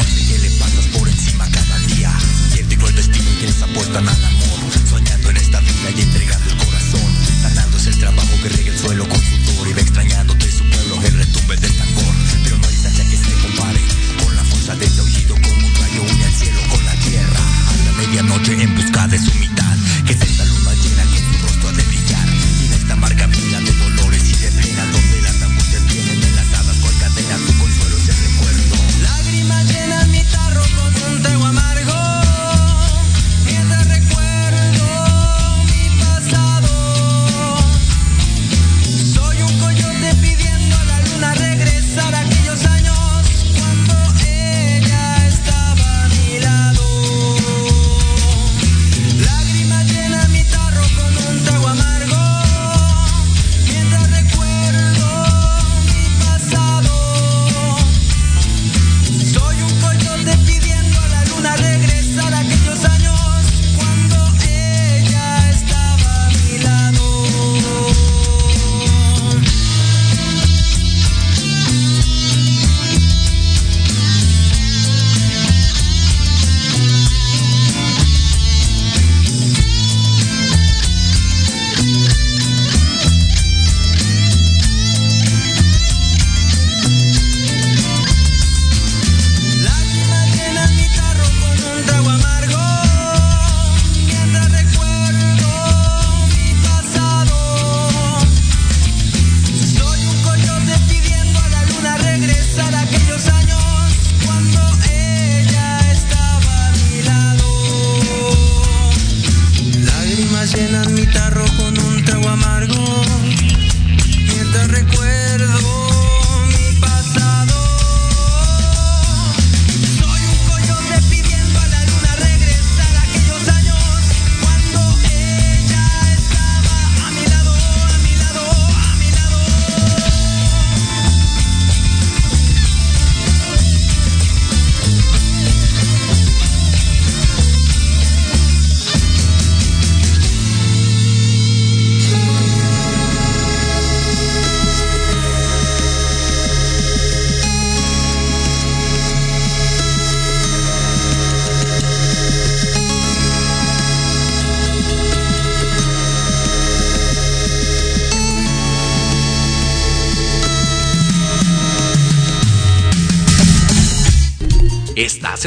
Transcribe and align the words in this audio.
monte 0.00 0.26
que 0.26 0.38
le 0.38 0.50
pasas 0.58 0.86
por 0.86 1.08
encima 1.08 1.48
cada 1.50 1.78
día. 1.80 2.12
Científico 2.52 2.88
el 2.88 2.94
destino 2.94 3.30
y 3.30 3.40
que 3.40 3.46
les 3.46 3.62
apuestan 3.62 4.08
al 4.08 4.24
amor, 4.24 4.72
soñando 4.88 5.30
en 5.30 5.36
esta 5.36 5.60
vida 5.60 5.90
y 5.96 6.00
entregando. 6.00 6.29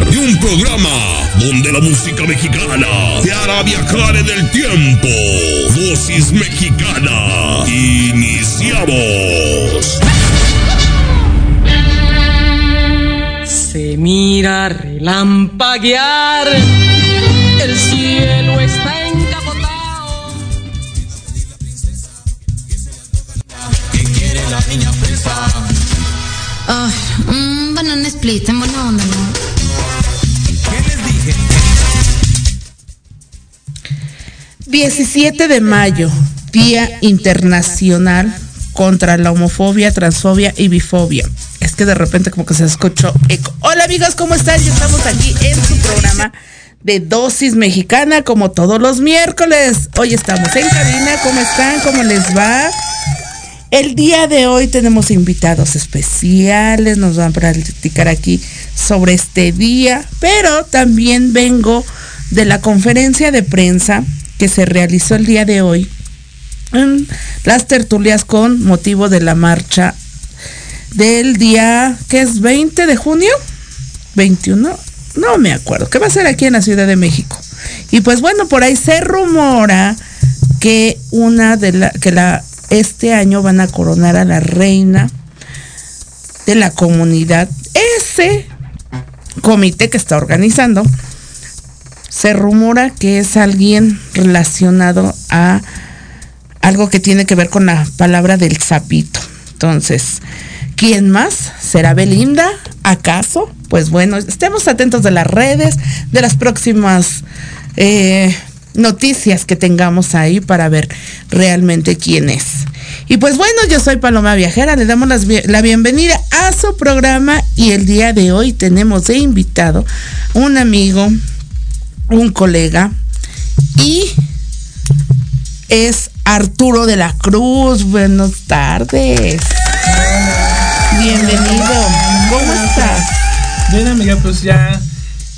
de 0.00 0.18
un 0.18 0.36
programa 0.40 0.90
donde 1.38 1.70
la 1.70 1.78
música 1.80 2.24
mexicana 2.24 2.86
te 3.22 3.32
hará 3.32 3.62
viajar 3.62 4.16
en 4.16 4.28
el 4.28 4.50
tiempo. 4.50 5.06
Dosis 5.74 6.32
mexicana. 6.32 7.64
Iniciamos. 7.68 8.80
Se 13.44 13.96
mira 13.96 14.68
relampaguear. 14.70 16.48
El 17.62 17.78
cielo 17.78 18.58
está 18.58 19.06
encapotado. 19.06 20.34
Ah, 26.66 26.90
oh, 27.28 27.32
mmm, 27.32 27.74
banana 27.74 28.08
split, 28.08 28.48
en 28.48 28.58
buena 28.58 28.88
onda, 28.88 29.04
¿no? 29.04 29.53
17 34.74 35.46
de 35.46 35.60
mayo, 35.60 36.10
Día 36.50 36.98
Internacional 37.00 38.34
contra 38.72 39.16
la 39.16 39.30
homofobia, 39.30 39.92
transfobia 39.92 40.52
y 40.56 40.66
bifobia. 40.66 41.30
Es 41.60 41.76
que 41.76 41.84
de 41.86 41.94
repente 41.94 42.32
como 42.32 42.44
que 42.44 42.54
se 42.54 42.64
escuchó 42.64 43.14
eco. 43.28 43.54
Hola 43.60 43.84
amigos, 43.84 44.16
¿cómo 44.16 44.34
están? 44.34 44.60
Ya 44.60 44.72
estamos 44.72 45.06
aquí 45.06 45.32
en 45.42 45.64
su 45.64 45.76
programa 45.78 46.32
de 46.82 46.98
dosis 46.98 47.54
mexicana 47.54 48.22
como 48.22 48.50
todos 48.50 48.80
los 48.80 48.98
miércoles. 48.98 49.90
Hoy 49.96 50.12
estamos 50.12 50.48
en 50.56 50.68
cabina. 50.68 51.12
¿Cómo 51.22 51.40
están? 51.40 51.78
¿Cómo 51.84 52.02
les 52.02 52.36
va? 52.36 52.68
El 53.70 53.94
día 53.94 54.26
de 54.26 54.48
hoy 54.48 54.66
tenemos 54.66 55.12
invitados 55.12 55.76
especiales, 55.76 56.98
nos 56.98 57.16
van 57.16 57.28
a 57.28 57.30
platicar 57.30 58.08
aquí 58.08 58.42
sobre 58.74 59.14
este 59.14 59.52
día, 59.52 60.04
pero 60.18 60.64
también 60.64 61.32
vengo 61.32 61.84
de 62.32 62.44
la 62.44 62.60
conferencia 62.60 63.30
de 63.30 63.44
prensa 63.44 64.02
que 64.38 64.48
se 64.48 64.64
realizó 64.64 65.14
el 65.14 65.26
día 65.26 65.44
de 65.44 65.62
hoy 65.62 65.88
en 66.72 67.06
las 67.44 67.66
tertulias 67.66 68.24
con 68.24 68.62
motivo 68.64 69.08
de 69.08 69.20
la 69.20 69.34
marcha 69.34 69.94
del 70.94 71.36
día, 71.36 71.96
que 72.08 72.20
es 72.20 72.40
20 72.40 72.86
de 72.86 72.96
junio, 72.96 73.30
21, 74.14 74.78
no 75.16 75.38
me 75.38 75.52
acuerdo, 75.52 75.88
que 75.90 75.98
va 75.98 76.06
a 76.06 76.10
ser 76.10 76.26
aquí 76.26 76.46
en 76.46 76.54
la 76.54 76.62
Ciudad 76.62 76.86
de 76.86 76.96
México. 76.96 77.38
Y 77.90 78.00
pues 78.00 78.20
bueno, 78.20 78.48
por 78.48 78.62
ahí 78.62 78.76
se 78.76 79.00
rumora 79.00 79.96
que 80.60 80.98
una 81.10 81.56
de 81.56 81.72
la, 81.72 81.90
que 81.90 82.10
la, 82.10 82.44
este 82.70 83.12
año 83.12 83.42
van 83.42 83.60
a 83.60 83.68
coronar 83.68 84.16
a 84.16 84.24
la 84.24 84.40
reina 84.40 85.10
de 86.46 86.54
la 86.54 86.70
comunidad. 86.70 87.48
Ese 87.98 88.46
comité 89.42 89.90
que 89.90 89.96
está 89.96 90.16
organizando 90.16 90.84
se 92.14 92.32
rumora 92.32 92.90
que 92.90 93.18
es 93.18 93.36
alguien 93.36 93.98
relacionado 94.14 95.12
a 95.30 95.60
algo 96.60 96.88
que 96.88 97.00
tiene 97.00 97.26
que 97.26 97.34
ver 97.34 97.48
con 97.48 97.66
la 97.66 97.84
palabra 97.96 98.36
del 98.36 98.56
sapito. 98.58 99.18
Entonces, 99.52 100.22
¿quién 100.76 101.10
más? 101.10 101.52
¿Será 101.60 101.92
Belinda? 101.92 102.48
¿Acaso? 102.84 103.52
Pues 103.68 103.90
bueno, 103.90 104.16
estemos 104.16 104.68
atentos 104.68 105.02
de 105.02 105.10
las 105.10 105.26
redes, 105.26 105.76
de 106.12 106.20
las 106.20 106.36
próximas 106.36 107.24
eh, 107.76 108.34
noticias 108.74 109.44
que 109.44 109.56
tengamos 109.56 110.14
ahí 110.14 110.40
para 110.40 110.68
ver 110.68 110.88
realmente 111.30 111.96
quién 111.96 112.30
es. 112.30 112.64
Y 113.08 113.16
pues 113.16 113.36
bueno, 113.36 113.58
yo 113.68 113.80
soy 113.80 113.96
Paloma 113.96 114.36
Viajera, 114.36 114.76
le 114.76 114.86
damos 114.86 115.08
la 115.08 115.62
bienvenida 115.62 116.20
a 116.30 116.52
su 116.52 116.76
programa 116.76 117.42
y 117.56 117.72
el 117.72 117.86
día 117.86 118.12
de 118.12 118.30
hoy 118.30 118.52
tenemos 118.52 119.06
de 119.06 119.18
invitado 119.18 119.84
un 120.32 120.56
amigo, 120.58 121.10
un 122.08 122.30
colega 122.32 122.90
y 123.78 124.04
es 125.68 126.10
Arturo 126.24 126.86
de 126.86 126.96
la 126.96 127.12
Cruz. 127.12 127.84
Buenas 127.84 128.32
tardes. 128.46 129.40
Bienvenido. 131.02 131.88
¿Cómo 132.30 132.52
estás? 132.52 133.06
Bien, 133.72 133.88
amiga, 133.88 134.16
pues 134.22 134.42
ya 134.42 134.80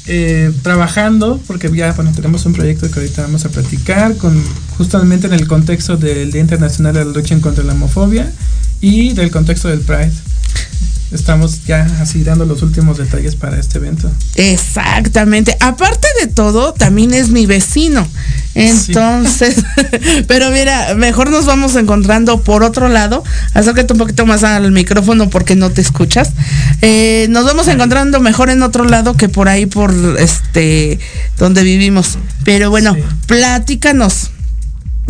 eh, 0.06 0.52
trabajando, 0.62 1.40
porque 1.46 1.70
ya 1.74 1.92
bueno, 1.92 2.12
tenemos 2.12 2.44
un 2.46 2.52
proyecto 2.52 2.90
que 2.90 3.00
ahorita 3.00 3.22
vamos 3.22 3.44
a 3.44 3.48
platicar, 3.48 4.16
con 4.16 4.42
justamente 4.76 5.26
en 5.26 5.32
el 5.32 5.48
contexto 5.48 5.96
del 5.96 6.32
Día 6.32 6.40
Internacional 6.40 6.94
de 6.94 7.04
la 7.04 7.10
Lucha 7.12 7.38
contra 7.40 7.64
la 7.64 7.72
Homofobia 7.72 8.30
y 8.80 9.14
del 9.14 9.30
contexto 9.30 9.68
del 9.68 9.80
Pride 9.80 10.12
estamos 11.12 11.64
ya 11.66 11.84
así 12.00 12.24
dando 12.24 12.44
los 12.44 12.62
últimos 12.62 12.98
detalles 12.98 13.36
para 13.36 13.58
este 13.58 13.78
evento. 13.78 14.10
Exactamente. 14.34 15.56
Aparte 15.60 16.08
de 16.20 16.26
todo, 16.26 16.72
también 16.72 17.14
es 17.14 17.30
mi 17.30 17.46
vecino. 17.46 18.06
Entonces, 18.54 19.54
sí. 19.56 20.24
pero 20.28 20.50
mira, 20.50 20.94
mejor 20.94 21.30
nos 21.30 21.46
vamos 21.46 21.76
encontrando 21.76 22.40
por 22.40 22.62
otro 22.64 22.88
lado. 22.88 23.22
Acércate 23.54 23.92
un 23.92 23.98
poquito 23.98 24.26
más 24.26 24.42
al 24.44 24.72
micrófono 24.72 25.30
porque 25.30 25.54
no 25.54 25.70
te 25.70 25.80
escuchas. 25.80 26.30
Eh, 26.82 27.26
nos 27.30 27.44
vamos 27.44 27.68
encontrando 27.68 28.18
mejor 28.20 28.50
en 28.50 28.62
otro 28.62 28.84
lado 28.84 29.16
que 29.16 29.28
por 29.28 29.48
ahí, 29.48 29.66
por 29.66 29.94
este, 30.18 30.98
donde 31.38 31.62
vivimos. 31.62 32.18
Pero 32.44 32.70
bueno, 32.70 32.94
sí. 32.94 33.02
platícanos. 33.26 34.30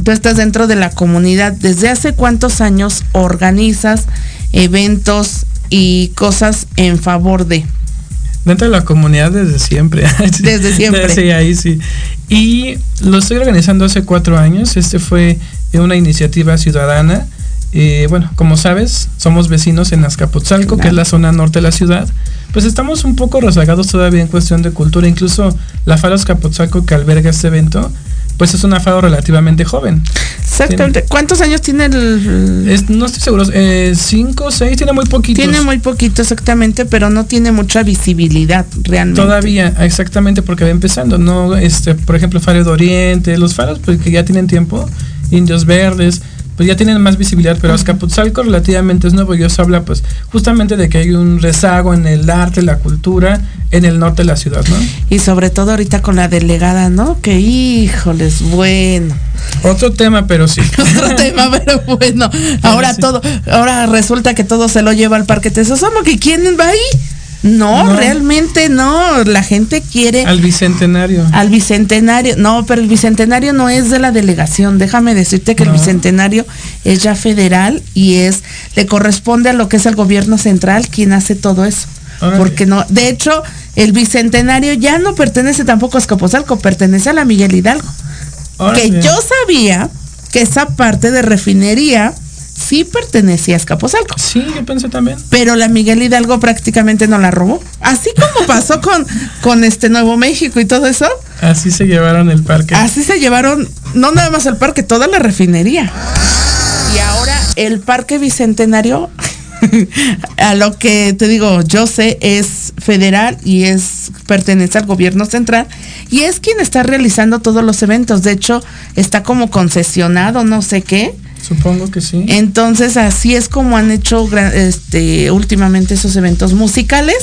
Tú 0.05 0.11
estás 0.11 0.37
dentro 0.37 0.67
de 0.67 0.77
la 0.77 0.91
comunidad. 0.91 1.53
¿Desde 1.53 1.89
hace 1.89 2.13
cuántos 2.13 2.61
años 2.61 3.05
organizas 3.13 4.05
eventos 4.53 5.47
y 5.71 6.09
cosas 6.09 6.67
en 6.77 6.99
favor 6.99 7.47
de. 7.47 7.65
Dentro 8.45 8.69
de 8.69 8.73
la 8.73 8.85
comunidad 8.85 9.33
desde 9.33 9.59
siempre. 9.59 10.05
Desde 10.41 10.75
siempre. 10.75 11.09
sí, 11.09 11.31
ahí 11.31 11.55
sí. 11.57 11.81
Y 12.29 12.79
lo 13.01 13.19
estoy 13.19 13.39
organizando 13.39 13.85
hace 13.85 14.05
cuatro 14.05 14.39
años. 14.39 14.77
Este 14.77 14.99
fue 15.01 15.39
una 15.73 15.97
iniciativa 15.97 16.57
ciudadana. 16.57 17.27
Eh, 17.73 18.07
bueno, 18.09 18.31
como 18.37 18.57
sabes, 18.57 19.09
somos 19.17 19.49
vecinos 19.49 19.93
en 19.93 20.05
Azcapotzalco, 20.05 20.77
claro. 20.77 20.83
que 20.83 20.89
es 20.89 20.95
la 20.95 21.05
zona 21.05 21.33
norte 21.33 21.59
de 21.59 21.63
la 21.63 21.73
ciudad. 21.73 22.09
Pues 22.53 22.65
estamos 22.65 23.05
un 23.05 23.17
poco 23.17 23.41
rezagados 23.41 23.89
todavía 23.89 24.23
en 24.23 24.29
cuestión 24.29 24.63
de 24.63 24.71
cultura. 24.71 25.09
Incluso 25.09 25.55
la 25.85 25.99
Faro 25.99 26.15
Azcapotzalco 26.15 26.87
que 26.87 26.95
alberga 26.95 27.31
este 27.31 27.49
evento, 27.49 27.93
pues 28.37 28.55
es 28.55 28.65
una 28.65 28.81
faro 28.81 29.01
relativamente 29.01 29.65
joven. 29.65 30.03
Exactamente. 30.41 31.01
Tiene, 31.01 31.09
¿Cuántos 31.09 31.41
años 31.41 31.61
tiene 31.61 31.87
el...? 31.87 32.67
Es, 32.69 32.89
no 32.89 33.07
estoy 33.07 33.21
seguro. 33.21 33.45
Eh, 33.53 33.95
cinco, 33.97 34.51
seis, 34.51 34.77
tiene 34.77 34.93
muy 34.93 35.05
poquito. 35.07 35.41
Tiene 35.41 35.61
muy 35.61 35.79
poquito, 35.79 36.23
exactamente, 36.23 36.85
pero 36.85 37.11
no 37.11 37.25
tiene 37.25 37.53
mucha 37.53 37.83
visibilidad 37.83 38.67
realmente. 38.83 39.21
Todavía, 39.21 39.75
exactamente, 39.81 40.43
porque 40.43 40.65
va 40.65 40.71
empezando, 40.71 41.19
¿no? 41.19 41.57
Este, 41.57 41.95
por 41.95 42.17
ejemplo, 42.17 42.41
Faro 42.41 42.65
de 42.65 42.71
Oriente, 42.71 43.37
los 43.39 43.55
faros 43.55 43.79
pues, 43.81 44.01
que 44.01 44.11
ya 44.11 44.25
tienen 44.25 44.47
tiempo, 44.47 44.89
Indios 45.31 45.65
Verdes, 45.65 46.23
pues 46.57 46.67
ya 46.67 46.77
tienen 46.77 47.01
más 47.01 47.19
visibilidad, 47.19 47.59
pero 47.61 47.75
Azcapotzalco 47.75 48.43
relativamente 48.43 49.07
es 49.07 49.15
nuevo 49.15 49.35
y 49.35 49.43
eso 49.43 49.63
habla 49.63 49.83
pues 49.83 50.03
justamente 50.33 50.77
de 50.77 50.89
que 50.89 50.99
hay 50.99 51.11
un 51.11 51.41
rezago 51.41 51.93
en 51.95 52.07
el 52.07 52.29
arte, 52.31 52.63
la 52.63 52.79
cultura 52.79 53.41
en 53.71 53.85
el 53.85 53.99
norte 53.99 54.23
de 54.23 54.27
la 54.27 54.37
ciudad, 54.37 54.65
¿no? 54.69 54.77
Y 55.11 55.19
sobre 55.19 55.51
todo 55.51 55.73
ahorita 55.73 56.01
con 56.01 56.17
la 56.17 56.29
delegada, 56.29 56.89
¿no? 56.89 57.21
Que 57.21 57.39
híjoles, 57.39 58.43
bueno. 58.43 59.15
Otro 59.63 59.93
tema, 59.93 60.27
pero 60.27 60.49
sí. 60.49 60.63
Otro 60.79 61.15
tema, 61.15 61.51
pero 61.51 61.83
bueno. 61.99 62.31
Ahora 62.63 62.95
sí. 62.95 63.01
todo, 63.01 63.21
ahora 63.51 63.87
resulta 63.87 64.35
que 64.35 64.45
todo 64.45 64.69
se 64.69 64.83
lo 64.83 64.93
lleva 64.93 65.17
al 65.17 65.27
Parque 65.27 65.51
Tesosomo, 65.51 66.03
que 66.05 66.19
quién 66.19 66.43
va 66.59 66.69
ahí. 66.69 66.79
No, 67.43 67.85
no, 67.85 67.97
realmente 67.97 68.69
no. 68.69 69.25
La 69.25 69.43
gente 69.43 69.83
quiere. 69.83 70.25
Al 70.25 70.41
bicentenario. 70.41 71.27
Al 71.33 71.49
bicentenario. 71.49 72.37
No, 72.37 72.67
pero 72.67 72.81
el 72.81 72.89
bicentenario 72.89 73.53
no 73.53 73.69
es 73.69 73.91
de 73.91 73.99
la 73.99 74.11
delegación. 74.11 74.79
Déjame 74.79 75.15
decirte 75.15 75.55
que 75.55 75.65
no. 75.65 75.73
el 75.73 75.79
bicentenario 75.79 76.47
es 76.85 77.03
ya 77.03 77.15
federal 77.15 77.83
y 77.95 78.17
es 78.17 78.43
le 78.75 78.87
corresponde 78.87 79.51
a 79.51 79.53
lo 79.53 79.69
que 79.69 79.77
es 79.77 79.87
el 79.87 79.95
gobierno 79.95 80.39
central 80.39 80.89
quien 80.89 81.13
hace 81.13 81.35
todo 81.35 81.65
eso. 81.65 81.87
Porque 82.39 82.65
no, 82.65 82.85
de 82.89 83.09
hecho, 83.09 83.43
el 83.75 83.93
bicentenario 83.93 84.73
ya 84.73 84.99
no 84.99 85.15
pertenece 85.15 85.65
tampoco 85.65 85.99
a 85.99 86.01
Escapozalco, 86.01 86.59
pertenece 86.59 87.11
a 87.11 87.13
la 87.13 87.25
Miguel 87.25 87.55
Hidalgo. 87.55 87.89
Que 88.75 88.91
yo 88.91 89.13
sabía 89.43 89.91
que 90.33 90.41
esa 90.41 90.67
parte 90.69 91.11
de 91.11 91.23
refinería 91.23 92.15
sí 92.67 92.85
pertenecía 92.85 93.55
a 93.55 93.59
Escapozalco. 93.59 94.19
Sí, 94.19 94.45
yo 94.55 94.65
pensé 94.65 94.89
también. 94.89 95.19
Pero 95.31 95.57
la 95.57 95.69
Miguel 95.69 96.03
Hidalgo 96.03 96.41
prácticamente 96.41 97.07
no 97.07 97.19
la 97.19 97.31
robó. 97.31 97.63
Así 97.81 98.11
como 98.15 98.47
pasó 98.47 98.81
con, 98.83 99.07
con 99.43 99.65
este 99.65 99.89
Nuevo 99.89 100.17
México 100.17 100.61
y 100.61 100.65
todo 100.65 100.87
eso. 100.87 101.07
Así 101.41 101.71
se 101.71 101.87
llevaron 101.87 102.31
el 102.31 102.43
parque. 102.43 102.75
Así 102.75 103.03
se 103.05 103.21
llevaron, 103.21 103.69
no 103.95 104.13
nada 104.13 104.31
más 104.31 104.47
el 104.47 104.57
parque, 104.57 104.83
toda 104.83 105.07
la 105.07 105.19
refinería. 105.19 105.93
Y 106.95 106.99
ahora 106.99 107.39
el 107.57 107.81
parque 107.81 108.19
bicentenario, 108.19 109.11
a 110.37 110.55
lo 110.55 110.79
que 110.79 111.13
te 111.13 111.29
digo, 111.29 111.63
yo 111.63 111.87
sé, 111.87 112.19
es 112.21 112.73
federal 112.79 113.39
y 113.45 113.65
es 113.65 114.13
pertenece 114.27 114.79
al 114.79 114.87
gobierno 114.87 115.25
central 115.25 115.67
y 116.11 116.23
es 116.23 116.41
quien 116.41 116.61
está 116.61 116.83
realizando 116.83 117.41
todos 117.41 117.63
los 117.63 117.83
eventos. 117.83 118.23
De 118.23 118.33
hecho, 118.33 118.63
está 118.97 119.23
como 119.23 119.51
concesionado, 119.51 120.43
no 120.45 120.63
sé 120.63 120.83
qué 120.83 121.15
Supongo 121.47 121.91
que 121.91 122.01
sí. 122.01 122.25
Entonces 122.29 122.97
así 122.97 123.35
es 123.37 123.49
como 123.49 123.77
han 123.77 123.91
hecho 123.91 124.29
este, 124.37 125.31
últimamente 125.31 125.95
esos 125.95 126.17
eventos 126.17 126.55
musicales. 126.55 127.17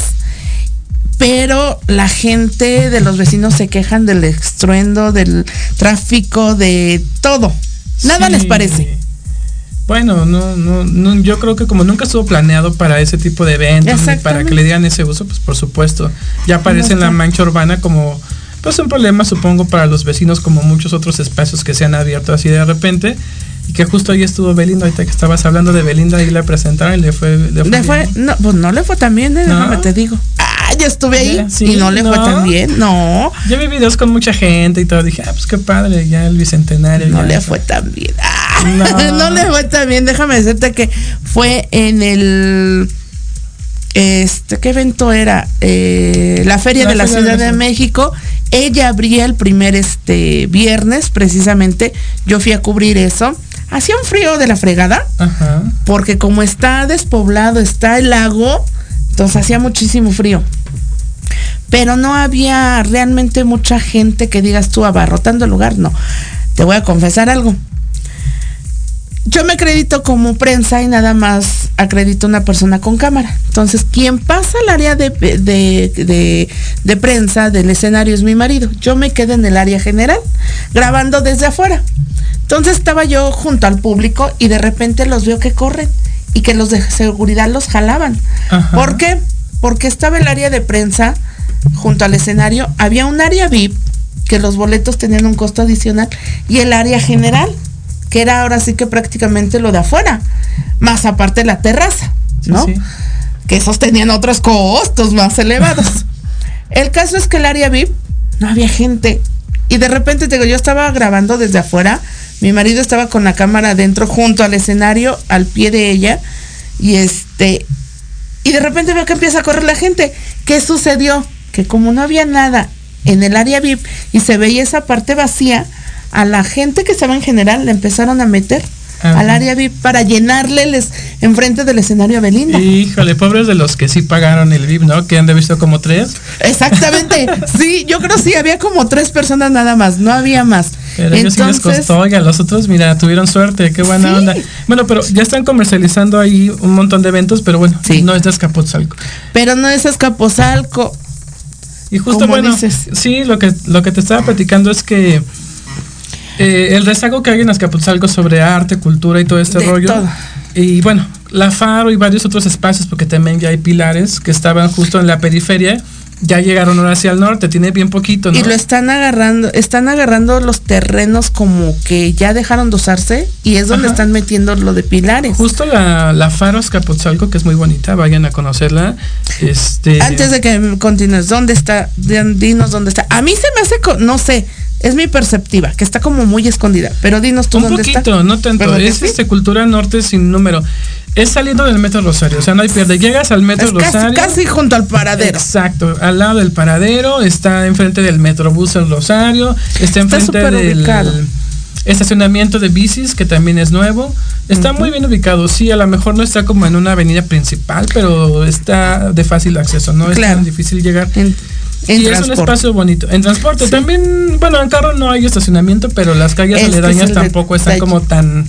Pero 1.17 1.79
la 1.87 2.09
gente 2.09 2.89
de 2.89 2.99
los 2.99 3.17
vecinos 3.17 3.53
se 3.53 3.67
quejan 3.67 4.05
del 4.05 4.23
estruendo, 4.23 5.11
del 5.11 5.45
tráfico, 5.77 6.55
de 6.55 7.03
todo. 7.21 7.53
Nada 8.03 8.27
sí. 8.27 8.33
les 8.33 8.45
parece. 8.45 8.97
Bueno, 9.87 10.25
no, 10.25 10.55
no, 10.55 10.85
no, 10.85 11.15
yo 11.21 11.39
creo 11.39 11.55
que 11.55 11.67
como 11.67 11.83
nunca 11.83 12.05
estuvo 12.05 12.25
planeado 12.25 12.73
para 12.73 13.01
ese 13.01 13.17
tipo 13.17 13.45
de 13.45 13.55
eventos, 13.55 14.01
para 14.21 14.45
que 14.45 14.55
le 14.55 14.63
dieran 14.63 14.85
ese 14.85 15.03
uso, 15.03 15.25
pues 15.25 15.39
por 15.39 15.57
supuesto, 15.57 16.09
ya 16.47 16.57
aparece 16.57 16.93
en 16.93 17.01
la 17.01 17.11
mancha 17.11 17.43
urbana 17.43 17.81
como 17.81 18.19
pues 18.61 18.79
un 18.79 18.87
problema 18.87 19.25
supongo 19.25 19.65
para 19.65 19.85
los 19.87 20.05
vecinos 20.05 20.39
como 20.39 20.61
muchos 20.61 20.93
otros 20.93 21.19
espacios 21.19 21.65
que 21.65 21.73
se 21.73 21.83
han 21.83 21.95
abierto 21.95 22.33
así 22.33 22.47
de 22.47 22.63
repente 22.63 23.17
y 23.67 23.73
que 23.73 23.85
justo 23.85 24.11
ahí 24.11 24.23
estuvo 24.23 24.53
Belinda, 24.53 24.85
ahorita 24.85 25.05
que 25.05 25.11
estabas 25.11 25.45
hablando 25.45 25.71
de 25.73 25.81
Belinda 25.83 26.21
y 26.21 26.29
la 26.29 26.43
presentaron 26.43 26.99
y 26.99 27.01
le 27.01 27.11
fue... 27.11 27.37
Le 27.37 27.63
fue, 27.63 27.69
le 27.71 27.83
fue 27.83 28.07
no, 28.15 28.35
pues 28.37 28.55
no 28.55 28.71
le 28.71 28.83
fue 28.83 28.95
tan 28.97 29.15
bien, 29.15 29.37
eh, 29.37 29.45
¿No? 29.47 29.55
déjame 29.55 29.77
te 29.77 29.93
digo. 29.93 30.17
yo 30.79 30.85
estuve 30.87 31.17
ahí 31.19 31.35
Ya, 31.37 31.49
sí, 31.49 31.65
y 31.65 31.75
no 31.77 31.91
le 31.91 32.01
fue 32.01 32.17
no. 32.17 32.23
tan 32.23 32.43
bien. 32.43 32.77
No, 32.77 33.31
Yo 33.47 33.57
vi 33.57 33.67
videos 33.67 33.95
con 33.97 34.09
mucha 34.09 34.33
gente 34.33 34.81
y 34.81 34.85
todo. 34.85 35.01
Dije, 35.03 35.21
ah, 35.25 35.31
pues 35.31 35.47
qué 35.47 35.57
padre, 35.57 36.07
ya 36.09 36.27
el 36.27 36.37
bicentenario. 36.37 37.07
no 37.07 37.21
ya. 37.21 37.27
le 37.27 37.41
fue 37.41 37.59
tan 37.59 37.91
bien. 37.91 38.13
Ah, 38.21 38.63
No. 38.65 39.11
no. 39.11 39.29
le 39.29 39.45
fue 39.45 39.63
tan 39.65 39.87
bien. 39.87 40.03
Déjame 40.05 40.35
decirte 40.35 40.71
que 40.73 40.89
fue 41.23 41.67
en 41.71 42.01
el. 42.01 42.89
Este, 43.93 44.57
¿qué 44.57 44.69
evento 44.69 45.13
era? 45.13 45.47
Eh, 45.61 46.41
la 46.45 46.57
Feria 46.57 46.85
La 46.85 46.89
de 46.89 46.95
la 46.95 47.05
Feria 47.07 47.19
Ciudad 47.35 47.37
de. 47.37 47.53
México. 47.53 48.11
Ella 48.53 48.89
abría 48.89 49.25
el 49.25 49.33
primer 49.33 49.75
este 49.75 50.45
viernes, 50.47 51.09
precisamente. 51.09 51.91
Yo 52.27 52.39
fui 52.39 52.51
a 52.51 52.61
cubrir 52.61 52.97
eso. 52.97 53.35
Hacía 53.71 53.95
un 53.97 54.05
frío 54.05 54.37
de 54.37 54.45
la 54.45 54.55
fregada. 54.55 55.07
Ajá. 55.17 55.63
porque 55.85 56.19
como 56.19 56.43
está 56.43 56.85
despoblado, 56.85 57.59
está 57.59 57.97
el 57.97 58.11
lago, 58.11 58.63
entonces 59.09 59.37
hacía 59.37 59.57
muchísimo 59.57 60.11
frío. 60.11 60.43
Pero 61.71 61.95
no 61.97 62.13
había 62.13 62.83
realmente 62.83 63.43
mucha 63.43 63.79
gente 63.79 64.29
que 64.29 64.43
digas 64.43 64.69
tú 64.69 64.85
abarrotando 64.85 65.45
el 65.45 65.51
lugar, 65.51 65.79
no. 65.79 65.91
Te 66.53 66.63
voy 66.63 66.75
a 66.75 66.83
confesar 66.83 67.31
algo. 67.31 67.55
Yo 69.25 69.45
me 69.45 69.53
acredito 69.53 70.03
como 70.03 70.33
prensa 70.35 70.81
y 70.81 70.87
nada 70.87 71.13
más 71.13 71.69
acredito 71.77 72.27
una 72.27 72.43
persona 72.43 72.81
con 72.81 72.97
cámara. 72.97 73.37
Entonces, 73.47 73.85
quien 73.89 74.19
pasa 74.19 74.57
al 74.63 74.69
área 74.69 74.95
de, 74.95 75.09
de, 75.11 75.37
de- 75.95 76.49
de 76.83 76.97
prensa 76.97 77.49
del 77.49 77.69
escenario 77.69 78.13
es 78.13 78.23
mi 78.23 78.35
marido. 78.35 78.69
Yo 78.81 78.95
me 78.97 79.11
quedé 79.11 79.33
en 79.35 79.45
el 79.45 79.55
área 79.57 79.79
general, 79.79 80.19
grabando 80.73 81.21
desde 81.21 81.45
afuera. 81.45 81.81
Entonces 82.41 82.73
estaba 82.77 83.05
yo 83.05 83.31
junto 83.31 83.65
al 83.65 83.79
público 83.79 84.29
y 84.39 84.49
de 84.49 84.57
repente 84.57 85.05
los 85.05 85.25
veo 85.25 85.39
que 85.39 85.53
corren 85.53 85.87
y 86.33 86.41
que 86.41 86.53
los 86.53 86.69
de 86.69 86.81
seguridad 86.81 87.47
los 87.49 87.67
jalaban. 87.67 88.19
Ajá. 88.49 88.75
¿Por 88.75 88.97
qué? 88.97 89.19
Porque 89.61 89.87
estaba 89.87 90.17
el 90.17 90.27
área 90.27 90.49
de 90.49 90.59
prensa 90.59 91.13
junto 91.75 92.03
al 92.03 92.13
escenario, 92.13 92.67
había 92.77 93.05
un 93.05 93.21
área 93.21 93.47
VIP 93.47 93.73
que 94.27 94.39
los 94.39 94.57
boletos 94.57 94.97
tenían 94.97 95.25
un 95.25 95.35
costo 95.35 95.61
adicional 95.61 96.09
y 96.49 96.57
el 96.59 96.73
área 96.73 96.99
general, 96.99 97.49
que 98.13 98.21
era 98.21 98.43
ahora 98.43 98.59
sí 98.59 98.75
que 98.75 98.85
prácticamente 98.85 99.59
lo 99.59 99.71
de 99.71 99.79
afuera, 99.79 100.21
más 100.77 101.03
aparte 101.05 101.43
la 101.43 101.63
terraza, 101.63 102.13
¿no? 102.45 102.63
Sí, 102.63 102.75
sí. 102.75 102.81
Que 103.47 103.57
esos 103.57 103.79
tenían 103.79 104.11
otros 104.11 104.39
costos 104.39 105.13
más 105.13 105.39
elevados. 105.39 106.05
el 106.69 106.91
caso 106.91 107.17
es 107.17 107.27
que 107.27 107.37
el 107.37 107.45
área 107.47 107.69
VIP 107.69 107.89
no 108.39 108.49
había 108.49 108.69
gente 108.69 109.19
y 109.67 109.77
de 109.77 109.87
repente 109.87 110.27
te 110.27 110.35
digo, 110.35 110.45
yo 110.45 110.55
estaba 110.55 110.91
grabando 110.91 111.39
desde 111.39 111.57
afuera, 111.57 112.01
mi 112.39 112.53
marido 112.53 112.81
estaba 112.81 113.07
con 113.07 113.23
la 113.23 113.33
cámara 113.33 113.71
adentro 113.71 114.05
junto 114.05 114.43
al 114.43 114.53
escenario, 114.53 115.17
al 115.27 115.47
pie 115.47 115.71
de 115.71 115.89
ella 115.89 116.19
y 116.77 116.97
este 116.97 117.65
y 118.43 118.51
de 118.51 118.59
repente 118.59 118.93
veo 118.93 119.05
que 119.05 119.13
empieza 119.13 119.39
a 119.39 119.43
correr 119.43 119.63
la 119.63 119.73
gente. 119.73 120.13
¿Qué 120.45 120.61
sucedió? 120.61 121.25
Que 121.51 121.65
como 121.65 121.91
no 121.91 122.03
había 122.03 122.27
nada 122.27 122.69
en 123.05 123.23
el 123.23 123.35
área 123.35 123.59
VIP 123.59 123.83
y 124.11 124.19
se 124.19 124.37
veía 124.37 124.61
esa 124.61 124.85
parte 124.85 125.15
vacía, 125.15 125.65
a 126.13 126.25
la 126.25 126.43
gente 126.43 126.83
que 126.83 126.91
estaba 126.93 127.15
en 127.15 127.21
general 127.21 127.65
le 127.65 127.71
empezaron 127.71 128.21
a 128.21 128.25
meter 128.25 128.63
Ajá. 129.01 129.19
al 129.19 129.29
área 129.29 129.53
VIP 129.55 129.73
para 129.81 130.01
llenarle 130.03 130.65
les, 130.67 130.89
enfrente 131.19 131.65
del 131.65 131.77
escenario 131.79 132.19
a 132.19 132.21
Belinda. 132.21 132.57
Híjole, 132.57 133.15
pobres 133.15 133.47
de 133.47 133.55
los 133.55 133.75
que 133.75 133.89
sí 133.89 134.01
pagaron 134.03 134.53
el 134.53 134.65
VIP, 134.65 134.83
¿no? 134.83 135.05
Que 135.07 135.17
han 135.17 135.25
de 135.25 135.33
visto 135.33 135.59
como 135.59 135.79
tres. 135.81 136.15
Exactamente. 136.39 137.25
Sí, 137.57 137.85
yo 137.87 137.99
creo 137.99 138.17
sí, 138.17 138.33
había 138.35 138.57
como 138.59 138.87
tres 138.87 139.11
personas 139.11 139.51
nada 139.51 139.75
más, 139.75 139.97
no 139.97 140.11
había 140.13 140.43
más. 140.45 140.71
Pero 140.95 141.15
ellos 141.15 141.33
sí 141.33 141.43
les 141.43 141.59
costó, 141.59 141.97
oiga, 141.99 142.19
los 142.21 142.39
otros, 142.39 142.67
mira, 142.69 142.97
tuvieron 142.97 143.27
suerte, 143.27 143.71
qué 143.73 143.83
buena 143.83 144.09
Sí. 144.09 144.15
onda. 144.15 144.35
Bueno, 144.67 144.87
pero 144.87 145.01
ya 145.01 145.21
están 145.23 145.43
comercializando 145.43 146.19
ahí 146.19 146.49
un 146.61 146.71
montón 146.73 147.01
de 147.01 147.09
eventos, 147.09 147.41
pero 147.41 147.59
bueno, 147.59 147.77
Sí. 147.85 148.01
no 148.03 148.15
es 148.15 148.23
de 148.23 148.29
Azcapotzalco. 148.29 148.95
pero 149.33 149.55
no 149.55 149.67
es 149.67 149.85
Escaposalco. 149.85 150.95
Y 151.91 151.97
justo 151.99 152.25
bueno, 152.27 152.51
dices. 152.51 152.87
sí, 152.93 153.23
lo 153.23 153.37
que, 153.37 153.53
lo 153.65 153.83
que 153.83 153.91
te 153.91 153.99
estaba 153.99 154.23
platicando 154.23 154.71
es 154.71 154.81
que 154.81 155.21
eh, 156.39 156.69
el 156.71 156.85
rezago 156.85 157.21
que 157.23 157.31
hay 157.31 157.41
en 157.41 157.49
Azcapotzalco 157.49 158.07
sobre 158.07 158.41
arte, 158.41 158.77
cultura 158.77 159.19
y 159.21 159.25
todo 159.25 159.39
este 159.39 159.59
De 159.59 159.65
rollo. 159.65 159.87
todo. 159.87 160.09
Y 160.55 160.81
bueno, 160.81 161.05
la 161.31 161.51
Faro 161.51 161.91
y 161.91 161.95
varios 161.95 162.25
otros 162.25 162.45
espacios, 162.45 162.87
porque 162.87 163.05
también 163.05 163.39
ya 163.39 163.49
hay 163.49 163.57
pilares 163.57 164.19
que 164.19 164.31
estaban 164.31 164.69
justo 164.69 164.99
en 164.99 165.07
la 165.07 165.19
periferia, 165.19 165.81
ya 166.25 166.39
llegaron 166.39 166.79
ahora 166.79 166.93
hacia 166.93 167.11
el 167.11 167.19
norte, 167.19 167.47
tiene 167.49 167.71
bien 167.71 167.89
poquito, 167.89 168.31
¿no? 168.31 168.37
Y 168.39 168.43
lo 168.43 168.53
están 168.53 168.89
agarrando, 168.89 169.51
están 169.53 169.89
agarrando 169.89 170.39
los 170.39 170.61
terrenos 170.61 171.29
como 171.29 171.75
que 171.83 172.13
ya 172.13 172.33
dejaron 172.33 172.69
de 172.69 172.77
usarse 172.77 173.27
y 173.43 173.57
es 173.57 173.67
donde 173.67 173.85
Ajá. 173.87 173.93
están 173.93 174.11
metiendo 174.11 174.55
lo 174.55 174.73
de 174.73 174.83
pilares. 174.83 175.35
Justo 175.37 175.65
la, 175.65 176.13
la 176.13 176.29
Faro 176.29 176.59
Azcapotzalco, 176.59 177.29
que 177.29 177.37
es 177.37 177.45
muy 177.45 177.55
bonita, 177.55 177.95
vayan 177.95 178.25
a 178.25 178.31
conocerla. 178.31 178.95
Este, 179.41 180.01
Antes 180.01 180.31
de 180.31 180.41
que 180.41 180.75
continúes, 180.79 181.27
¿dónde 181.27 181.53
está? 181.53 181.89
Di- 181.97 182.33
Dinos 182.35 182.71
dónde 182.71 182.89
está. 182.89 183.05
A 183.09 183.21
mí 183.21 183.31
se 183.31 183.47
me 183.55 183.61
hace, 183.61 183.75
no 184.03 184.17
sé, 184.17 184.45
es 184.79 184.95
mi 184.95 185.07
perceptiva, 185.07 185.71
que 185.71 185.83
está 185.83 185.99
como 185.99 186.25
muy 186.25 186.47
escondida. 186.47 186.91
Pero 187.01 187.21
dinos 187.21 187.47
tú 187.49 187.57
Un 187.57 187.63
dónde 187.63 187.77
poquito, 187.83 187.99
está. 187.99 188.23
no 188.23 188.39
tanto. 188.39 188.59
¿Verdad 188.65 188.77
que 188.77 188.87
Es 188.87 189.01
este 189.01 189.27
Cultura 189.27 189.65
Norte 189.65 190.01
sin 190.01 190.31
número. 190.31 190.61
Es 191.15 191.29
saliendo 191.29 191.63
del 191.65 191.77
Metro 191.77 192.01
Rosario, 192.01 192.39
o 192.39 192.41
sea, 192.41 192.55
no 192.55 192.63
hay 192.63 192.69
pierde. 192.69 192.97
Llegas 192.97 193.31
al 193.31 193.43
Metro 193.43 193.67
Es 193.67 193.73
casi, 193.73 193.93
Rosario. 193.97 194.15
casi 194.15 194.45
junto 194.45 194.75
al 194.75 194.87
paradero. 194.87 195.37
Exacto, 195.37 195.95
al 196.01 196.17
lado 196.17 196.39
del 196.39 196.51
paradero, 196.51 197.21
está 197.21 197.67
enfrente 197.67 198.01
del 198.01 198.17
Metrobús 198.19 198.75
El 198.75 198.89
Rosario, 198.89 199.55
está 199.79 199.83
Está 199.83 199.99
enfrente 200.01 200.25
súper 200.25 200.51
del 200.55 200.77
ubicado. 200.79 201.11
estacionamiento 201.85 202.59
de 202.59 202.69
bicis, 202.69 203.13
que 203.13 203.25
también 203.25 203.57
es 203.59 203.71
nuevo. 203.71 204.13
Está 204.47 204.73
muy 204.73 204.89
bien 204.89 205.05
ubicado, 205.05 205.47
sí, 205.47 205.69
a 205.71 205.75
lo 205.75 205.85
mejor 205.87 206.15
no 206.15 206.23
está 206.23 206.45
como 206.45 206.65
en 206.65 206.75
una 206.75 206.93
avenida 206.93 207.21
principal, 207.23 207.85
pero 207.93 208.43
está 208.45 209.11
de 209.11 209.23
fácil 209.23 209.57
acceso, 209.57 209.93
no 209.93 210.09
es 210.11 210.17
Claro. 210.17 210.35
tan 210.35 210.45
difícil 210.45 210.81
llegar. 210.81 211.09
En, 211.15 211.35
en 211.89 212.01
y 212.01 212.05
es 212.07 212.21
un 212.21 212.31
espacio 212.31 212.73
bonito. 212.73 213.07
En 213.11 213.21
transporte 213.21 213.67
también, 213.67 214.37
bueno, 214.39 214.61
en 214.61 214.69
carro 214.69 214.93
no 214.93 215.11
hay 215.11 215.25
estacionamiento, 215.25 215.89
pero 215.89 216.15
las 216.15 216.33
calles 216.35 216.57
Este 216.61 216.69
es 216.71 216.75
aledañas 216.77 217.11
tampoco 217.13 217.55
están 217.55 217.77
como 217.79 218.01
tan 218.01 218.47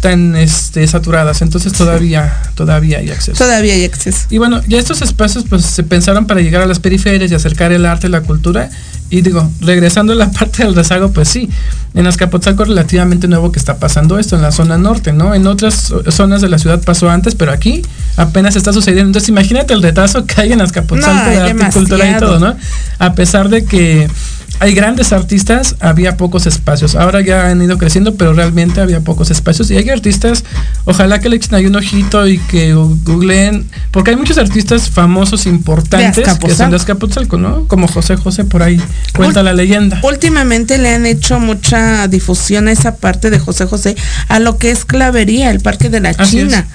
tan 0.00 0.34
este 0.34 0.86
saturadas, 0.86 1.42
entonces 1.42 1.72
todavía 1.72 2.42
todavía 2.54 2.98
hay 2.98 3.10
acceso. 3.10 3.36
Todavía 3.36 3.74
hay 3.74 3.84
acceso. 3.84 4.26
Y 4.30 4.38
bueno, 4.38 4.60
ya 4.66 4.78
estos 4.78 5.02
espacios 5.02 5.44
pues 5.48 5.64
se 5.64 5.82
pensaron 5.82 6.26
para 6.26 6.40
llegar 6.40 6.62
a 6.62 6.66
las 6.66 6.78
periferias 6.78 7.30
y 7.30 7.34
acercar 7.34 7.72
el 7.72 7.86
arte, 7.86 8.08
la 8.08 8.22
cultura. 8.22 8.70
Y 9.10 9.22
digo, 9.22 9.50
regresando 9.60 10.12
a 10.12 10.16
la 10.16 10.30
parte 10.32 10.62
del 10.62 10.74
rezago, 10.74 11.12
pues 11.12 11.28
sí, 11.28 11.50
en 11.94 12.06
Azcapotzalco 12.06 12.64
relativamente 12.64 13.28
nuevo 13.28 13.52
que 13.52 13.58
está 13.58 13.78
pasando 13.78 14.18
esto 14.18 14.36
en 14.36 14.42
la 14.42 14.52
zona 14.52 14.78
norte, 14.78 15.12
¿no? 15.12 15.34
En 15.34 15.46
otras 15.46 15.92
zonas 16.08 16.40
de 16.40 16.48
la 16.48 16.58
ciudad 16.58 16.80
pasó 16.82 17.10
antes, 17.10 17.34
pero 17.34 17.52
aquí 17.52 17.82
apenas 18.16 18.56
está 18.56 18.72
sucediendo. 18.72 19.08
Entonces 19.08 19.28
imagínate 19.28 19.74
el 19.74 19.82
retraso 19.82 20.24
que 20.24 20.40
hay 20.40 20.52
en 20.52 20.60
Azcapotzalco 20.60 21.24
No, 21.24 21.30
de 21.30 21.40
arte 21.40 21.66
y 21.68 21.72
cultura 21.72 22.10
y 22.10 22.18
todo, 22.18 22.38
¿no? 22.38 22.56
A 22.98 23.14
pesar 23.14 23.48
de 23.48 23.64
que 23.64 24.08
hay 24.58 24.74
grandes 24.74 25.12
artistas, 25.12 25.76
había 25.80 26.16
pocos 26.16 26.46
espacios. 26.46 26.94
Ahora 26.94 27.20
ya 27.22 27.46
han 27.46 27.62
ido 27.62 27.78
creciendo, 27.78 28.14
pero 28.16 28.32
realmente 28.34 28.80
había 28.80 29.00
pocos 29.00 29.30
espacios. 29.30 29.70
Y 29.70 29.76
hay 29.76 29.88
artistas, 29.88 30.44
ojalá 30.84 31.18
que 31.20 31.28
le 31.28 31.36
echen 31.36 31.54
ahí 31.54 31.66
un 31.66 31.76
ojito 31.76 32.26
y 32.26 32.38
que 32.38 32.74
googleen, 32.74 33.66
porque 33.90 34.10
hay 34.10 34.16
muchos 34.16 34.36
artistas 34.38 34.90
famosos 34.90 35.46
importantes 35.46 36.24
que 36.24 36.54
son 36.54 36.70
de 36.70 36.76
Azcapotzalco, 36.76 37.38
¿no? 37.38 37.66
Como 37.68 37.88
José 37.88 38.16
José 38.16 38.44
por 38.44 38.62
ahí 38.62 38.80
cuenta 39.16 39.40
Ul- 39.40 39.44
la 39.44 39.52
leyenda. 39.54 40.00
Últimamente 40.02 40.76
le 40.78 40.94
han 40.94 41.06
hecho 41.06 41.40
mucha 41.40 42.08
difusión 42.08 42.68
a 42.68 42.72
esa 42.72 42.96
parte 42.96 43.30
de 43.30 43.38
José 43.38 43.66
José, 43.66 43.96
a 44.28 44.40
lo 44.40 44.58
que 44.58 44.70
es 44.70 44.84
Clavería, 44.84 45.50
el 45.50 45.60
Parque 45.60 45.88
de 45.88 46.00
la 46.00 46.10
Así 46.10 46.38
China. 46.38 46.66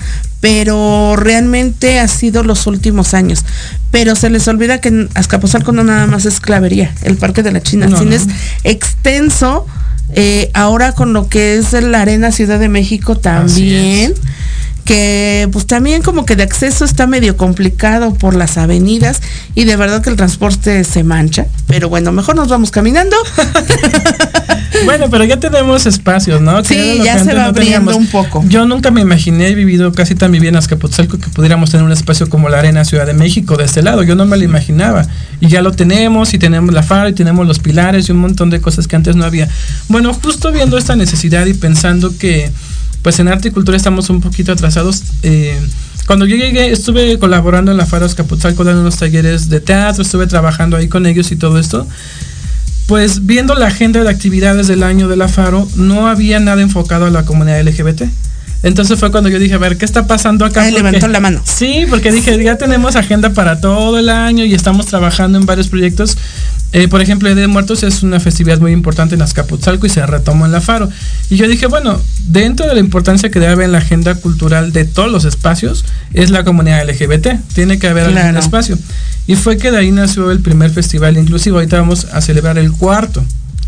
Pero 0.46 1.16
realmente 1.16 2.00
ha 2.00 2.08
sido 2.08 2.44
los 2.44 2.68
últimos 2.68 3.16
años. 3.16 3.44
Pero 3.90 4.16
se 4.16 4.30
les 4.30 4.48
olvida 4.48 4.80
que 4.80 4.90
en 4.90 5.10
Azcapotzalco 5.16 5.72
no 5.72 5.84
nada 5.84 6.06
más 6.06 6.26
es 6.26 6.40
Clavería, 6.40 6.94
el 7.02 7.18
Parque 7.18 7.42
de 7.42 7.52
la 7.52 7.64
China, 7.64 7.88
No, 7.88 7.98
sino 7.98 8.12
no. 8.12 8.16
es 8.16 8.28
extenso. 8.64 9.66
eh, 10.14 10.52
ahora 10.54 10.92
con 10.92 11.14
lo 11.14 11.30
que 11.30 11.58
es 11.58 11.74
la 11.74 12.02
Arena 12.02 12.32
Ciudad 12.32 12.60
de 12.60 12.70
México 12.70 13.16
también. 13.18 14.14
que 14.86 15.50
pues 15.52 15.66
también 15.66 16.04
como 16.04 16.26
que 16.28 16.36
de 16.36 16.44
acceso 16.44 16.86
está 16.86 17.08
medio 17.08 17.38
complicado 17.38 18.14
por 18.14 18.36
las 18.36 18.60
avenidas 18.60 19.22
y 19.56 19.64
de 19.64 19.76
verdad 19.78 20.04
que 20.04 20.12
el 20.12 20.16
transporte 20.16 20.84
se 20.84 21.04
mancha. 21.04 21.48
Pero 21.66 21.90
bueno, 21.90 22.12
mejor 22.12 22.36
nos 22.36 22.50
vamos 22.50 22.70
caminando. 22.70 23.18
Bueno, 24.84 25.10
pero 25.10 25.24
ya 25.24 25.40
tenemos 25.40 25.86
espacios, 25.86 26.42
¿no? 26.42 26.62
Que 26.62 26.68
Sí, 26.98 27.02
ya 27.04 27.18
se 27.18 27.34
va 27.34 27.44
no 27.44 27.48
abriendo 27.50 27.92
teníamos. 27.92 27.96
un 27.96 28.08
poco. 28.08 28.44
Yo 28.48 28.66
nunca 28.66 28.92
me 28.92 29.02
imaginé, 29.02 29.48
he 29.48 29.56
vivido 29.56 29.92
casi 29.94 30.16
tan 30.16 30.32
vida 30.32 30.50
en 30.50 30.56
Azcapotzalco 30.58 31.18
que 31.18 31.30
pudiéramos 31.30 31.72
tener 31.72 31.86
un 31.86 31.92
espacio 31.92 32.28
como 32.30 32.50
la 32.50 32.60
Arena 32.60 32.84
Ciudad 32.86 33.06
de 33.06 33.14
México 33.14 33.56
de 33.58 33.66
este 33.66 33.82
lado. 33.82 34.04
Yo 34.04 34.16
no 34.16 34.26
me 34.26 34.38
lo 34.38 34.44
imaginaba. 34.44 35.08
Y 35.40 35.48
ya 35.48 35.62
lo 35.62 35.72
tenemos, 35.72 36.34
y 36.34 36.38
tenemos 36.40 36.74
la 36.74 36.84
FARO, 36.84 37.10
y 37.10 37.14
tenemos 37.14 37.48
los 37.48 37.60
pilares, 37.60 38.10
y 38.10 38.12
un 38.12 38.20
montón 38.20 38.50
de 38.50 38.60
cosas 38.62 38.88
que 38.88 38.96
antes 38.96 39.16
no 39.16 39.24
había. 39.26 39.48
Bueno, 39.88 40.14
justo 40.14 40.52
viendo 40.52 40.78
esta 40.78 40.96
necesidad 40.96 41.46
y 41.46 41.54
pensando 41.54 42.16
que, 42.18 42.52
pues 43.02 43.20
en 43.20 43.28
arte 43.28 43.48
y 43.50 43.52
cultura 43.52 43.78
estamos 43.78 44.10
un 44.10 44.22
poquito 44.22 44.52
atrasados. 44.52 45.04
eh, 45.24 45.60
cuando 46.08 46.26
yo 46.28 46.36
llegué, 46.36 46.72
estuve 46.72 47.18
colaborando 47.18 47.72
en 47.72 47.78
la 47.78 47.88
FARO 47.88 48.06
Azcapotzalco, 48.06 48.64
dando 48.64 48.82
unos 48.82 48.98
talleres 48.98 49.50
de 49.50 49.60
teatro, 49.60 50.04
estuve 50.04 50.28
trabajando 50.28 50.78
ahí 50.78 50.88
con 50.88 51.08
ellos 51.08 51.32
y 51.32 51.36
todo 51.36 51.58
esto. 51.58 51.88
Pues 52.88 53.26
viendo 53.26 53.56
la 53.56 53.68
agenda 53.68 54.04
de 54.04 54.10
actividades 54.10 54.68
del 54.68 54.84
año 54.84 55.08
de 55.08 55.16
la 55.16 55.28
FARO, 55.28 55.68
no 55.76 56.08
había 56.08 56.40
nada 56.40 56.62
enfocado 56.62 57.06
a 57.06 57.10
la 57.10 57.26
comunidad 57.26 57.62
LGBT. 57.64 58.04
Entonces 58.66 59.00
fue 59.00 59.12
cuando 59.12 59.30
yo 59.30 59.38
dije, 59.40 59.54
a 59.54 59.58
ver, 59.60 59.78
¿qué 59.78 59.86
está 59.86 60.08
pasando 60.08 60.44
acá? 60.44 60.64
Ahí 60.64 60.72
Porque- 60.72 60.84
levantó 60.84 61.08
la 61.08 61.20
mano. 61.20 61.40
Sí, 61.46 61.86
porque 61.90 62.12
dije, 62.12 62.44
ya 62.44 62.58
tenemos 62.58 62.96
agenda 62.96 63.30
para 63.30 63.62
todo 63.62 63.98
el 64.00 64.10
año 64.10 64.44
y 64.44 64.54
estamos 64.54 64.88
trabajando 64.88 65.38
en 65.38 65.46
varios 65.46 65.68
proyectos. 65.70 66.18
Eh, 66.74 66.88
por 66.90 67.00
ejemplo, 67.00 67.30
el 67.30 67.36
Día 67.36 67.44
de 67.44 67.48
Muertos 67.48 67.84
es 67.84 68.04
una 68.04 68.20
festividad 68.20 68.60
muy 68.60 68.72
importante 68.74 69.16
en 69.16 69.22
Azcapotzalco 69.22 69.86
y 69.86 69.90
se 69.90 70.06
retomó 70.06 70.46
en 70.46 70.52
la 70.52 70.60
Faro. 70.62 70.90
Y 71.30 71.38
yo 71.38 71.48
dije, 71.48 71.68
bueno, 71.68 72.02
dentro 72.28 72.68
de 72.68 72.74
la 72.74 72.80
importancia 72.82 73.30
que 73.32 73.40
debe 73.40 73.54
haber 73.54 73.66
en 73.68 73.72
la 73.72 73.78
agenda 73.78 74.16
cultural 74.16 74.74
de 74.74 74.84
todos 74.84 75.10
los 75.12 75.24
espacios, 75.26 75.86
es 76.14 76.32
la 76.32 76.44
comunidad 76.44 76.82
LGBT. 76.90 77.40
Tiene 77.54 77.80
que 77.80 77.88
haber 77.88 78.06
algún 78.06 78.20
Claro. 78.20 78.40
espacio. 78.40 78.78
Y 79.28 79.36
fue 79.36 79.58
que 79.58 79.72
de 79.72 79.78
ahí 79.78 79.92
nació 79.92 80.32
el 80.32 80.40
primer 80.40 80.72
festival 80.72 81.18
inclusivo. 81.18 81.58
Ahorita 81.58 81.80
vamos 81.80 82.08
a 82.12 82.20
celebrar 82.20 82.58
el 82.58 82.72
cuarto. 82.72 83.24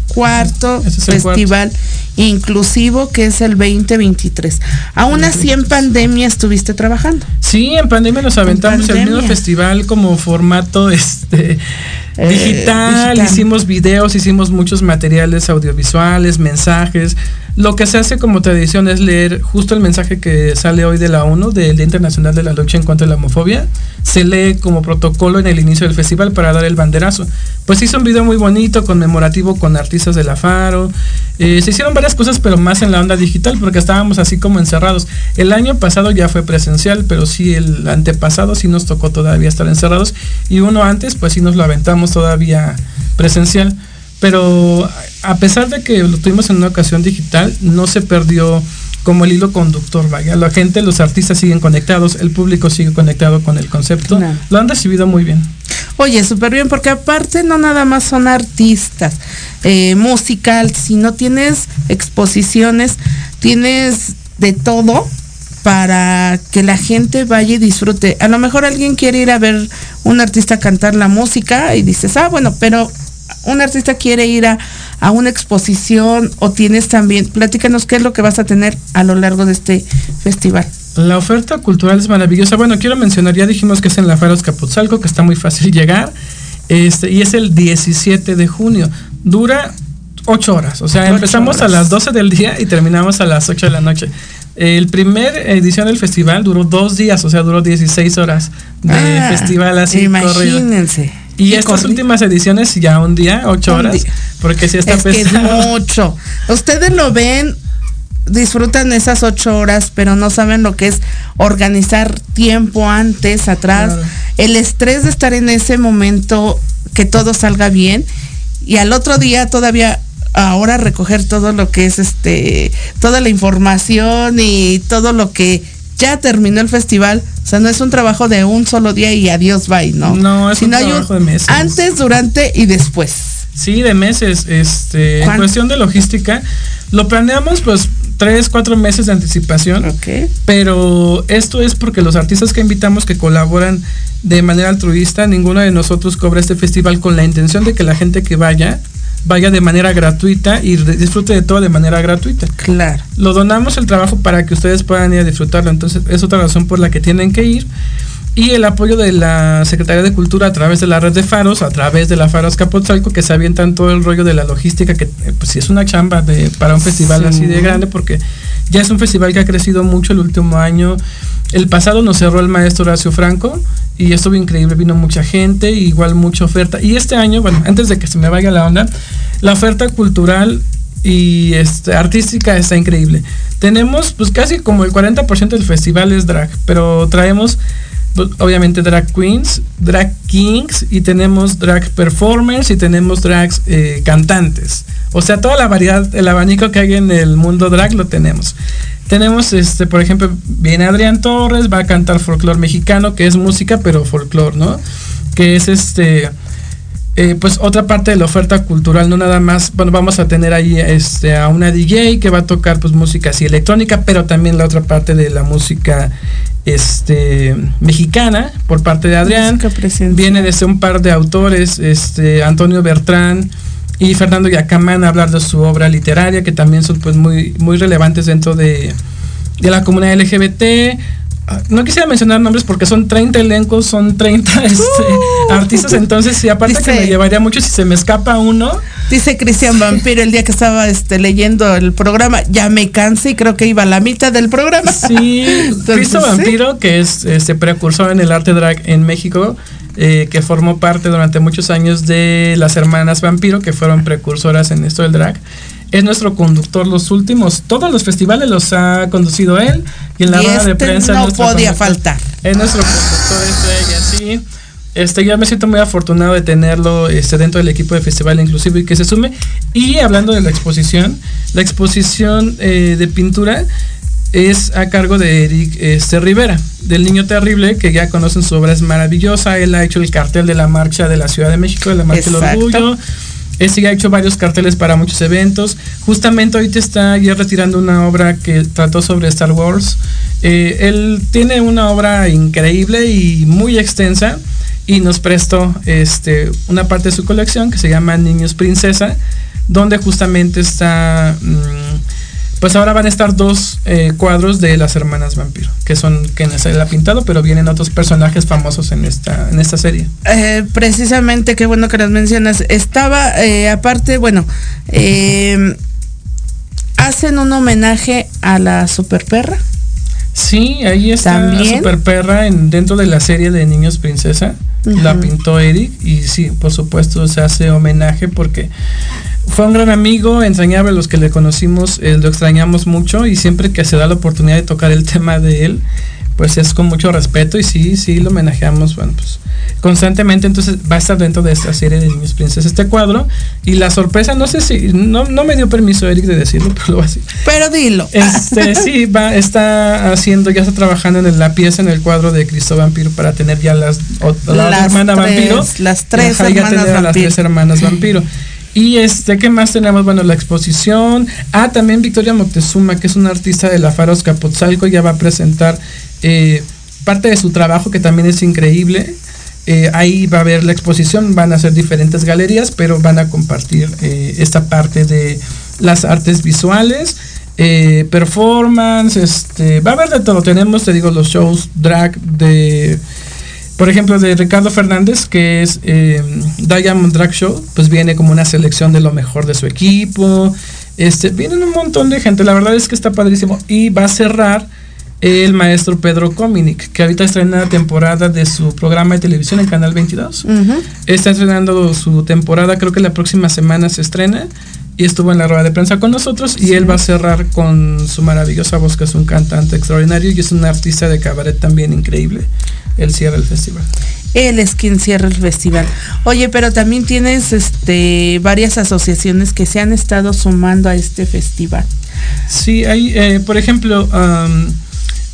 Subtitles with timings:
[0.07, 1.71] Cuarto es festival
[2.17, 4.59] inclusivo que es el 2023.
[4.95, 7.25] Aún así en pandemia estuviste trabajando.
[7.39, 11.59] Sí, en pandemia nos aventamos el mismo festival como formato este
[12.19, 13.25] Eh, digital, digital.
[13.25, 17.15] hicimos videos, hicimos muchos materiales audiovisuales, mensajes.
[17.57, 21.09] Lo que se hace como tradición es leer justo el mensaje que sale hoy de
[21.09, 23.65] la ONU, del Día Internacional de la Lucha en contra de la Homofobia.
[24.03, 27.25] Se lee como protocolo en el inicio del festival para dar el banderazo.
[27.65, 30.91] Pues hizo un video muy bonito, conmemorativo con artistas de la Faro.
[31.39, 34.59] Eh, se hicieron varias cosas, pero más en la onda digital, porque estábamos así como
[34.59, 35.07] encerrados.
[35.35, 39.67] El año pasado ya fue presencial, pero sí el antepasado sí nos tocó todavía estar
[39.67, 40.13] encerrados.
[40.47, 42.75] Y uno antes, pues sí nos lo aventamos todavía
[43.15, 43.75] presencial.
[44.19, 44.89] Pero
[45.21, 48.63] a pesar de que lo tuvimos en una ocasión digital, no se perdió
[49.03, 50.35] como el hilo conductor, vaya.
[50.35, 54.17] La gente, los artistas siguen conectados, el público sigue conectado con el concepto.
[54.17, 54.37] Claro.
[54.49, 55.41] Lo han recibido muy bien.
[55.95, 59.15] Oye, súper bien, porque aparte no nada más son artistas,
[59.63, 62.97] eh, musical, sino tienes exposiciones,
[63.39, 65.07] tienes de todo
[65.63, 68.17] para que la gente vaya y disfrute.
[68.19, 69.69] A lo mejor alguien quiere ir a ver
[70.03, 72.91] un artista cantar la música y dices, ah, bueno, pero
[73.43, 74.57] un artista quiere ir a,
[74.99, 79.03] a una exposición o tienes también, platícanos qué es lo que vas a tener a
[79.03, 79.85] lo largo de este
[80.21, 80.65] festival.
[80.95, 82.55] La oferta cultural es maravillosa.
[82.55, 85.71] Bueno, quiero mencionar, ya dijimos que es en la Faros Capotzalco, que está muy fácil
[85.71, 86.11] llegar.
[86.69, 88.89] Este, y es el 17 de junio.
[89.23, 89.73] Dura
[90.25, 90.81] 8 horas.
[90.81, 93.71] O sea, Ocho empezamos a las 12 del día y terminamos a las 8 de
[93.71, 94.09] la noche.
[94.55, 98.49] El primer edición del festival duró dos días, o sea, duró 16 horas
[98.81, 100.59] de Ah, festival así corrido.
[101.37, 104.13] Y Qué estas últimas ediciones ya un día, 8 Un horas, día.
[104.41, 105.67] porque si está es que es pesado.
[105.67, 106.15] mucho.
[106.49, 107.55] Ustedes lo ven,
[108.25, 110.99] disfrutan esas ocho horas, pero no saben lo que es
[111.37, 114.07] organizar tiempo antes, atrás, Claro.
[114.37, 116.59] el estrés de estar en ese momento,
[116.93, 118.03] que todo salga bien,
[118.65, 119.99] y al otro día todavía
[120.33, 125.63] ahora recoger todo lo que es este, toda la información y todo lo que
[125.97, 127.23] ya terminó el festival.
[127.43, 130.15] O sea, no es un trabajo de un solo día y adiós, bye, ¿no?
[130.15, 131.49] No, es un trabajo de meses.
[131.49, 133.11] Antes, durante y después.
[133.53, 134.45] Sí, de meses.
[134.47, 136.43] Este, en cuestión de logística,
[136.91, 139.85] lo planeamos pues tres, cuatro meses de anticipación.
[139.85, 140.29] Ok.
[140.45, 143.81] Pero esto es porque los artistas que invitamos que colaboran
[144.23, 147.95] de manera altruista, ninguno de nosotros cobra este festival con la intención de que la
[147.95, 148.79] gente que vaya
[149.25, 152.47] vaya de manera gratuita y disfrute de todo de manera gratuita.
[152.55, 153.03] Claro.
[153.17, 155.69] Lo donamos el trabajo para que ustedes puedan ir a disfrutarlo.
[155.69, 157.67] Entonces es otra razón por la que tienen que ir.
[158.37, 161.63] Y el apoyo de la Secretaría de Cultura a través de la red de faros,
[161.63, 164.93] a través de la Faros Capotzalco, que se avientan todo el rollo de la logística,
[164.93, 167.27] que eh, pues sí es una chamba de, para un festival Sí.
[167.29, 168.19] así de grande, porque
[168.69, 170.97] ya es un festival que ha crecido mucho el último año.
[171.51, 173.59] El pasado nos cerró el maestro Horacio Franco
[173.97, 176.79] y estuvo increíble, vino mucha gente, igual mucha oferta.
[176.79, 178.85] Y este año, bueno, antes de que se me vaya la onda,
[179.41, 180.61] la oferta cultural
[181.01, 183.23] y este, artística está increíble.
[183.57, 187.57] Tenemos pues casi como el 40% del festival es drag, pero traemos
[188.39, 194.85] obviamente drag queens, drag kings y tenemos drag performers y tenemos drags eh, cantantes.
[195.13, 198.55] O sea, toda la variedad, el abanico que hay en el mundo drag lo tenemos.
[199.07, 203.79] Tenemos, este, por ejemplo, viene Adrián Torres, va a cantar folclore mexicano, que es música,
[203.79, 204.79] pero folclore, ¿no?
[205.33, 206.29] Que es este,
[207.19, 210.53] eh, pues otra parte de la oferta cultural, no nada más, bueno, vamos a tener
[210.53, 214.59] ahí este, a una DJ que va a tocar pues música así electrónica, pero también
[214.59, 216.11] la otra parte de la música
[216.65, 219.59] este, mexicana por parte de Adrián.
[220.15, 223.49] Viene desde un par de autores, este, Antonio Bertrán
[223.97, 227.77] y Fernando Yacamán a hablar de su obra literaria, que también son pues muy, muy
[227.77, 228.93] relevantes dentro de,
[229.59, 230.99] de la comunidad LGBT.
[231.49, 234.83] Ah, No quisiera mencionar nombres porque son 30 elencos, son 30 este,
[235.49, 236.93] artistas, entonces sí, aparte que Uh.
[236.93, 238.71] Dice- me llevaría mucho si se me escapa uno.
[239.09, 243.35] Dice Cristian Vampiro el día que estaba este, leyendo el programa, ya me cansé y
[243.35, 244.91] creo que iba a la mitad del programa.
[244.91, 245.45] Sí,
[245.85, 246.17] sí.
[246.17, 249.55] Vampiro, que es este precursor en el arte drag en México,
[249.95, 254.83] eh, que formó parte durante muchos años de las hermanas Vampiro, que fueron precursoras en
[254.83, 255.39] esto del drag.
[255.91, 259.83] Es nuestro conductor los últimos, todos los festivales los ha conducido él
[260.17, 261.75] y en la Y rueda de este prensa es no podía conductor.
[261.75, 262.17] faltar.
[262.43, 264.41] Es nuestro conductor estrella, sí.
[264.95, 268.79] Este, yo me siento muy afortunado de tenerlo este, dentro del equipo de Festival Inclusivo
[268.79, 269.31] y que se sume.
[269.73, 271.17] Y hablando de la exposición,
[271.53, 273.63] la exposición eh, de pintura
[274.33, 278.73] es a cargo de Eric este, Rivera, del Niño Terrible, que ya conocen su obra,
[278.73, 279.57] es maravillosa.
[279.59, 282.03] Él ha hecho el cartel de la marcha de la Ciudad de México, de la
[282.03, 282.65] Marcha del Exacto.
[282.65, 282.97] Orgullo.
[283.59, 285.77] Este ya ha hecho varios carteles para muchos eventos.
[286.01, 289.97] Justamente ahorita está ya retirando una obra que trató sobre Star Wars.
[290.41, 294.37] Eh, él tiene una obra increíble y muy extensa
[294.85, 299.15] y nos prestó este, una parte de su colección que se llama Niños Princesa,
[299.67, 301.35] donde justamente está...
[301.41, 302.26] mm,
[302.59, 306.65] pues ahora van a estar dos eh, cuadros de las hermanas vampiro, que son quienes
[306.65, 310.07] él ha pintado, pero vienen otros personajes famosos en esta, en esta serie.
[310.25, 312.63] Eh, precisamente, qué bueno que las mencionas.
[312.69, 314.45] Estaba, eh, aparte, bueno,
[316.97, 319.57] hacen un homenaje a la super perra.
[320.37, 321.77] Sí, ahí está ¿También?
[321.77, 324.53] Super Perra en, dentro de la serie de Niños Princesa.
[324.83, 328.69] La pintó Eric y sí, por supuesto se hace homenaje porque
[329.47, 333.71] fue un gran amigo, entrañable, los que le conocimos, eh, lo extrañamos mucho y siempre
[333.71, 335.81] que se da la oportunidad de tocar el tema de él,
[336.37, 339.39] pues es con mucho respeto y sí, sí, lo homenajeamos, bueno, pues
[339.81, 343.27] constantemente, entonces va a estar dentro de esta serie de Niños Princesa este cuadro
[343.65, 346.85] y la sorpresa, no sé si, no, no me dio permiso Eric de decirlo, pero
[346.87, 347.21] lo voy a decir.
[347.45, 348.07] Pero dilo.
[348.11, 352.47] Este, sí, va, está haciendo, ya está trabajando en la pieza, en el cuadro de
[352.47, 355.65] Cristo Vampiro para tener ya las, o- la Las hermana tres- vampiro.
[355.79, 357.25] las tres ya hermanas tener a las vampiro.
[357.29, 358.23] tres hermanas vampiro.
[358.73, 360.05] Y este, ¿qué más tenemos?
[360.05, 361.27] Bueno, la exposición.
[361.51, 365.15] Ah, también Victoria Moctezuma, que es una artista de la Faros Capotzalco, ya va a
[365.17, 365.79] presentar
[366.21, 366.63] eh,
[367.03, 369.15] parte de su trabajo, que también es increíble.
[369.65, 373.29] Eh, ahí va a haber la exposición, van a ser diferentes galerías, pero van a
[373.29, 375.39] compartir eh, esta parte de
[375.79, 377.17] las artes visuales,
[378.11, 380.41] performance, este, va a haber de todo.
[380.41, 382.99] Tenemos, te digo, los shows drag de,
[383.77, 388.93] por ejemplo, de Ricardo Fernández, que es Diamond Drag Show, pues viene como una selección
[388.93, 390.55] de lo mejor de su equipo.
[390.97, 393.57] Este, vienen un montón de gente, la verdad es que está padrísimo.
[393.67, 394.67] Y va a cerrar
[395.21, 399.65] el maestro Pedro Cominic, que ahorita estrena la temporada de su programa de televisión en
[399.65, 400.45] Canal 22.
[400.45, 400.73] Ujú.
[401.07, 404.47] Está estrenando su temporada, creo que la próxima semana se estrena.
[404.99, 406.55] Y estuvo en la rueda de prensa con nosotros.
[406.59, 410.39] Y él va a cerrar con su maravillosa voz, que es un cantante extraordinario y
[410.39, 412.41] es un artista de cabaret también increíble.
[412.97, 413.83] Él cierra el festival.
[414.33, 415.85] Él es quien cierra el festival.
[416.23, 421.85] Oye, pero también tienes este varias asociaciones que se han estado sumando a este festival.
[422.49, 424.09] Sí, hay, eh, por ejemplo,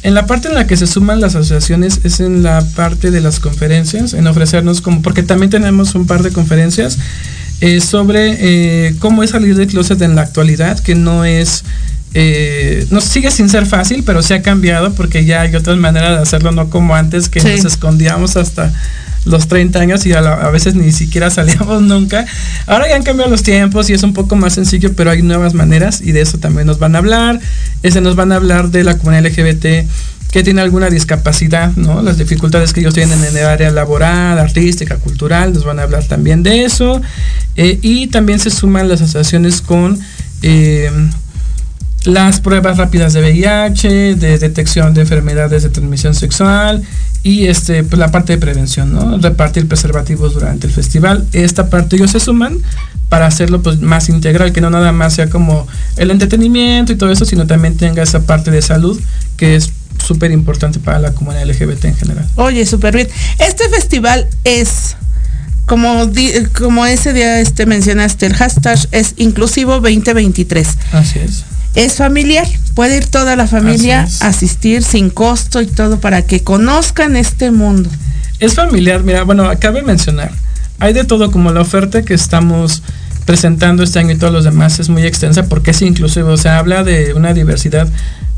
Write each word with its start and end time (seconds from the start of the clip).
en 0.03 0.13
la 0.13 0.25
parte 0.27 0.49
en 0.49 0.55
la 0.55 0.67
que 0.67 0.77
se 0.77 0.85
suman 0.85 1.21
las 1.21 1.35
asociaciones 1.35 2.01
es 2.03 2.19
en 2.19 2.43
la 2.43 2.61
parte 2.75 3.09
de 3.09 3.21
las 3.21 3.39
conferencias, 3.39 4.13
en 4.13 4.27
ofrecernos 4.27 4.81
como, 4.81 5.01
porque 5.01 5.23
también 5.23 5.49
tenemos 5.49 5.95
un 5.95 6.05
par 6.07 6.23
de 6.23 6.31
conferencias 6.31 6.97
eh, 7.61 7.79
sobre 7.79 8.37
eh, 8.39 8.95
cómo 8.99 9.23
es 9.23 9.29
salir 9.31 9.55
del 9.55 9.67
closet 9.67 10.01
en 10.01 10.15
la 10.15 10.21
actualidad, 10.23 10.77
que 10.79 10.95
no 10.95 11.23
es, 11.23 11.63
eh, 12.13 12.85
no 12.91 12.99
sigue 12.99 13.31
sin 13.31 13.47
ser 13.49 13.65
fácil, 13.65 14.03
pero 14.05 14.21
se 14.21 14.33
ha 14.33 14.41
cambiado 14.41 14.93
porque 14.93 15.23
ya 15.23 15.41
hay 15.41 15.55
otras 15.55 15.77
maneras 15.77 16.17
de 16.17 16.21
hacerlo, 16.21 16.51
no 16.51 16.69
como 16.69 16.95
antes 16.95 17.29
que 17.29 17.39
Sí. 17.39 17.47
nos 17.47 17.65
escondíamos 17.65 18.35
hasta 18.35 18.73
los 19.25 19.47
30 19.47 19.79
años 19.79 20.05
y 20.05 20.13
a, 20.13 20.21
veces 20.49 20.75
ni 20.75 20.91
siquiera 20.91 21.29
salíamos 21.31 21.81
nunca. 21.81 22.25
Ahora 22.67 22.88
ya 22.88 22.95
han 22.95 23.03
cambiado 23.03 23.31
los 23.31 23.43
tiempos 23.43 23.89
y 23.89 23.93
es 23.93 24.03
un 24.03 24.13
poco 24.13 24.36
más 24.36 24.53
sencillo, 24.53 24.93
pero 24.93 25.12
hay 25.12 25.21
nuevas 25.21 25.53
maneras 25.53 26.01
y 26.01 26.12
de 26.12 26.21
eso 26.21 26.38
también 26.38 26.67
nos 26.67 26.79
van 26.79 26.95
a 26.95 26.99
hablar. 26.99 27.39
Ese 27.83 28.01
nos 28.01 28.15
van 28.15 28.31
a 28.31 28.36
hablar 28.36 28.69
de 28.69 28.83
la 28.83 28.97
comunidad 28.97 29.25
LGBT 29.25 29.88
que 30.31 30.41
tiene 30.43 30.62
alguna 30.62 30.89
discapacidad, 30.89 31.75
¿no? 31.75 32.01
Las 32.01 32.17
dificultades 32.17 32.73
que 32.73 32.79
ellos 32.79 32.95
tienen 32.95 33.23
en 33.23 33.38
el 33.38 33.45
área 33.45 33.69
laboral, 33.69 34.39
artística, 34.39 34.95
cultural, 34.97 35.53
nos 35.53 35.63
van 35.63 35.77
a 35.77 35.83
hablar 35.83 36.05
también 36.05 36.41
de 36.41 36.63
eso. 36.63 36.99
Eh, 37.55 37.77
y 37.83 38.07
también 38.07 38.39
se 38.39 38.49
suman 38.49 38.89
las 38.89 39.01
asociaciones 39.01 39.62
con 39.62 39.99
eh, 40.41 40.89
las 42.05 42.39
pruebas 42.41 42.77
rápidas 42.77 43.13
de 43.13 43.21
VIH, 43.21 44.15
de 44.15 44.37
detección 44.37 44.93
de 44.93 45.01
enfermedades 45.01 45.63
de 45.63 45.69
transmisión 45.69 46.13
sexual 46.15 46.81
y 47.23 47.45
este 47.47 47.83
pues, 47.83 47.97
la 47.99 48.11
parte 48.11 48.33
de 48.33 48.39
prevención, 48.39 48.91
¿no? 48.93 49.17
Repartir 49.17 49.67
preservativos 49.67 50.33
durante 50.33 50.67
el 50.67 50.73
festival. 50.73 51.25
Esta 51.31 51.69
parte 51.69 51.95
ellos 51.95 52.11
se 52.11 52.19
suman 52.19 52.57
para 53.07 53.27
hacerlo 53.27 53.61
pues 53.61 53.79
más 53.79 54.09
integral, 54.09 54.51
que 54.51 54.59
no 54.59 54.69
nada 54.69 54.91
más 54.91 55.13
sea 55.13 55.29
como 55.29 55.65
el 55.97 56.11
entretenimiento 56.11 56.91
y 56.91 56.95
todo 56.97 57.11
eso, 57.11 57.23
sino 57.25 57.47
también 57.47 57.77
tenga 57.77 58.03
esa 58.03 58.21
parte 58.21 58.51
de 58.51 58.61
salud 58.61 58.99
que 59.37 59.55
es 59.55 59.71
súper 60.05 60.31
importante 60.31 60.79
para 60.79 60.99
la 60.99 61.13
comunidad 61.13 61.45
LGBT 61.47 61.85
en 61.85 61.95
general. 61.95 62.27
Oye, 62.35 62.65
súper 62.65 62.95
bien. 62.95 63.07
Este 63.39 63.69
festival 63.69 64.27
es, 64.43 64.97
como, 65.65 66.07
di- 66.07 66.33
como 66.57 66.85
ese 66.85 67.13
día 67.13 67.39
este, 67.39 67.65
mencionaste, 67.65 68.25
el 68.25 68.33
hashtag 68.33 68.79
es 68.91 69.13
inclusivo 69.17 69.73
2023. 69.79 70.67
Así 70.91 71.19
es. 71.19 71.43
Es 71.75 71.95
familiar, 71.95 72.45
puede 72.75 72.97
ir 72.97 73.07
toda 73.07 73.36
la 73.36 73.47
familia 73.47 74.07
a 74.21 74.27
asistir 74.27 74.83
sin 74.83 75.09
costo 75.09 75.62
y 75.62 75.67
todo 75.67 75.99
para 75.99 76.21
que 76.21 76.43
conozcan 76.43 77.15
este 77.15 77.49
mundo. 77.51 77.89
Es 78.39 78.53
familiar, 78.53 79.03
mira, 79.03 79.23
bueno, 79.23 79.49
cabe 79.59 79.81
mencionar, 79.81 80.31
hay 80.79 80.93
de 80.93 81.03
todo 81.03 81.31
como 81.31 81.51
la 81.51 81.62
oferta 81.62 82.03
que 82.03 82.13
estamos 82.13 82.83
presentando 83.25 83.83
este 83.83 83.99
año 83.99 84.12
y 84.12 84.17
todos 84.17 84.33
los 84.33 84.43
demás 84.43 84.79
es 84.79 84.89
muy 84.89 85.05
extensa 85.05 85.47
porque 85.47 85.71
es 85.71 85.81
inclusivo, 85.81 86.29
o 86.29 86.38
sea, 86.38 86.57
habla 86.57 86.83
de 86.83 87.13
una 87.13 87.33
diversidad 87.33 87.88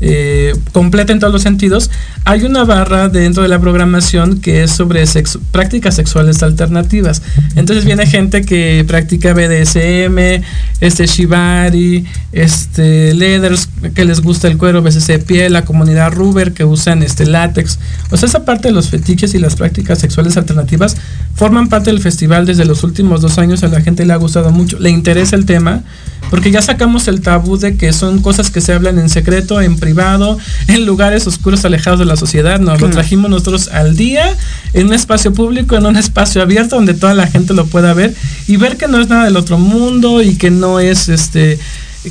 eh, 0.00 0.54
completa 0.72 1.12
en 1.12 1.20
todos 1.20 1.32
los 1.32 1.42
sentidos. 1.42 1.90
Hay 2.24 2.44
una 2.44 2.64
barra 2.64 3.08
dentro 3.08 3.42
de 3.42 3.48
la 3.48 3.58
programación 3.58 4.40
que 4.40 4.62
es 4.62 4.70
sobre 4.70 5.04
prácticas 5.52 5.94
sexuales 5.94 6.42
alternativas. 6.42 7.22
Entonces 7.54 7.84
viene 7.84 8.06
gente 8.06 8.42
que 8.42 8.84
practica 8.86 9.32
BDSM, 9.32 10.42
este 10.80 11.06
Shibari, 11.06 12.04
este 12.32 13.14
Leathers, 13.14 13.68
que 13.94 14.04
les 14.04 14.20
gusta 14.20 14.48
el 14.48 14.58
cuero, 14.58 14.82
de 14.82 15.18
piel, 15.18 15.52
la 15.52 15.64
comunidad 15.64 16.12
Ruber 16.12 16.52
que 16.52 16.64
usan 16.64 17.02
este 17.02 17.26
látex. 17.26 17.78
O 18.10 18.16
sea, 18.16 18.28
esa 18.28 18.44
parte 18.44 18.68
de 18.68 18.74
los 18.74 18.88
fetiches 18.88 19.34
y 19.34 19.38
las 19.38 19.56
prácticas 19.56 19.98
sexuales 19.98 20.36
alternativas 20.36 20.96
forman 21.34 21.68
parte 21.68 21.90
del 21.90 22.00
festival 22.00 22.46
desde 22.46 22.64
los 22.64 22.84
últimos 22.84 23.20
dos 23.20 23.38
años. 23.38 23.62
A 23.62 23.68
la 23.68 23.80
gente 23.80 24.04
le 24.04 24.12
ha 24.12 24.16
gustado 24.16 24.50
mucho, 24.50 24.78
le 24.78 24.90
interesa 24.90 25.36
el 25.36 25.44
tema, 25.44 25.82
porque 26.30 26.50
ya 26.50 26.62
sacamos 26.62 27.08
el 27.08 27.20
tabú 27.20 27.56
de 27.58 27.76
que 27.76 27.92
son 27.92 28.20
cosas 28.20 28.50
que 28.50 28.60
se 28.60 28.72
hablan 28.72 28.98
en 28.98 29.08
secreto, 29.08 29.60
en 29.60 29.78
privado, 29.86 30.36
en 30.66 30.84
lugares 30.84 31.28
oscuros 31.28 31.64
alejados 31.64 32.00
de 32.00 32.06
la 32.06 32.16
sociedad. 32.16 32.58
Nos 32.58 32.80
lo 32.80 32.90
trajimos 32.90 33.30
nosotros 33.30 33.68
al 33.68 33.96
día, 33.96 34.36
en 34.72 34.88
un 34.88 34.94
espacio 34.94 35.32
público, 35.32 35.76
en 35.76 35.86
un 35.86 35.96
espacio 35.96 36.42
abierto 36.42 36.74
donde 36.74 36.94
toda 36.94 37.14
la 37.14 37.28
gente 37.28 37.54
lo 37.54 37.66
pueda 37.66 37.94
ver 37.94 38.12
y 38.48 38.56
ver 38.56 38.76
que 38.76 38.88
no 38.88 39.00
es 39.00 39.08
nada 39.08 39.26
del 39.26 39.36
otro 39.36 39.58
mundo 39.58 40.22
y 40.22 40.34
que 40.34 40.50
no 40.50 40.80
es 40.80 41.08
este 41.08 41.60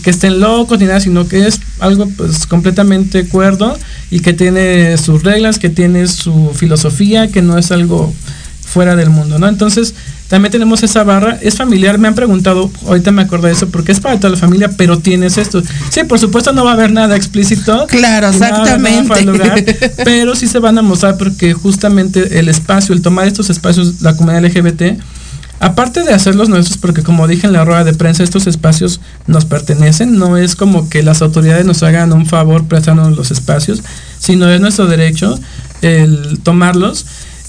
que 0.03 0.09
estén 0.09 0.39
locos 0.39 0.79
ni 0.79 0.85
nada, 0.85 0.99
sino 0.99 1.27
que 1.27 1.47
es 1.47 1.59
algo 1.79 2.07
pues 2.17 2.47
completamente 2.47 3.27
cuerdo 3.27 3.77
y 4.09 4.19
que 4.19 4.33
tiene 4.33 4.97
sus 4.97 5.23
reglas, 5.23 5.59
que 5.59 5.69
tiene 5.69 6.07
su 6.07 6.51
filosofía, 6.53 7.29
que 7.29 7.41
no 7.41 7.57
es 7.57 7.71
algo 7.71 8.13
fuera 8.61 8.95
del 8.95 9.09
mundo, 9.09 9.37
¿no? 9.37 9.47
Entonces, 9.47 9.95
también 10.27 10.51
tenemos 10.51 10.81
esa 10.81 11.03
barra, 11.03 11.37
es 11.41 11.55
familiar, 11.55 11.99
me 11.99 12.07
han 12.07 12.15
preguntado, 12.15 12.71
ahorita 12.87 13.11
me 13.11 13.21
acuerdo 13.21 13.47
de 13.47 13.53
eso, 13.53 13.69
porque 13.69 13.91
es 13.91 13.99
para 13.99 14.19
toda 14.19 14.31
la 14.31 14.37
familia, 14.37 14.69
pero 14.75 14.97
tienes 14.97 15.37
esto. 15.37 15.61
Sí, 15.89 16.03
por 16.03 16.19
supuesto 16.19 16.51
no 16.51 16.63
va 16.63 16.71
a 16.71 16.73
haber 16.73 16.91
nada 16.91 17.15
explícito. 17.15 17.85
Claro, 17.87 18.29
exactamente. 18.29 19.91
pero 20.03 20.35
sí 20.35 20.47
se 20.47 20.59
van 20.59 20.77
a 20.77 20.81
mostrar 20.81 21.17
porque 21.17 21.53
justamente 21.53 22.39
el 22.39 22.49
espacio, 22.49 22.95
el 22.95 23.01
tomar 23.01 23.27
estos 23.27 23.49
espacios, 23.51 24.01
la 24.01 24.15
comunidad 24.15 24.45
LGBT, 24.45 24.99
aparte 25.59 26.03
de 26.03 26.13
hacerlos 26.13 26.49
nuestros, 26.49 26.77
porque 26.77 27.03
como 27.03 27.27
dije 27.27 27.45
en 27.45 27.53
la 27.53 27.63
rueda 27.63 27.83
de 27.83 27.93
prensa, 27.93 28.23
estos 28.23 28.47
espacios 28.47 29.01
nos 29.27 29.45
pertenecen, 29.45 30.17
no 30.17 30.37
es 30.37 30.55
como 30.55 30.89
que 30.89 31.03
las 31.03 31.21
autoridades 31.21 31.65
nos 31.65 31.83
hagan 31.83 32.13
un 32.13 32.25
favor 32.25 32.65
prestándonos 32.65 33.15
los 33.15 33.29
espacios, 33.29 33.83
sino 34.19 34.49
es 34.49 34.59
nuestro 34.59 34.87
derecho 34.87 35.39
el 35.81 36.39
tomarlos. 36.41 37.05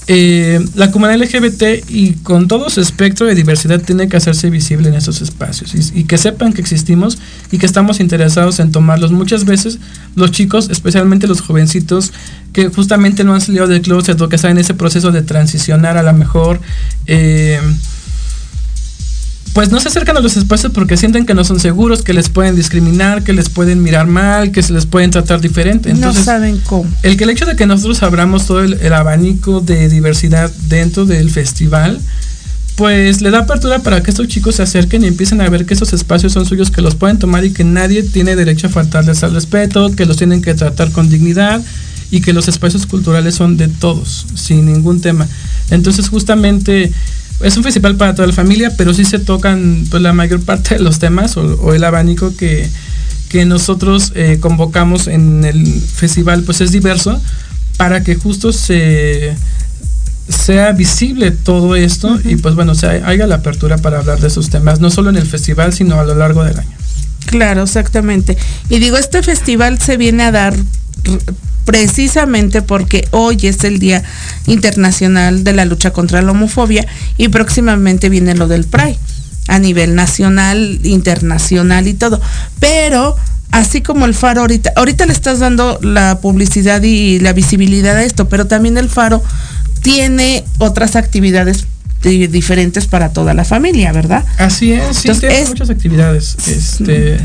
Eh, 0.09 0.65
la 0.75 0.89
comunidad 0.89 1.19
LGBT 1.19 1.83
y 1.89 2.13
con 2.23 2.47
todo 2.47 2.69
su 2.69 2.79
espectro 2.79 3.27
de 3.27 3.35
diversidad 3.35 3.81
tiene 3.81 4.07
que 4.07 4.15
hacerse 4.15 4.49
visible 4.49 4.87
en 4.87 4.95
esos 4.95 5.21
espacios 5.21 5.75
y, 5.93 6.05
que 6.05 6.17
sepan 6.17 6.53
que 6.53 6.61
existimos 6.61 7.17
y 7.51 7.57
que 7.57 7.65
estamos 7.65 7.99
interesados 7.99 8.59
en 8.59 8.71
tomarlos. 8.71 9.11
Muchas 9.11 9.43
veces 9.43 9.79
los 10.15 10.31
chicos, 10.31 10.69
especialmente 10.69 11.27
los 11.27 11.41
jovencitos 11.41 12.13
que 12.53 12.69
justamente 12.69 13.25
no 13.25 13.33
han 13.33 13.41
salido 13.41 13.67
del 13.67 13.81
closet 13.81 14.19
o 14.21 14.29
que 14.29 14.37
están 14.37 14.51
en 14.51 14.59
ese 14.59 14.73
proceso 14.73 15.11
de 15.11 15.23
transicionar 15.23 15.97
a 15.97 16.03
la 16.03 16.13
mejor, 16.13 16.61
eh, 17.05 17.59
pues 19.57 19.71
no 19.71 19.79
se 19.79 19.87
acercan 19.87 20.15
a 20.15 20.19
los 20.19 20.37
espacios 20.37 20.71
porque 20.71 20.97
sienten 20.97 21.25
que 21.25 21.33
no 21.33 21.43
son 21.43 21.59
seguros, 21.59 22.03
que 22.03 22.13
les 22.13 22.29
pueden 22.29 22.55
discriminar, 22.55 23.23
que 23.23 23.33
les 23.33 23.49
pueden 23.49 23.81
mirar 23.81 24.05
mal, 24.05 24.51
que 24.51 24.61
se 24.61 24.71
les 24.71 24.85
pueden 24.85 25.09
tratar 25.09 25.41
diferente. 25.41 25.89
Entonces, 25.89 26.19
no 26.19 26.31
saben 26.31 26.61
cómo. 26.63 26.87
El 27.01 27.17
que 27.17 27.23
el 27.23 27.31
hecho 27.31 27.47
de 27.47 27.55
que 27.55 27.65
nosotros 27.65 28.03
abramos 28.03 28.45
todo 28.45 28.59
el, 28.59 28.93
abanico 28.93 29.59
de 29.59 29.89
diversidad 29.89 30.51
dentro 30.69 31.07
del 31.07 31.31
festival, 31.31 31.99
pues 32.75 33.21
le 33.21 33.31
da 33.31 33.39
apertura 33.39 33.79
para 33.79 34.03
que 34.03 34.11
estos 34.11 34.27
chicos 34.27 34.53
se 34.53 34.61
acerquen 34.61 35.03
y 35.03 35.07
empiecen 35.07 35.41
a 35.41 35.49
ver 35.49 35.65
que 35.65 35.73
esos 35.73 35.91
espacios 35.91 36.33
son 36.33 36.45
suyos, 36.45 36.69
que 36.69 36.83
los 36.83 36.93
pueden 36.93 37.17
tomar 37.17 37.43
y 37.43 37.51
que 37.51 37.63
nadie 37.63 38.03
tiene 38.03 38.35
derecho 38.35 38.67
a 38.67 38.69
faltarles 38.69 39.23
al 39.23 39.33
respeto, 39.33 39.91
que 39.95 40.05
los 40.05 40.17
tienen 40.17 40.43
que 40.43 40.53
tratar 40.53 40.91
con 40.91 41.09
dignidad 41.09 41.63
y 42.11 42.21
que 42.21 42.31
los 42.31 42.47
espacios 42.47 42.85
culturales 42.85 43.33
son 43.33 43.57
de 43.57 43.69
todos, 43.69 44.27
sin 44.35 44.67
ningún 44.67 45.01
tema. 45.01 45.27
Entonces 45.71 46.09
justamente 46.09 46.91
es 47.41 47.55
un 47.55 47.63
festival 47.63 47.95
para 47.95 48.15
toda 48.15 48.27
la 48.27 48.33
familia, 48.33 48.71
pero 48.77 48.93
sí 48.93 49.05
se 49.05 49.19
tocan 49.19 49.85
pues, 49.89 50.01
la 50.01 50.13
mayor 50.13 50.41
parte 50.41 50.75
de 50.75 50.81
los 50.81 50.99
temas 50.99 51.37
o, 51.37 51.73
el 51.73 51.83
abanico 51.83 52.35
que, 52.35 52.69
nosotros 53.45 54.13
eh, 54.15 54.39
convocamos 54.39 55.05
en 55.05 55.45
el 55.45 55.63
festival, 55.81 56.41
pues 56.41 56.59
es 56.61 56.71
diverso 56.71 57.21
para 57.77 58.01
que 58.03 58.15
justo 58.15 58.51
se 58.51 59.35
sea 60.27 60.71
visible 60.71 61.31
todo 61.31 61.75
esto 61.75 62.19
y 62.23 62.35
pues 62.35 62.55
bueno, 62.55 62.73
se 62.73 62.87
haya 62.87 63.27
la 63.27 63.35
apertura 63.35 63.77
para 63.77 63.99
hablar 63.99 64.19
de 64.19 64.27
esos 64.27 64.49
temas, 64.49 64.79
no 64.79 64.89
solo 64.89 65.09
en 65.09 65.17
el 65.17 65.27
festival, 65.27 65.71
sino 65.73 65.99
a 65.99 66.03
lo 66.03 66.15
largo 66.15 66.43
del 66.43 66.57
año. 66.57 66.77
Claro, 67.27 67.63
exactamente. 67.63 68.37
Y 68.69 68.79
digo, 68.79 68.97
este 68.97 69.21
festival 69.21 69.79
se 69.79 69.97
viene 69.97 70.23
a 70.23 70.31
dar 70.31 70.55
precisamente 71.67 72.61
porque 72.61 73.09
hoy 73.11 73.37
es 73.43 73.65
el 73.65 73.77
Día 73.77 74.01
Internacional 74.45 75.43
de 75.43 75.51
la 75.51 75.65
Lucha 75.65 75.91
contra 75.91 76.21
la 76.21 76.31
Homofobia 76.31 76.87
y 77.17 77.27
próximamente 77.27 78.07
viene 78.07 78.35
lo 78.35 78.47
del 78.47 78.63
Pride 78.63 78.97
a 79.49 79.59
nivel 79.59 79.93
nacional, 79.93 80.79
internacional 80.83 81.89
y 81.89 81.93
todo. 81.93 82.21
Pero 82.61 83.17
así 83.51 83.81
como 83.81 84.05
el 84.05 84.13
faro 84.13 84.41
ahorita, 84.41 84.71
ahorita 84.77 85.05
le 85.05 85.11
estás 85.11 85.39
dando 85.39 85.77
la 85.81 86.19
publicidad 86.21 86.81
y 86.83 87.19
la 87.19 87.33
visibilidad 87.33 87.97
a 87.97 88.03
esto, 88.03 88.29
pero 88.29 88.47
también 88.47 88.77
el 88.77 88.87
faro 88.87 89.21
tiene 89.81 90.45
otras 90.59 90.95
actividades 90.95 91.65
diferentes 92.01 92.87
para 92.87 93.09
toda 93.09 93.33
la 93.33 93.43
familia, 93.43 93.91
¿verdad? 93.91 94.23
Así 94.37 94.71
es, 94.71 94.95
sí, 94.95 95.09
tiene 95.19 95.45
muchas 95.47 95.69
actividades. 95.69 96.37
Este, 96.47 97.19